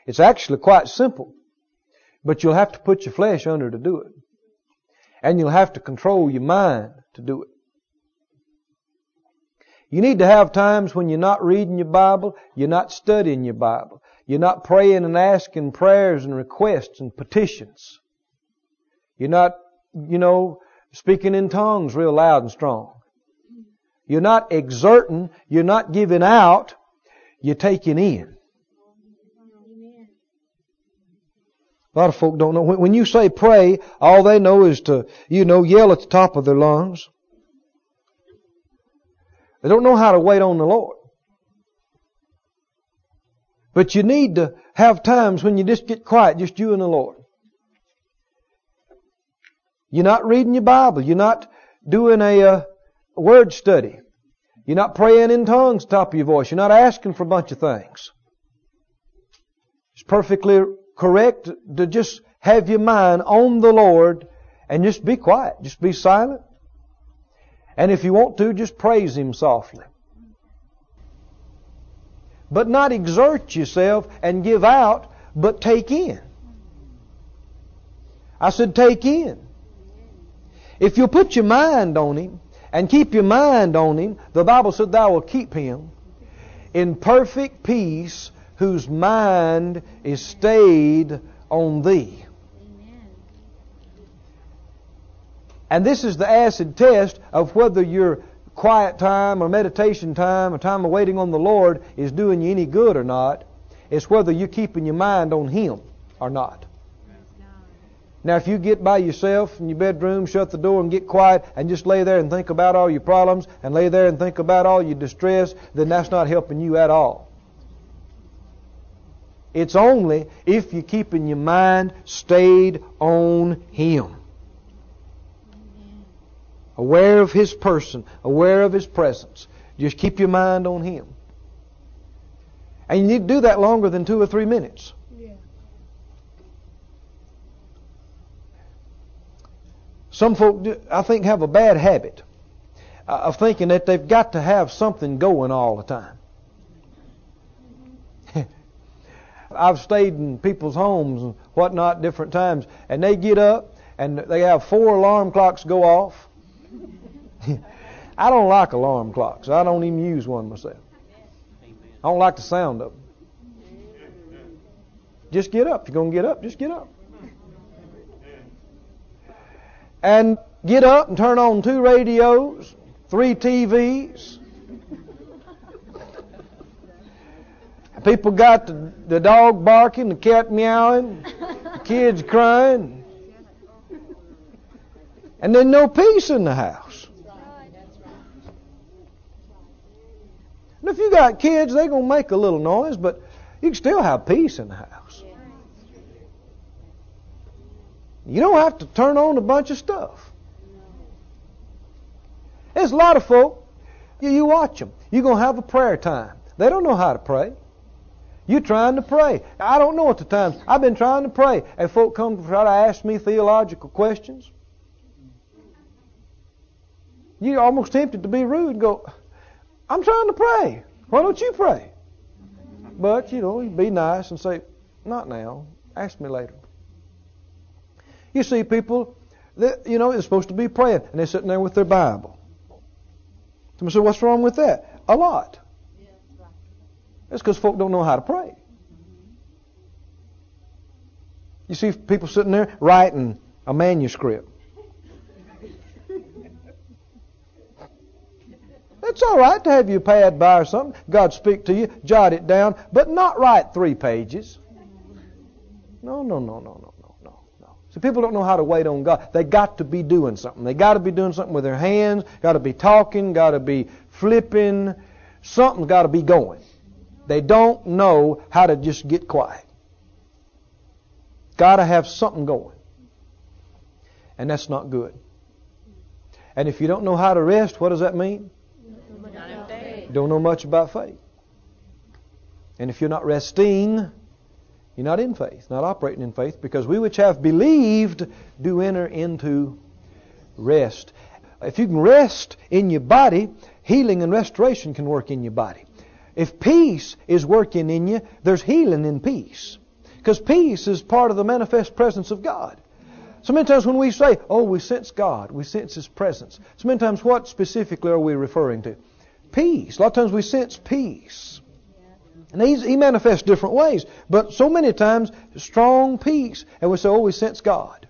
It's 0.06 0.20
actually 0.20 0.58
quite 0.58 0.88
simple, 0.88 1.32
but 2.24 2.42
you'll 2.42 2.54
have 2.54 2.72
to 2.72 2.78
put 2.78 3.06
your 3.06 3.14
flesh 3.14 3.46
under 3.46 3.70
to 3.70 3.78
do 3.78 4.00
it. 4.00 4.12
And 5.22 5.38
you'll 5.38 5.50
have 5.50 5.72
to 5.74 5.80
control 5.80 6.30
your 6.30 6.42
mind 6.42 6.92
to 7.14 7.22
do 7.22 7.42
it. 7.42 7.48
You 9.90 10.00
need 10.00 10.18
to 10.18 10.26
have 10.26 10.52
times 10.52 10.94
when 10.94 11.08
you're 11.08 11.18
not 11.18 11.44
reading 11.44 11.78
your 11.78 11.86
Bible, 11.86 12.34
you're 12.54 12.68
not 12.68 12.90
studying 12.90 13.44
your 13.44 13.54
Bible, 13.54 14.02
you're 14.26 14.40
not 14.40 14.64
praying 14.64 15.04
and 15.04 15.16
asking 15.16 15.72
prayers 15.72 16.24
and 16.24 16.34
requests 16.34 17.00
and 17.00 17.16
petitions. 17.16 18.00
You're 19.16 19.28
not, 19.28 19.52
you 19.94 20.18
know, 20.18 20.58
speaking 20.92 21.34
in 21.34 21.48
tongues 21.48 21.94
real 21.94 22.12
loud 22.12 22.42
and 22.42 22.50
strong. 22.50 22.94
You're 24.06 24.20
not 24.20 24.52
exerting, 24.52 25.30
you're 25.48 25.62
not 25.62 25.92
giving 25.92 26.22
out, 26.22 26.74
you're 27.44 27.54
taking 27.54 27.98
in. 27.98 28.34
A 31.94 31.98
lot 31.98 32.08
of 32.08 32.16
folk 32.16 32.38
don't 32.38 32.54
know. 32.54 32.62
When 32.62 32.94
you 32.94 33.04
say 33.04 33.28
pray, 33.28 33.80
all 34.00 34.22
they 34.22 34.38
know 34.38 34.64
is 34.64 34.80
to, 34.82 35.06
you 35.28 35.44
know, 35.44 35.62
yell 35.62 35.92
at 35.92 36.00
the 36.00 36.06
top 36.06 36.36
of 36.36 36.46
their 36.46 36.54
lungs. 36.56 37.06
They 39.62 39.68
don't 39.68 39.82
know 39.82 39.94
how 39.94 40.12
to 40.12 40.18
wait 40.18 40.40
on 40.40 40.56
the 40.56 40.64
Lord. 40.64 40.96
But 43.74 43.94
you 43.94 44.04
need 44.04 44.36
to 44.36 44.54
have 44.72 45.02
times 45.02 45.44
when 45.44 45.58
you 45.58 45.64
just 45.64 45.86
get 45.86 46.02
quiet, 46.02 46.38
just 46.38 46.58
you 46.58 46.72
and 46.72 46.80
the 46.80 46.88
Lord. 46.88 47.18
You're 49.90 50.04
not 50.04 50.24
reading 50.24 50.54
your 50.54 50.62
Bible. 50.62 51.02
You're 51.02 51.16
not 51.16 51.52
doing 51.86 52.22
a, 52.22 52.42
uh, 52.42 52.62
word 53.16 53.52
study. 53.52 54.00
You're 54.64 54.76
not 54.76 54.94
praying 54.94 55.30
in 55.30 55.44
tongues 55.44 55.84
top 55.84 56.14
of 56.14 56.16
your 56.16 56.26
voice. 56.26 56.50
You're 56.50 56.56
not 56.56 56.70
asking 56.70 57.14
for 57.14 57.24
a 57.24 57.26
bunch 57.26 57.52
of 57.52 57.58
things. 57.58 58.12
It's 59.94 60.02
perfectly 60.02 60.62
correct 60.96 61.50
to 61.76 61.86
just 61.86 62.22
have 62.38 62.68
your 62.68 62.78
mind 62.78 63.22
on 63.22 63.60
the 63.60 63.72
Lord 63.72 64.26
and 64.68 64.82
just 64.82 65.04
be 65.04 65.16
quiet. 65.16 65.56
Just 65.62 65.80
be 65.80 65.92
silent. 65.92 66.40
And 67.76 67.90
if 67.90 68.04
you 68.04 68.14
want 68.14 68.38
to, 68.38 68.54
just 68.54 68.78
praise 68.78 69.16
Him 69.16 69.34
softly. 69.34 69.84
But 72.50 72.68
not 72.68 72.92
exert 72.92 73.54
yourself 73.54 74.06
and 74.22 74.44
give 74.44 74.64
out, 74.64 75.12
but 75.34 75.60
take 75.60 75.90
in. 75.90 76.20
I 78.40 78.50
said, 78.50 78.74
take 78.74 79.04
in. 79.04 79.46
If 80.78 80.98
you 80.98 81.08
put 81.08 81.36
your 81.36 81.44
mind 81.44 81.98
on 81.98 82.16
Him 82.16 82.40
and 82.74 82.90
keep 82.90 83.14
your 83.14 83.22
mind 83.22 83.76
on 83.76 83.96
Him, 83.96 84.18
the 84.32 84.42
Bible 84.42 84.72
said, 84.72 84.90
Thou 84.90 85.12
will 85.12 85.20
keep 85.20 85.54
Him 85.54 85.92
in 86.74 86.96
perfect 86.96 87.62
peace 87.62 88.32
whose 88.56 88.88
mind 88.88 89.80
is 90.02 90.20
stayed 90.20 91.20
on 91.48 91.82
Thee. 91.82 92.26
And 95.70 95.86
this 95.86 96.02
is 96.02 96.16
the 96.16 96.28
acid 96.28 96.76
test 96.76 97.20
of 97.32 97.54
whether 97.54 97.80
your 97.80 98.24
quiet 98.56 98.98
time 98.98 99.40
or 99.40 99.48
meditation 99.48 100.14
time 100.14 100.52
or 100.52 100.58
time 100.58 100.84
of 100.84 100.90
waiting 100.90 101.16
on 101.16 101.30
the 101.30 101.38
Lord 101.38 101.82
is 101.96 102.10
doing 102.10 102.42
you 102.42 102.50
any 102.50 102.66
good 102.66 102.96
or 102.96 103.04
not. 103.04 103.44
It's 103.88 104.10
whether 104.10 104.32
you're 104.32 104.48
keeping 104.48 104.84
your 104.84 104.96
mind 104.96 105.32
on 105.32 105.46
Him 105.46 105.80
or 106.18 106.28
not. 106.28 106.66
Now, 108.24 108.36
if 108.36 108.48
you 108.48 108.56
get 108.58 108.82
by 108.82 108.98
yourself 108.98 109.60
in 109.60 109.68
your 109.68 109.78
bedroom, 109.78 110.24
shut 110.24 110.50
the 110.50 110.58
door 110.58 110.80
and 110.80 110.90
get 110.90 111.06
quiet 111.06 111.44
and 111.56 111.68
just 111.68 111.86
lay 111.86 112.02
there 112.04 112.18
and 112.18 112.30
think 112.30 112.48
about 112.50 112.74
all 112.74 112.90
your 112.90 113.02
problems 113.02 113.46
and 113.62 113.74
lay 113.74 113.90
there 113.90 114.06
and 114.06 114.18
think 114.18 114.38
about 114.38 114.64
all 114.64 114.82
your 114.82 114.94
distress, 114.94 115.54
then 115.74 115.90
that's 115.90 116.10
not 116.10 116.26
helping 116.26 116.60
you 116.60 116.78
at 116.78 116.88
all. 116.88 117.30
It's 119.52 119.76
only 119.76 120.26
if 120.46 120.72
you're 120.72 120.82
keeping 120.82 121.26
your 121.26 121.36
mind 121.36 121.92
stayed 122.04 122.82
on 122.98 123.62
Him 123.70 124.16
aware 126.76 127.20
of 127.20 127.32
His 127.32 127.54
person, 127.54 128.04
aware 128.22 128.62
of 128.62 128.72
His 128.72 128.86
presence. 128.86 129.48
Just 129.78 129.96
keep 129.96 130.18
your 130.18 130.28
mind 130.28 130.66
on 130.66 130.82
Him. 130.82 131.06
And 132.88 133.00
you 133.00 133.06
need 133.06 133.28
to 133.28 133.34
do 133.34 133.40
that 133.42 133.60
longer 133.60 133.88
than 133.90 134.04
two 134.04 134.20
or 134.20 134.26
three 134.26 134.44
minutes. 134.44 134.92
Some 140.14 140.36
folk, 140.36 140.64
I 140.92 141.02
think, 141.02 141.24
have 141.24 141.42
a 141.42 141.48
bad 141.48 141.76
habit 141.76 142.22
of 143.08 143.36
thinking 143.36 143.66
that 143.68 143.84
they've 143.84 144.06
got 144.06 144.34
to 144.34 144.40
have 144.40 144.70
something 144.70 145.18
going 145.18 145.50
all 145.50 145.76
the 145.76 145.82
time. 145.82 146.16
I've 149.50 149.80
stayed 149.80 150.14
in 150.14 150.38
people's 150.38 150.76
homes 150.76 151.20
and 151.20 151.34
whatnot 151.54 152.00
different 152.00 152.32
times, 152.32 152.68
and 152.88 153.02
they 153.02 153.16
get 153.16 153.38
up 153.38 153.76
and 153.98 154.16
they 154.16 154.42
have 154.42 154.62
four 154.62 154.94
alarm 154.94 155.32
clocks 155.32 155.64
go 155.64 155.82
off, 155.82 156.28
I 158.16 158.30
don't 158.30 158.48
like 158.48 158.72
alarm 158.72 159.12
clocks. 159.12 159.48
I 159.48 159.64
don't 159.64 159.82
even 159.82 159.98
use 159.98 160.28
one 160.28 160.48
myself. 160.48 160.76
I 161.64 162.08
don't 162.08 162.20
like 162.20 162.36
the 162.36 162.42
sound 162.42 162.82
of 162.82 162.92
them. 162.92 163.02
Just 165.32 165.50
get 165.50 165.66
up. 165.66 165.82
If 165.82 165.88
you're 165.88 165.94
going 165.94 166.12
to 166.12 166.14
get 166.14 166.24
up, 166.24 166.40
just 166.40 166.56
get 166.56 166.70
up. 166.70 166.93
And 170.04 170.36
get 170.66 170.84
up 170.84 171.08
and 171.08 171.16
turn 171.16 171.38
on 171.38 171.62
two 171.62 171.80
radios, 171.80 172.76
three 173.08 173.34
TVs. 173.34 174.38
People 178.04 178.32
got 178.32 178.66
the, 178.66 178.92
the 179.08 179.18
dog 179.18 179.64
barking, 179.64 180.10
the 180.10 180.14
cat 180.14 180.52
meowing, 180.52 181.22
the 181.22 181.80
kids 181.84 182.22
crying. 182.22 183.02
And 185.40 185.54
there's 185.54 185.64
no 185.64 185.88
peace 185.88 186.28
in 186.28 186.44
the 186.44 186.54
house. 186.54 187.06
And 190.82 190.90
if 190.90 190.98
you 190.98 191.10
got 191.10 191.38
kids, 191.38 191.72
they're 191.72 191.88
going 191.88 192.02
to 192.02 192.08
make 192.14 192.30
a 192.30 192.36
little 192.36 192.58
noise, 192.58 192.98
but 192.98 193.22
you 193.62 193.70
can 193.70 193.74
still 193.74 194.02
have 194.02 194.26
peace 194.26 194.58
in 194.58 194.68
the 194.68 194.74
house. 194.74 195.03
You 198.26 198.40
don't 198.40 198.56
have 198.56 198.78
to 198.78 198.86
turn 198.86 199.16
on 199.18 199.36
a 199.36 199.40
bunch 199.40 199.70
of 199.70 199.78
stuff. 199.78 200.32
There's 202.74 202.92
a 202.92 202.96
lot 202.96 203.16
of 203.16 203.24
folk, 203.24 203.66
you, 204.20 204.30
you 204.30 204.44
watch 204.46 204.78
them. 204.78 204.92
You're 205.10 205.22
going 205.22 205.36
to 205.36 205.42
have 205.42 205.58
a 205.58 205.62
prayer 205.62 205.96
time. 205.96 206.36
They 206.56 206.68
don't 206.68 206.82
know 206.82 206.96
how 206.96 207.12
to 207.12 207.18
pray. 207.18 207.52
You're 208.46 208.60
trying 208.60 208.96
to 208.96 209.02
pray. 209.02 209.42
I 209.58 209.78
don't 209.78 209.96
know 209.96 210.10
at 210.10 210.18
the 210.18 210.24
times. 210.24 210.56
I've 210.66 210.80
been 210.80 210.94
trying 210.94 211.22
to 211.22 211.28
pray. 211.28 211.62
And 211.78 211.90
folk 211.90 212.14
come 212.14 212.36
to 212.36 212.42
try 212.46 212.64
to 212.64 212.70
ask 212.70 213.04
me 213.04 213.18
theological 213.18 213.88
questions. 213.88 214.50
You're 217.40 217.60
almost 217.60 217.92
tempted 217.92 218.22
to 218.22 218.28
be 218.28 218.44
rude 218.44 218.70
and 218.70 218.80
go, 218.80 219.06
I'm 219.88 220.02
trying 220.02 220.26
to 220.28 220.32
pray. 220.32 220.84
Why 221.08 221.22
don't 221.22 221.40
you 221.40 221.52
pray? 221.52 221.90
But, 222.98 223.32
you 223.32 223.40
know, 223.40 223.60
be 223.68 223.90
nice 223.90 224.30
and 224.30 224.40
say, 224.40 224.62
not 225.04 225.28
now. 225.28 225.66
Ask 225.96 226.20
me 226.20 226.28
later. 226.28 226.54
You 228.34 228.42
see 228.42 228.64
people 228.64 229.16
that, 229.56 229.86
you 229.86 229.98
know, 229.98 230.12
they're 230.12 230.20
supposed 230.20 230.48
to 230.48 230.54
be 230.54 230.68
praying, 230.68 231.02
and 231.10 231.18
they're 231.18 231.26
sitting 231.26 231.48
there 231.48 231.60
with 231.60 231.74
their 231.74 231.84
Bible. 231.84 232.38
Somebody 233.78 233.94
said, 233.94 234.02
what's 234.02 234.20
wrong 234.20 234.42
with 234.42 234.56
that? 234.56 235.02
A 235.08 235.16
lot. 235.16 235.58
It's 237.30 237.40
because 237.40 237.56
folk 237.56 237.78
don't 237.78 237.90
know 237.90 238.02
how 238.02 238.16
to 238.16 238.22
pray. 238.22 238.54
You 241.68 241.74
see 241.74 241.92
people 241.92 242.28
sitting 242.28 242.52
there 242.52 242.76
writing 242.80 243.38
a 243.66 243.72
manuscript. 243.72 244.50
It's 249.06 249.22
all 249.22 249.38
right 249.38 249.62
to 249.62 249.70
have 249.70 249.90
your 249.90 250.00
pad 250.00 250.38
by 250.38 250.60
or 250.60 250.64
something. 250.64 251.00
God 251.10 251.32
speak 251.34 251.66
to 251.66 251.74
you, 251.74 251.88
jot 252.04 252.32
it 252.32 252.46
down, 252.46 252.74
but 252.92 253.08
not 253.08 253.38
write 253.38 253.74
three 253.74 253.94
pages. 253.94 254.58
No, 256.02 256.22
no, 256.22 256.38
no, 256.38 256.58
no, 256.60 256.80
no, 256.80 256.93
See, 257.94 258.00
people 258.00 258.22
don't 258.22 258.34
know 258.34 258.42
how 258.42 258.56
to 258.56 258.64
wait 258.64 258.88
on 258.88 259.04
God. 259.04 259.28
They 259.32 259.44
got 259.44 259.78
to 259.78 259.84
be 259.84 260.02
doing 260.02 260.34
something. 260.34 260.64
They 260.64 260.74
got 260.74 260.94
to 260.94 261.00
be 261.00 261.12
doing 261.12 261.32
something 261.32 261.54
with 261.54 261.62
their 261.62 261.76
hands. 261.76 262.24
Got 262.42 262.54
to 262.54 262.58
be 262.58 262.72
talking. 262.72 263.32
Got 263.32 263.52
to 263.52 263.60
be 263.60 263.88
flipping. 264.10 264.96
Something's 265.42 265.86
got 265.86 266.02
to 266.02 266.08
be 266.08 266.22
going. 266.22 266.60
They 267.28 267.40
don't 267.40 267.86
know 267.86 268.42
how 268.50 268.66
to 268.66 268.74
just 268.74 269.06
get 269.06 269.28
quiet. 269.28 269.64
Got 271.56 271.76
to 271.76 271.84
have 271.84 272.08
something 272.08 272.46
going. 272.46 272.76
And 274.38 274.50
that's 274.50 274.68
not 274.68 274.90
good. 274.90 275.14
And 276.56 276.68
if 276.68 276.80
you 276.80 276.88
don't 276.88 277.04
know 277.04 277.16
how 277.16 277.32
to 277.32 277.40
rest, 277.40 277.80
what 277.80 277.90
does 277.90 278.00
that 278.00 278.16
mean? 278.16 278.50
Don't 280.12 280.28
know 280.28 280.40
much 280.40 280.64
about 280.64 280.92
faith. 280.92 281.18
And 282.80 282.90
if 282.90 283.00
you're 283.00 283.10
not 283.10 283.24
resting, 283.24 284.10
You're 284.96 285.04
not 285.04 285.20
in 285.20 285.34
faith, 285.34 285.70
not 285.70 285.84
operating 285.84 286.22
in 286.22 286.32
faith, 286.32 286.60
because 286.60 286.86
we 286.86 286.98
which 286.98 287.16
have 287.16 287.42
believed 287.42 288.26
do 288.60 288.80
enter 288.80 289.06
into 289.06 289.78
rest. 290.56 291.12
If 291.60 291.78
you 291.78 291.86
can 291.86 291.98
rest 291.98 292.56
in 292.70 292.90
your 292.90 293.00
body, 293.00 293.50
healing 293.82 294.22
and 294.22 294.30
restoration 294.30 294.94
can 294.94 295.06
work 295.06 295.30
in 295.30 295.42
your 295.42 295.52
body. 295.52 295.84
If 296.36 296.60
peace 296.60 297.16
is 297.26 297.46
working 297.46 297.90
in 297.90 298.06
you, 298.06 298.20
there's 298.42 298.62
healing 298.62 299.04
in 299.04 299.20
peace. 299.20 299.78
Because 300.18 300.40
peace 300.40 300.88
is 300.88 301.02
part 301.02 301.30
of 301.30 301.36
the 301.36 301.44
manifest 301.44 301.96
presence 301.96 302.30
of 302.30 302.42
God. 302.42 302.80
So 303.42 303.52
many 303.52 303.66
times 303.66 303.84
when 303.84 303.98
we 303.98 304.10
say, 304.10 304.38
oh, 304.48 304.62
we 304.62 304.78
sense 304.78 305.10
God, 305.10 305.50
we 305.50 305.64
sense 305.64 305.94
His 305.94 306.08
presence. 306.08 306.58
So 306.78 306.88
many 306.88 306.98
times 306.98 307.22
what 307.22 307.46
specifically 307.46 308.10
are 308.10 308.18
we 308.18 308.34
referring 308.34 308.82
to? 308.82 308.96
Peace. 309.52 309.98
A 309.98 310.02
lot 310.02 310.08
of 310.08 310.14
times 310.14 310.32
we 310.32 310.40
sense 310.40 310.80
peace. 310.82 311.53
And 312.54 312.62
he 312.62 312.96
manifests 312.96 313.42
different 313.42 313.74
ways. 313.74 314.06
But 314.30 314.52
so 314.52 314.70
many 314.70 314.92
times, 314.92 315.32
strong 315.56 316.18
peace. 316.18 316.64
And 316.80 316.88
we 316.88 316.96
say, 316.96 317.08
oh, 317.08 317.18
we 317.18 317.32
sense 317.32 317.60
God. 317.60 318.06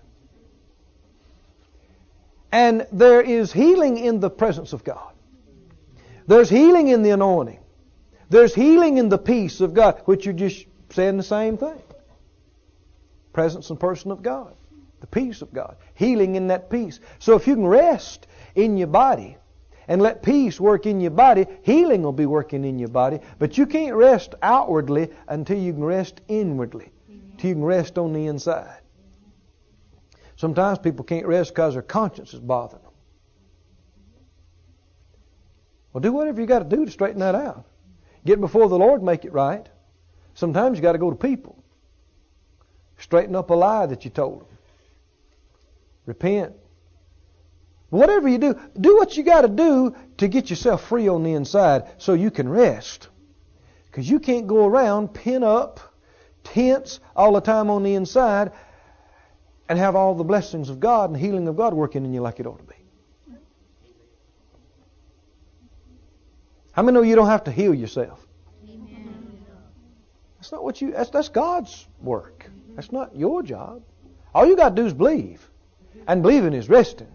And 2.51 2.85
there 2.91 3.21
is 3.21 3.51
healing 3.51 3.97
in 3.97 4.19
the 4.19 4.29
presence 4.29 4.71
of 4.71 4.83
God. 4.83 5.13
There's 6.27 6.47
healing 6.47 6.89
in 6.89 7.01
the 7.01 7.09
anointing. 7.09 7.59
There's 8.29 8.53
healing 8.53 8.97
in 8.97 9.09
the 9.09 9.17
peace 9.17 9.61
of 9.61 9.73
God, 9.73 10.03
which 10.05 10.25
you're 10.25 10.33
just 10.35 10.67
saying 10.91 11.17
the 11.17 11.23
same 11.23 11.57
thing. 11.57 11.81
Presence 13.33 13.71
and 13.71 13.79
person 13.79 14.11
of 14.11 14.21
God. 14.21 14.55
The 15.01 15.07
peace 15.07 15.41
of 15.41 15.51
God. 15.53 15.77
Healing 15.95 16.35
in 16.35 16.47
that 16.47 16.69
peace. 16.69 16.99
So 17.17 17.35
if 17.35 17.47
you 17.47 17.55
can 17.55 17.65
rest 17.65 18.27
in 18.53 18.77
your 18.77 18.87
body, 18.89 19.37
and 19.87 20.01
let 20.01 20.23
peace 20.23 20.59
work 20.59 20.85
in 20.85 20.99
your 20.99 21.11
body, 21.11 21.45
healing 21.63 22.01
will 22.01 22.11
be 22.11 22.25
working 22.25 22.65
in 22.65 22.79
your 22.79 22.89
body. 22.89 23.19
But 23.39 23.57
you 23.57 23.65
can't 23.65 23.95
rest 23.95 24.35
outwardly 24.41 25.09
until 25.27 25.57
you 25.57 25.73
can 25.73 25.83
rest 25.83 26.21
inwardly, 26.27 26.91
until 27.31 27.49
you 27.49 27.55
can 27.55 27.63
rest 27.63 27.97
on 27.97 28.13
the 28.13 28.27
inside. 28.27 28.79
Sometimes 30.35 30.79
people 30.79 31.05
can't 31.05 31.25
rest 31.25 31.51
because 31.51 31.73
their 31.73 31.83
conscience 31.83 32.33
is 32.33 32.39
bothering 32.39 32.81
them. 32.83 32.91
Well, 35.93 36.01
do 36.01 36.11
whatever 36.11 36.41
you 36.41 36.47
got 36.47 36.59
to 36.59 36.75
do 36.75 36.85
to 36.85 36.91
straighten 36.91 37.19
that 37.19 37.35
out. 37.35 37.65
Get 38.25 38.41
before 38.41 38.67
the 38.67 38.77
Lord, 38.77 39.01
make 39.01 39.23
it 39.23 39.31
right. 39.31 39.65
Sometimes 40.33 40.77
you 40.77 40.81
got 40.81 40.91
to 40.91 40.97
go 40.97 41.09
to 41.09 41.15
people. 41.15 41.63
Straighten 42.97 43.35
up 43.35 43.49
a 43.49 43.53
lie 43.53 43.85
that 43.85 44.03
you 44.03 44.11
told 44.11 44.41
them. 44.41 44.47
Repent. 46.05 46.53
Whatever 47.89 48.27
you 48.27 48.37
do, 48.37 48.59
do 48.79 48.97
what 48.97 49.15
you 49.15 49.23
got 49.23 49.41
to 49.41 49.47
do 49.47 49.95
to 50.17 50.27
get 50.27 50.49
yourself 50.49 50.87
free 50.87 51.07
on 51.07 51.23
the 51.23 51.33
inside 51.33 51.83
so 51.97 52.13
you 52.13 52.31
can 52.31 52.49
rest. 52.49 53.09
Because 53.85 54.09
you 54.09 54.19
can't 54.19 54.47
go 54.47 54.65
around 54.65 55.13
pin 55.13 55.43
up, 55.43 55.79
tense 56.43 56.99
all 57.15 57.33
the 57.33 57.41
time 57.41 57.69
on 57.69 57.83
the 57.83 57.95
inside 57.95 58.51
and 59.69 59.79
have 59.79 59.95
all 59.95 60.15
the 60.15 60.23
blessings 60.23 60.69
of 60.69 60.79
God 60.79 61.09
and 61.09 61.19
healing 61.19 61.47
of 61.47 61.55
God 61.55 61.73
working 61.73 62.05
in 62.05 62.13
you 62.13 62.21
like 62.21 62.39
it 62.39 62.45
ought 62.45 62.59
to 62.59 62.63
be. 62.63 62.75
How 66.71 66.83
many 66.83 66.95
know 66.95 67.01
you 67.03 67.15
don't 67.15 67.27
have 67.27 67.45
to 67.45 67.51
heal 67.51 67.73
yourself? 67.73 68.19
That's 70.35 70.51
not 70.51 70.63
what 70.63 70.81
you. 70.81 70.91
That's 70.91 71.09
that's 71.09 71.29
God's 71.29 71.87
work. 72.01 72.45
That's 72.75 72.91
not 72.91 73.15
your 73.15 73.41
job. 73.41 73.81
All 74.33 74.45
you 74.45 74.57
got 74.57 74.69
to 74.69 74.75
do 74.75 74.85
is 74.85 74.93
believe, 74.93 75.49
and 76.05 76.21
believing 76.21 76.53
is 76.53 76.67
resting. 76.67 77.14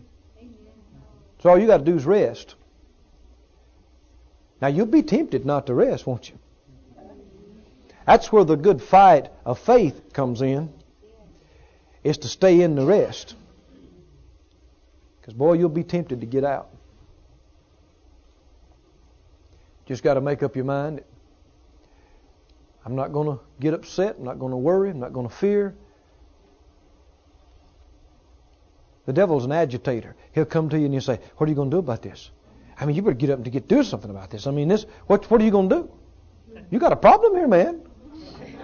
So 1.43 1.49
all 1.49 1.59
you 1.59 1.67
got 1.67 1.79
to 1.79 1.85
do 1.85 1.97
is 1.97 2.05
rest. 2.05 2.55
Now 4.61 4.69
you'll 4.69 4.87
be 4.87 5.03
tempted 5.03 5.47
not 5.47 5.67
to 5.67 5.75
rest, 5.75 6.07
won't 6.07 6.29
you? 6.29 6.39
That's 8.07 8.31
where 8.33 8.45
the 8.45 8.57
good 8.57 8.83
fight 8.83 9.31
of 9.45 9.59
faith 9.59 10.13
comes 10.13 10.43
in. 10.43 10.73
Is 12.03 12.19
to 12.19 12.29
stay 12.29 12.63
in 12.63 12.75
the 12.77 12.85
rest. 12.85 13.35
Because 15.21 15.35
boy, 15.35 15.55
you'll 15.55 15.69
be 15.69 15.85
tempted 15.85 16.21
to 16.21 16.27
get 16.27 16.45
out. 16.45 16.71
Just 19.87 20.03
got 20.03 20.15
to 20.15 20.21
make 20.21 20.43
up 20.43 20.57
your 20.57 20.65
mind. 20.65 21.03
I'm 22.85 22.97
not 22.97 23.13
going 23.13 23.37
to 23.37 23.43
get 23.61 23.75
upset. 23.75 24.17
I'm 24.19 24.25
not 24.25 24.39
going 24.39 24.53
to 24.53 24.57
worry. 24.57 24.91
I'm 24.91 25.01
not 25.01 25.13
going 25.13 25.29
to 25.29 25.35
fear. 25.35 25.75
The 29.07 29.13
devil's 29.13 29.45
an 29.45 29.53
agitator. 29.53 30.15
He'll 30.33 30.45
come 30.45 30.69
to 30.69 30.79
you 30.79 30.85
and 30.85 30.95
he'll 30.95 31.01
say, 31.01 31.21
What 31.37 31.47
are 31.47 31.51
you 31.51 31.57
going 31.57 31.71
to 31.71 31.77
do 31.77 31.79
about 31.79 32.03
this? 32.03 32.31
I 32.79 32.87
mean, 32.87 32.97
you 32.97 33.03
better 33.03 33.15
get 33.15 33.31
up 33.31 33.39
and 33.39 33.53
get 33.53 33.69
do 33.69 33.83
something 33.83 34.11
about 34.11 34.31
this. 34.31 34.47
I 34.47 34.51
mean, 34.51 34.69
this. 34.69 34.87
What 35.07 35.31
What 35.31 35.41
are 35.41 35.45
you 35.45 35.51
going 35.51 35.69
to 35.69 35.77
do? 35.77 35.91
You 36.71 36.79
got 36.79 36.93
a 36.93 36.97
problem 36.97 37.35
here, 37.35 37.49
man. 37.49 37.83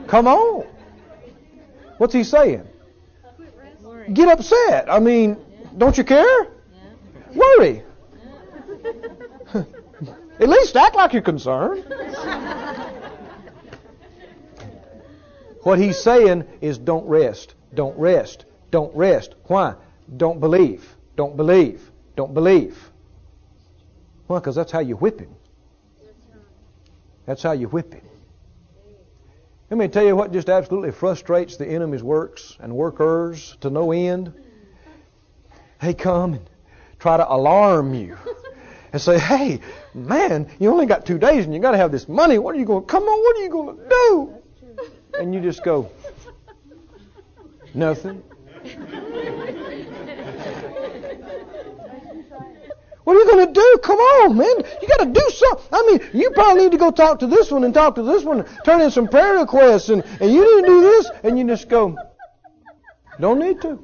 Come 0.07 0.27
on. 0.27 0.67
What's 1.99 2.15
he 2.15 2.25
saying? 2.25 2.67
Get 4.13 4.29
upset. 4.29 4.91
I 4.91 5.01
mean, 5.01 5.37
don't 5.77 5.97
you 5.97 6.05
care? 6.05 6.49
Worry. 7.35 7.83
At 10.39 10.49
least 10.49 10.77
act 10.77 10.97
like 10.97 11.13
you're 11.13 11.23
concerned. 11.23 11.85
what 15.63 15.79
he's 15.79 15.99
saying 15.99 16.45
is 16.61 16.79
don't 16.79 17.07
rest. 17.07 17.55
Don't 17.75 17.99
rest. 17.99 18.45
Don't 18.71 18.95
rest. 18.95 19.35
Why? 19.45 19.75
Don't 20.17 20.41
believe. 20.41 20.97
Don't 21.17 21.37
believe. 21.37 21.91
Don't 22.15 22.35
believe. 22.35 22.91
Well, 24.29 24.41
because 24.41 24.55
that's 24.55 24.73
how 24.73 24.81
you 24.81 24.97
whip 24.97 25.21
him. 25.21 25.35
That's 27.27 27.43
how 27.43 27.53
you 27.53 27.69
whip 27.69 27.93
him. 27.93 28.03
Let 29.71 29.79
me 29.79 29.89
tell 29.89 30.05
you 30.05 30.15
what 30.15 30.33
just 30.33 30.49
absolutely 30.49 30.93
frustrates 30.93 31.57
the 31.57 31.67
enemy's 31.67 32.03
works 32.03 32.57
and 32.61 32.73
workers 32.73 33.57
to 33.63 33.71
no 33.71 33.91
end. 33.91 34.33
They 35.81 35.93
come 35.93 36.35
and 36.35 36.51
try 37.01 37.17
to 37.17 37.29
alarm 37.29 37.93
you 37.95 38.17
and 38.93 39.03
say, 39.03 39.19
hey, 39.19 39.61
man, 39.93 40.49
you 40.61 40.71
only 40.71 40.87
got 40.87 41.05
two 41.05 41.19
days 41.19 41.45
and 41.45 41.53
you 41.53 41.61
got 41.61 41.73
to 41.73 41.77
have 41.79 41.91
this 41.91 42.09
money. 42.09 42.39
What 42.39 42.55
are 42.55 42.59
you 42.59 42.65
going 42.65 42.83
to, 42.83 42.87
come 42.87 43.03
on, 43.03 43.21
what 43.21 43.37
are 43.37 43.43
you 43.43 43.51
going 43.51 43.77
to 43.77 43.89
do? 43.89 44.35
And 45.19 45.35
you 45.35 45.41
just 45.41 45.65
go, 45.65 45.91
nothing. 47.75 48.23
What 53.07 53.15
are 53.15 53.21
you 53.21 53.27
going 53.27 53.47
to 53.47 53.53
do? 53.53 53.79
Come 53.85 53.99
on, 53.99 54.37
man. 54.37 54.57
You 54.83 54.89
got 54.89 55.05
to 55.05 55.13
do 55.13 55.31
something. 55.31 55.67
I 55.71 55.87
mean, 55.87 56.11
you 56.13 56.29
probably 56.33 56.65
need 56.65 56.73
to 56.73 56.77
go 56.77 56.91
talk 56.91 57.21
to 57.21 57.29
this 57.29 57.53
one 57.53 57.63
and 57.63 57.73
talk 57.73 57.95
to 57.95 58.03
this 58.03 58.25
one, 58.25 58.45
turn 58.65 58.81
in 58.81 58.91
some 58.91 59.07
prayer 59.07 59.39
requests, 59.39 59.91
and, 59.91 60.03
and 60.21 60.33
you 60.33 60.41
need 60.41 60.63
to 60.63 60.67
do 60.67 60.81
this, 60.81 61.11
and 61.23 61.39
you 61.39 61.47
just 61.47 61.69
go, 61.69 61.97
don't 63.21 63.39
need 63.39 63.63
to. 63.63 63.79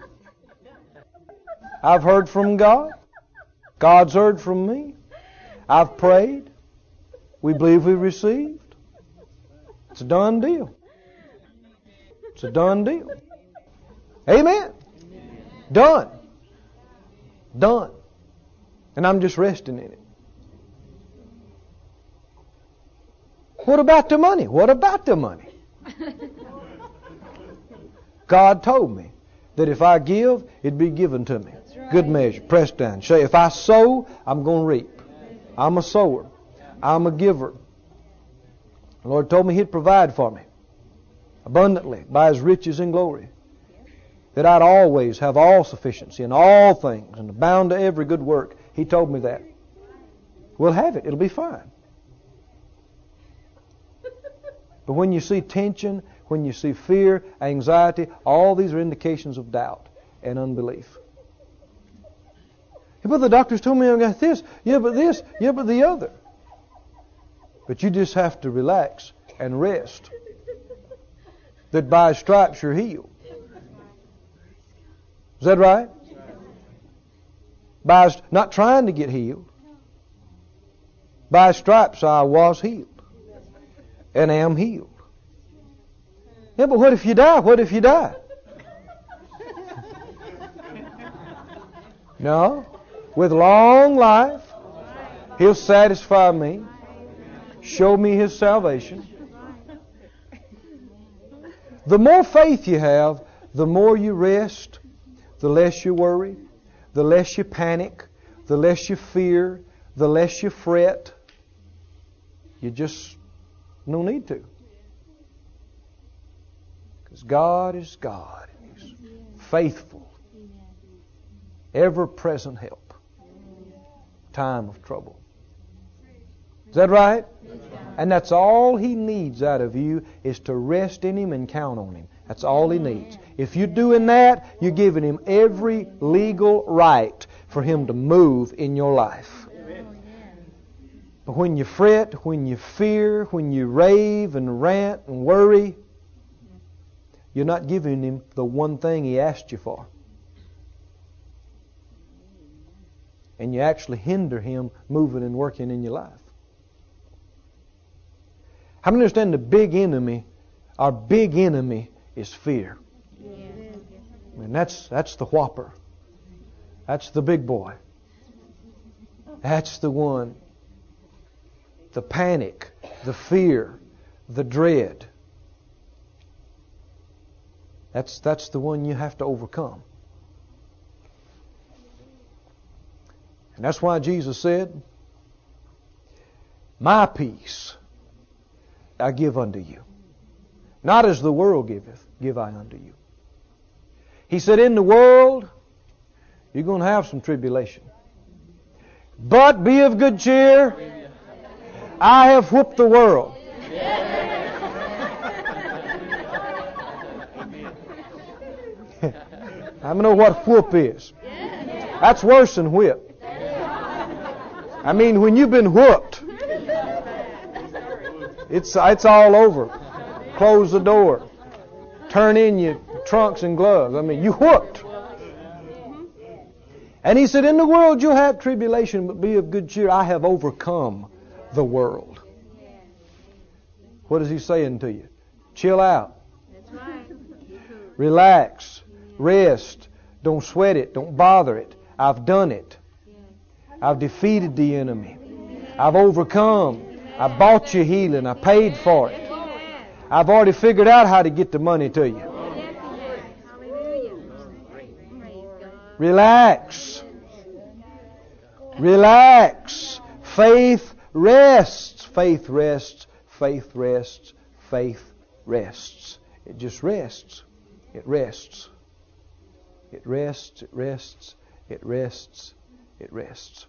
I've 1.84 2.02
heard 2.02 2.28
from 2.28 2.56
God. 2.56 2.90
God's 3.78 4.12
heard 4.12 4.40
from 4.40 4.66
me. 4.66 4.96
I've 5.68 5.96
prayed. 5.96 6.50
We 7.42 7.52
believe 7.52 7.84
we 7.84 7.94
received. 7.94 8.74
It's 9.92 10.00
a 10.00 10.04
done 10.04 10.40
deal. 10.40 10.74
It's 12.32 12.42
a 12.42 12.50
done 12.50 12.82
deal. 12.82 13.08
Amen. 14.28 14.72
Done. 15.70 16.08
Done. 17.56 17.92
And 18.97 19.07
I'm 19.07 19.20
just 19.20 19.38
resting 19.38 19.78
in 19.78 19.93
it. 19.93 19.99
What 23.64 23.78
about 23.78 24.09
the 24.09 24.18
money? 24.18 24.49
What 24.49 24.70
about 24.70 25.07
the 25.07 25.16
money? 25.16 25.49
God 28.26 28.62
told 28.62 28.97
me 28.97 29.12
that 29.57 29.68
if 29.68 29.82
I 29.82 29.99
give, 29.99 30.45
it'd 30.62 30.78
be 30.78 30.90
given 30.90 31.24
to 31.26 31.38
me. 31.38 31.53
Right. 31.76 31.93
Good 31.93 32.09
measure, 32.09 32.40
pressed 32.43 32.76
down. 32.76 33.03
Say, 33.03 33.22
if 33.22 33.34
I 33.34 33.49
sow, 33.49 34.09
I'm 34.26 34.43
going 34.43 34.62
to 34.62 34.66
reap. 34.66 35.03
I'm 35.57 35.78
a 35.78 35.82
sower. 35.82 36.26
I'm 36.82 37.07
a 37.07 37.12
giver. 37.12 37.55
The 39.03 39.09
Lord 39.09 39.30
told 39.30 39.47
me 39.47 39.55
He'd 39.55 39.70
provide 39.70 40.14
for 40.14 40.30
me 40.30 40.43
abundantly 41.45 42.05
by 42.09 42.28
His 42.28 42.40
riches 42.40 42.80
and 42.80 42.93
glory. 42.93 43.28
That 44.34 44.47
I'd 44.47 44.62
always 44.62 45.18
have 45.18 45.36
all 45.36 45.62
sufficiency 45.62 46.22
in 46.22 46.32
all 46.32 46.74
things 46.74 47.18
and 47.18 47.28
abound 47.28 47.70
to 47.70 47.78
every 47.78 48.07
good 48.07 48.22
work. 48.22 48.57
He 48.74 48.84
told 48.84 49.10
me 49.10 49.20
that. 49.20 49.42
We'll 50.58 50.72
have 50.72 50.96
it. 50.96 51.06
It'll 51.06 51.18
be 51.18 51.28
fine. 51.28 51.70
But 54.86 54.94
when 54.94 55.12
you 55.12 55.20
see 55.20 55.40
tension, 55.40 56.02
when 56.26 56.44
you 56.44 56.52
see 56.52 56.72
fear, 56.72 57.24
anxiety, 57.40 58.08
all 58.24 58.54
these 58.54 58.72
are 58.72 58.80
indications 58.80 59.38
of 59.38 59.52
doubt 59.52 59.88
and 60.22 60.38
unbelief. 60.38 60.98
Yeah, 63.04 63.08
but 63.08 63.18
the 63.18 63.28
doctors 63.28 63.60
told 63.60 63.78
me 63.78 63.88
I 63.88 63.96
got 63.96 64.20
this. 64.20 64.42
Yeah, 64.64 64.78
but 64.78 64.94
this. 64.94 65.22
Yeah, 65.40 65.52
but 65.52 65.66
the 65.66 65.84
other. 65.84 66.12
But 67.66 67.82
you 67.82 67.90
just 67.90 68.14
have 68.14 68.40
to 68.42 68.50
relax 68.50 69.12
and 69.38 69.60
rest. 69.60 70.10
That 71.70 71.88
by 71.88 72.12
stripes 72.12 72.62
you're 72.62 72.74
healed. 72.74 73.10
Is 75.40 75.46
that 75.46 75.58
right? 75.58 75.88
By 77.84 78.14
not 78.30 78.52
trying 78.52 78.86
to 78.86 78.92
get 78.92 79.10
healed. 79.10 79.48
By 81.30 81.52
stripes 81.52 82.02
I 82.02 82.22
was 82.22 82.60
healed. 82.60 82.88
And 84.14 84.30
am 84.30 84.56
healed. 84.56 84.90
Yeah, 86.56 86.66
but 86.66 86.78
what 86.78 86.92
if 86.92 87.04
you 87.06 87.14
die? 87.14 87.40
What 87.40 87.60
if 87.60 87.72
you 87.72 87.80
die? 87.80 88.14
No. 92.18 92.64
With 93.16 93.32
long 93.32 93.96
life, 93.96 94.42
He'll 95.38 95.56
satisfy 95.56 96.30
me, 96.30 96.62
show 97.62 97.96
me 97.96 98.14
His 98.14 98.38
salvation. 98.38 99.08
The 101.86 101.98
more 101.98 102.22
faith 102.22 102.68
you 102.68 102.78
have, 102.78 103.24
the 103.54 103.66
more 103.66 103.96
you 103.96 104.12
rest, 104.12 104.78
the 105.40 105.48
less 105.48 105.84
you 105.84 105.94
worry, 105.94 106.36
the 106.93 107.03
less 107.03 107.38
you 107.38 107.45
panic, 107.45 108.07
the 108.47 108.57
less 108.57 108.88
you 108.90 108.97
fear, 108.97 109.62
the 109.97 110.09
less 110.09 110.43
you 110.43 110.51
fret. 110.51 111.12
You 112.61 112.70
just 112.70 113.16
no 113.86 114.03
need 114.03 114.28
to. 114.28 114.45
Because 117.05 117.22
God 117.22 117.74
is 117.74 117.97
God. 118.01 118.49
He's 118.76 118.95
faithful. 119.38 120.09
Ever 121.74 122.07
present 122.07 122.59
help. 122.59 122.95
Time 124.32 124.68
of 124.68 124.82
trouble. 124.82 125.18
Is 126.68 126.76
that 126.76 126.88
right? 126.88 127.26
And 127.99 128.11
that's 128.11 128.32
all 128.32 128.76
He 128.76 128.95
needs 128.95 129.43
out 129.43 129.61
of 129.61 129.76
you 129.76 130.07
is 130.22 130.38
to 130.40 130.55
rest 130.55 131.05
in 131.05 131.18
Him 131.18 131.32
and 131.32 131.49
count 131.49 131.78
on 131.78 131.95
Him. 131.95 132.09
That's 132.28 132.44
all 132.44 132.70
He 132.70 132.78
needs. 132.78 133.18
If 133.36 133.56
you're 133.56 133.66
doing 133.66 134.06
that, 134.06 134.56
you're 134.60 134.70
giving 134.70 135.02
Him 135.02 135.18
every 135.26 135.86
legal 136.00 136.64
right 136.66 137.26
for 137.48 137.62
Him 137.62 137.86
to 137.88 137.92
move 137.92 138.54
in 138.56 138.76
your 138.76 138.94
life. 138.94 139.46
But 141.24 141.36
when 141.36 141.56
you 141.56 141.64
fret, 141.64 142.24
when 142.24 142.46
you 142.46 142.56
fear, 142.56 143.24
when 143.26 143.52
you 143.52 143.66
rave 143.66 144.34
and 144.34 144.60
rant 144.60 145.02
and 145.06 145.24
worry, 145.24 145.76
you're 147.32 147.44
not 147.44 147.66
giving 147.66 148.02
Him 148.02 148.22
the 148.34 148.44
one 148.44 148.78
thing 148.78 149.04
He 149.04 149.20
asked 149.20 149.52
you 149.52 149.58
for. 149.58 149.86
And 153.38 153.54
you 153.54 153.60
actually 153.60 153.98
hinder 153.98 154.40
Him 154.40 154.70
moving 154.88 155.22
and 155.22 155.34
working 155.34 155.70
in 155.70 155.82
your 155.82 155.92
life. 155.92 156.12
How 158.80 158.90
many 158.90 159.02
understand 159.02 159.32
the 159.32 159.38
big 159.38 159.74
enemy? 159.74 160.26
Our 160.78 160.90
big 160.90 161.36
enemy 161.36 161.90
is 162.16 162.32
fear. 162.32 162.78
Mean, 164.36 164.52
that's, 164.52 164.88
that's 164.88 165.16
the 165.16 165.26
whopper. 165.26 165.72
That's 166.86 167.10
the 167.10 167.22
big 167.22 167.46
boy. 167.46 167.74
That's 169.42 169.78
the 169.78 169.90
one. 169.90 170.36
The 171.92 172.02
panic, 172.02 172.70
the 173.04 173.12
fear, 173.12 173.78
the 174.28 174.44
dread. 174.44 175.06
That's, 177.92 178.20
that's 178.20 178.48
the 178.48 178.60
one 178.60 178.84
you 178.84 178.94
have 178.94 179.18
to 179.18 179.24
overcome. 179.24 179.82
And 183.56 183.64
that's 183.64 183.82
why 183.82 183.98
Jesus 183.98 184.38
said, 184.38 184.80
My 186.80 187.04
peace 187.04 187.76
I 188.98 189.12
give 189.12 189.36
unto 189.36 189.58
you. 189.58 189.84
Not 190.82 191.06
as 191.06 191.22
the 191.22 191.32
world 191.32 191.68
giveth, 191.68 192.04
give 192.20 192.36
I 192.38 192.48
unto 192.48 192.76
you. 192.76 192.94
He 194.28 194.38
said, 194.38 194.58
In 194.58 194.74
the 194.74 194.82
world, 194.82 195.48
you're 196.52 196.64
going 196.64 196.80
to 196.80 196.86
have 196.86 197.06
some 197.06 197.20
tribulation. 197.20 197.84
But 199.18 199.62
be 199.62 199.80
of 199.80 199.98
good 199.98 200.18
cheer. 200.18 201.08
I 202.00 202.28
have 202.28 202.50
whooped 202.50 202.76
the 202.76 202.86
world. 202.86 203.36
I 209.02 209.12
don't 209.82 210.02
know 210.02 210.14
what 210.14 210.46
whoop 210.46 210.74
is. 210.74 211.12
That's 212.00 212.24
worse 212.24 212.56
than 212.56 212.72
whip. 212.72 213.08
I 214.84 214.92
mean, 214.92 215.20
when 215.20 215.36
you've 215.36 215.50
been 215.50 215.72
whooped, 215.72 216.24
it's, 218.50 218.74
it's 218.76 219.04
all 219.04 219.36
over. 219.36 219.81
Close 220.36 220.72
the 220.72 220.80
door. 220.80 221.28
Turn 222.08 222.36
in 222.36 222.58
your 222.58 222.80
trunks 223.06 223.42
and 223.42 223.56
gloves. 223.56 223.94
I 223.94 224.02
mean, 224.02 224.22
you 224.22 224.32
whooped. 224.32 224.84
And 227.04 227.18
he 227.18 227.26
said, 227.26 227.44
In 227.44 227.56
the 227.56 227.66
world 227.66 228.02
you'll 228.02 228.14
have 228.14 228.38
tribulation, 228.38 229.06
but 229.06 229.20
be 229.20 229.34
of 229.34 229.50
good 229.50 229.68
cheer. 229.68 229.90
I 229.90 230.04
have 230.04 230.24
overcome 230.24 231.10
the 231.52 231.64
world. 231.64 232.20
What 234.08 234.22
is 234.22 234.28
he 234.28 234.38
saying 234.38 234.80
to 234.80 234.92
you? 234.92 235.08
Chill 235.54 235.80
out. 235.80 236.18
Relax. 237.96 238.82
Rest. 239.18 239.88
Don't 240.22 240.44
sweat 240.44 240.76
it. 240.76 240.94
Don't 240.94 241.16
bother 241.16 241.58
it. 241.58 241.74
I've 241.98 242.24
done 242.24 242.52
it. 242.52 242.76
I've 243.80 243.98
defeated 243.98 244.54
the 244.54 244.76
enemy. 244.76 245.18
I've 245.78 245.96
overcome. 245.96 246.82
I 247.18 247.28
bought 247.28 247.74
you 247.74 247.84
healing. 247.84 248.26
I 248.26 248.34
paid 248.34 248.76
for 248.76 249.10
it. 249.10 249.31
I've 250.12 250.28
already 250.28 250.52
figured 250.52 250.88
out 250.88 251.06
how 251.06 251.22
to 251.22 251.30
get 251.30 251.52
the 251.52 251.58
money 251.58 251.88
to 251.88 252.06
you. 252.06 252.22
Relax. 255.96 257.02
Relax. 258.78 260.02
Faith 260.36 260.94
rests. 261.14 262.04
Faith 262.04 262.50
rests. 262.50 263.06
Faith 263.38 263.70
rests. 263.74 264.34
Faith 264.68 265.12
rests. 265.46 266.18
It 266.44 266.58
just 266.58 266.82
rests. 266.82 267.44
It 267.94 268.06
rests. 268.06 268.68
It 269.92 270.02
rests. 270.04 270.60
It 270.60 270.68
rests. 270.72 271.36
It 271.70 271.86
rests. 271.86 272.54
It 273.00 273.10
rests. 273.10 273.66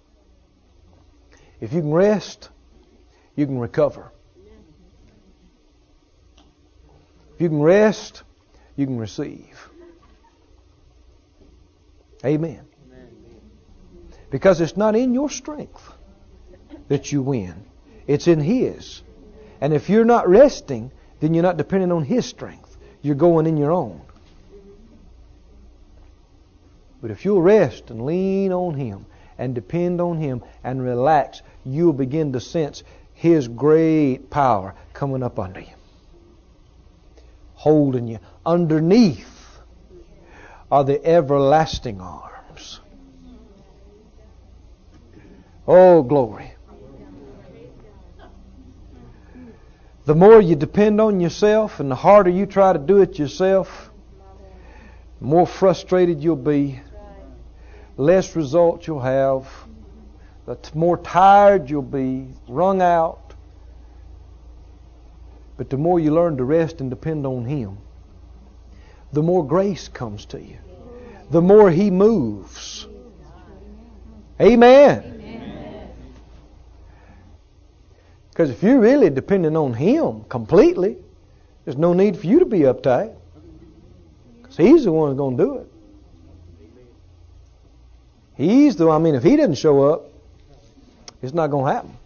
If 1.61 1.71
you 1.71 1.79
can 1.79 1.93
rest, 1.93 2.49
you 3.37 3.45
can 3.45 3.59
recover. 3.59 4.11
If 7.35 7.41
you 7.41 7.49
can 7.49 7.61
rest, 7.61 8.23
you 8.75 8.85
can 8.85 8.97
receive. 8.97 9.69
Amen. 12.25 12.65
Because 14.29 14.61
it's 14.61 14.77
not 14.77 14.95
in 14.95 15.13
your 15.13 15.29
strength 15.29 15.91
that 16.87 17.11
you 17.11 17.21
win, 17.21 17.65
it's 18.07 18.27
in 18.27 18.39
His. 18.39 19.01
And 19.61 19.73
if 19.73 19.89
you're 19.89 20.05
not 20.05 20.27
resting, 20.27 20.91
then 21.19 21.33
you're 21.33 21.43
not 21.43 21.57
depending 21.57 21.91
on 21.91 22.03
His 22.03 22.25
strength. 22.25 22.77
You're 23.01 23.15
going 23.15 23.45
in 23.45 23.57
your 23.57 23.71
own. 23.71 24.01
But 27.01 27.11
if 27.11 27.25
you'll 27.25 27.41
rest 27.41 27.89
and 27.89 28.05
lean 28.05 28.53
on 28.53 28.75
Him 28.75 29.05
and 29.37 29.53
depend 29.53 29.99
on 29.99 30.17
Him 30.17 30.41
and 30.63 30.81
relax, 30.81 31.41
you'll 31.65 31.93
begin 31.93 32.33
to 32.33 32.39
sense 32.39 32.83
his 33.13 33.47
great 33.47 34.29
power 34.29 34.75
coming 34.93 35.23
up 35.23 35.39
under 35.39 35.61
you, 35.61 35.73
holding 37.63 38.07
you. 38.07 38.19
Underneath 38.45 39.59
are 40.69 40.83
the 40.83 41.03
everlasting 41.05 42.01
arms. 42.01 42.79
Oh, 45.67 46.03
glory. 46.03 46.53
The 50.05 50.15
more 50.15 50.41
you 50.41 50.57
depend 50.57 50.99
on 50.99 51.21
yourself 51.21 51.79
and 51.79 51.89
the 51.89 51.95
harder 51.95 52.29
you 52.29 52.45
try 52.45 52.73
to 52.73 52.79
do 52.79 53.01
it 53.01 53.17
yourself, 53.17 53.89
the 55.19 55.25
more 55.25 55.47
frustrated 55.47 56.21
you'll 56.21 56.35
be, 56.35 56.81
less 57.95 58.35
results 58.35 58.87
you'll 58.87 58.99
have 58.99 59.47
the 60.45 60.57
more 60.73 60.97
tired 60.97 61.69
you'll 61.69 61.81
be, 61.81 62.27
wrung 62.49 62.81
out. 62.81 63.22
But 65.63 65.69
the 65.69 65.77
more 65.77 65.97
you 65.97 66.13
learn 66.13 66.35
to 66.35 66.43
rest 66.43 66.81
and 66.81 66.89
depend 66.89 67.25
on 67.25 67.45
Him, 67.45 67.77
the 69.13 69.23
more 69.23 69.47
grace 69.47 69.87
comes 69.87 70.25
to 70.25 70.37
you, 70.37 70.57
the 71.31 71.41
more 71.41 71.71
He 71.71 71.89
moves. 71.89 72.85
Amen. 74.41 75.91
Because 78.29 78.49
if 78.49 78.61
you're 78.61 78.81
really 78.81 79.09
depending 79.09 79.55
on 79.55 79.73
Him 79.73 80.25
completely, 80.25 80.97
there's 81.63 81.77
no 81.77 81.93
need 81.93 82.17
for 82.17 82.27
you 82.27 82.39
to 82.39 82.45
be 82.45 82.59
uptight. 82.63 83.15
Because 84.41 84.57
He's 84.57 84.83
the 84.83 84.91
one 84.91 85.11
who's 85.11 85.17
going 85.17 85.37
to 85.37 85.43
do 85.45 85.57
it. 85.59 85.71
He's 88.35 88.75
the 88.75 88.87
one. 88.87 88.99
I 88.99 89.01
mean, 89.01 89.15
if 89.15 89.23
He 89.23 89.37
doesn't 89.37 89.55
show 89.55 89.81
up, 89.93 90.09
it's 91.21 91.33
not 91.33 91.47
going 91.47 91.65
to 91.67 91.73
happen. 91.73 91.97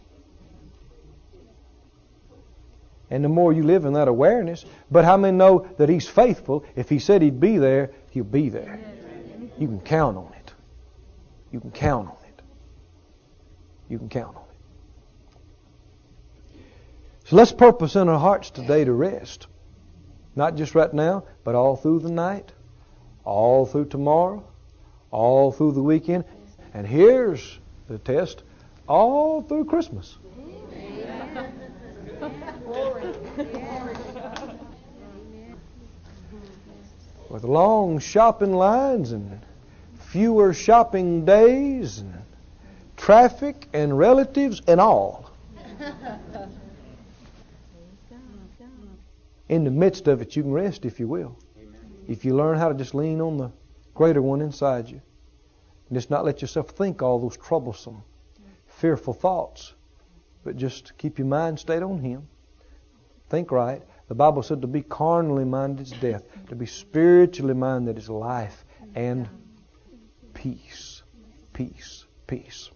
And 3.09 3.23
the 3.23 3.29
more 3.29 3.53
you 3.53 3.63
live 3.63 3.85
in 3.85 3.93
that 3.93 4.07
awareness, 4.07 4.65
but 4.91 5.05
how 5.05 5.17
many 5.17 5.35
know 5.37 5.67
that 5.77 5.89
He's 5.89 6.07
faithful? 6.07 6.65
If 6.75 6.89
He 6.89 6.99
said 6.99 7.21
He'd 7.21 7.39
be 7.39 7.57
there, 7.57 7.91
He'll 8.11 8.23
be 8.23 8.49
there. 8.49 8.79
You 9.57 9.67
can 9.67 9.79
count 9.79 10.17
on 10.17 10.33
it. 10.33 10.53
You 11.51 11.59
can 11.59 11.71
count 11.71 12.09
on 12.09 12.17
it. 12.27 12.41
You 13.89 13.97
can 13.97 14.09
count 14.09 14.35
on 14.35 14.43
it. 14.43 14.47
So 17.25 17.35
let's 17.35 17.51
purpose 17.51 17.95
in 17.95 18.07
our 18.07 18.19
hearts 18.19 18.49
today 18.49 18.83
to 18.85 18.93
rest. 18.93 19.47
Not 20.35 20.55
just 20.55 20.75
right 20.75 20.93
now, 20.93 21.23
but 21.43 21.55
all 21.55 21.75
through 21.75 21.99
the 21.99 22.11
night, 22.11 22.51
all 23.23 23.65
through 23.65 23.85
tomorrow, 23.85 24.45
all 25.11 25.51
through 25.51 25.71
the 25.73 25.81
weekend. 25.81 26.25
And 26.73 26.85
here's 26.85 27.59
the 27.87 27.97
test 27.97 28.43
all 28.87 29.41
through 29.41 29.65
Christmas. 29.65 30.17
With 37.30 37.43
long 37.43 37.99
shopping 37.99 38.53
lines 38.53 39.11
and 39.11 39.41
fewer 39.99 40.53
shopping 40.53 41.25
days 41.25 41.99
and 41.99 42.13
traffic 42.95 43.67
and 43.73 43.97
relatives 43.97 44.61
and 44.67 44.80
all. 44.80 45.32
In 49.49 49.63
the 49.63 49.71
midst 49.71 50.07
of 50.07 50.21
it, 50.21 50.36
you 50.36 50.43
can 50.43 50.51
rest 50.51 50.86
if 50.86 50.99
you 50.99 51.07
will. 51.07 51.38
If 52.07 52.25
you 52.25 52.36
learn 52.36 52.57
how 52.57 52.69
to 52.69 52.75
just 52.75 52.95
lean 52.95 53.21
on 53.21 53.38
the 53.38 53.51
greater 53.93 54.21
one 54.21 54.41
inside 54.41 54.89
you. 54.89 55.01
And 55.89 55.97
just 55.97 56.09
not 56.09 56.25
let 56.25 56.41
yourself 56.41 56.69
think 56.69 57.01
all 57.01 57.19
those 57.19 57.38
troublesome, 57.38 58.03
fearful 58.67 59.13
thoughts, 59.13 59.73
but 60.43 60.57
just 60.57 60.97
keep 60.97 61.17
your 61.17 61.28
mind 61.28 61.59
stayed 61.59 61.84
on 61.84 61.99
Him. 61.99 62.28
Think 63.30 63.51
right. 63.51 63.82
The 64.07 64.15
Bible 64.15 64.41
said 64.41 64.61
to 64.61 64.67
be 64.67 64.81
carnally 64.81 65.43
minded 65.43 65.87
is 65.87 65.91
death, 65.91 66.23
to 66.47 66.55
be 66.55 66.65
spiritually 66.65 67.53
minded 67.53 67.97
is 67.97 68.09
life 68.09 68.63
and 68.95 69.27
peace. 70.33 71.03
Peace. 71.51 72.05
Peace. 72.25 72.69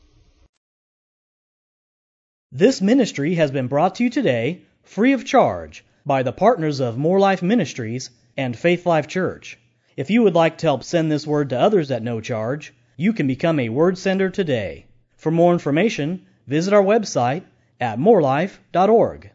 This 2.51 2.81
ministry 2.81 3.35
has 3.35 3.49
been 3.49 3.67
brought 3.67 3.95
to 3.95 4.03
you 4.03 4.09
today 4.09 4.63
free 4.83 5.13
of 5.13 5.23
charge 5.23 5.85
by 6.05 6.23
the 6.23 6.33
partners 6.33 6.81
of 6.81 6.97
Moore 6.97 7.19
Life 7.19 7.41
Ministries 7.41 8.09
and 8.35 8.57
Faith 8.57 8.85
Life 8.85 9.07
Church. 9.07 9.57
If 9.95 10.09
you 10.09 10.23
would 10.23 10.35
like 10.35 10.57
to 10.57 10.67
help 10.67 10.83
send 10.83 11.09
this 11.09 11.25
word 11.25 11.49
to 11.51 11.59
others 11.59 11.91
at 11.91 12.03
no 12.03 12.19
charge, 12.19 12.73
you 12.97 13.13
can 13.13 13.27
become 13.27 13.59
a 13.59 13.69
word 13.69 13.97
sender 13.97 14.29
today. 14.29 14.87
For 15.15 15.31
more 15.31 15.53
information, 15.53 16.25
visit 16.45 16.73
our 16.73 16.83
website 16.83 17.43
at 17.79 17.99
moorelife.org. 17.99 19.31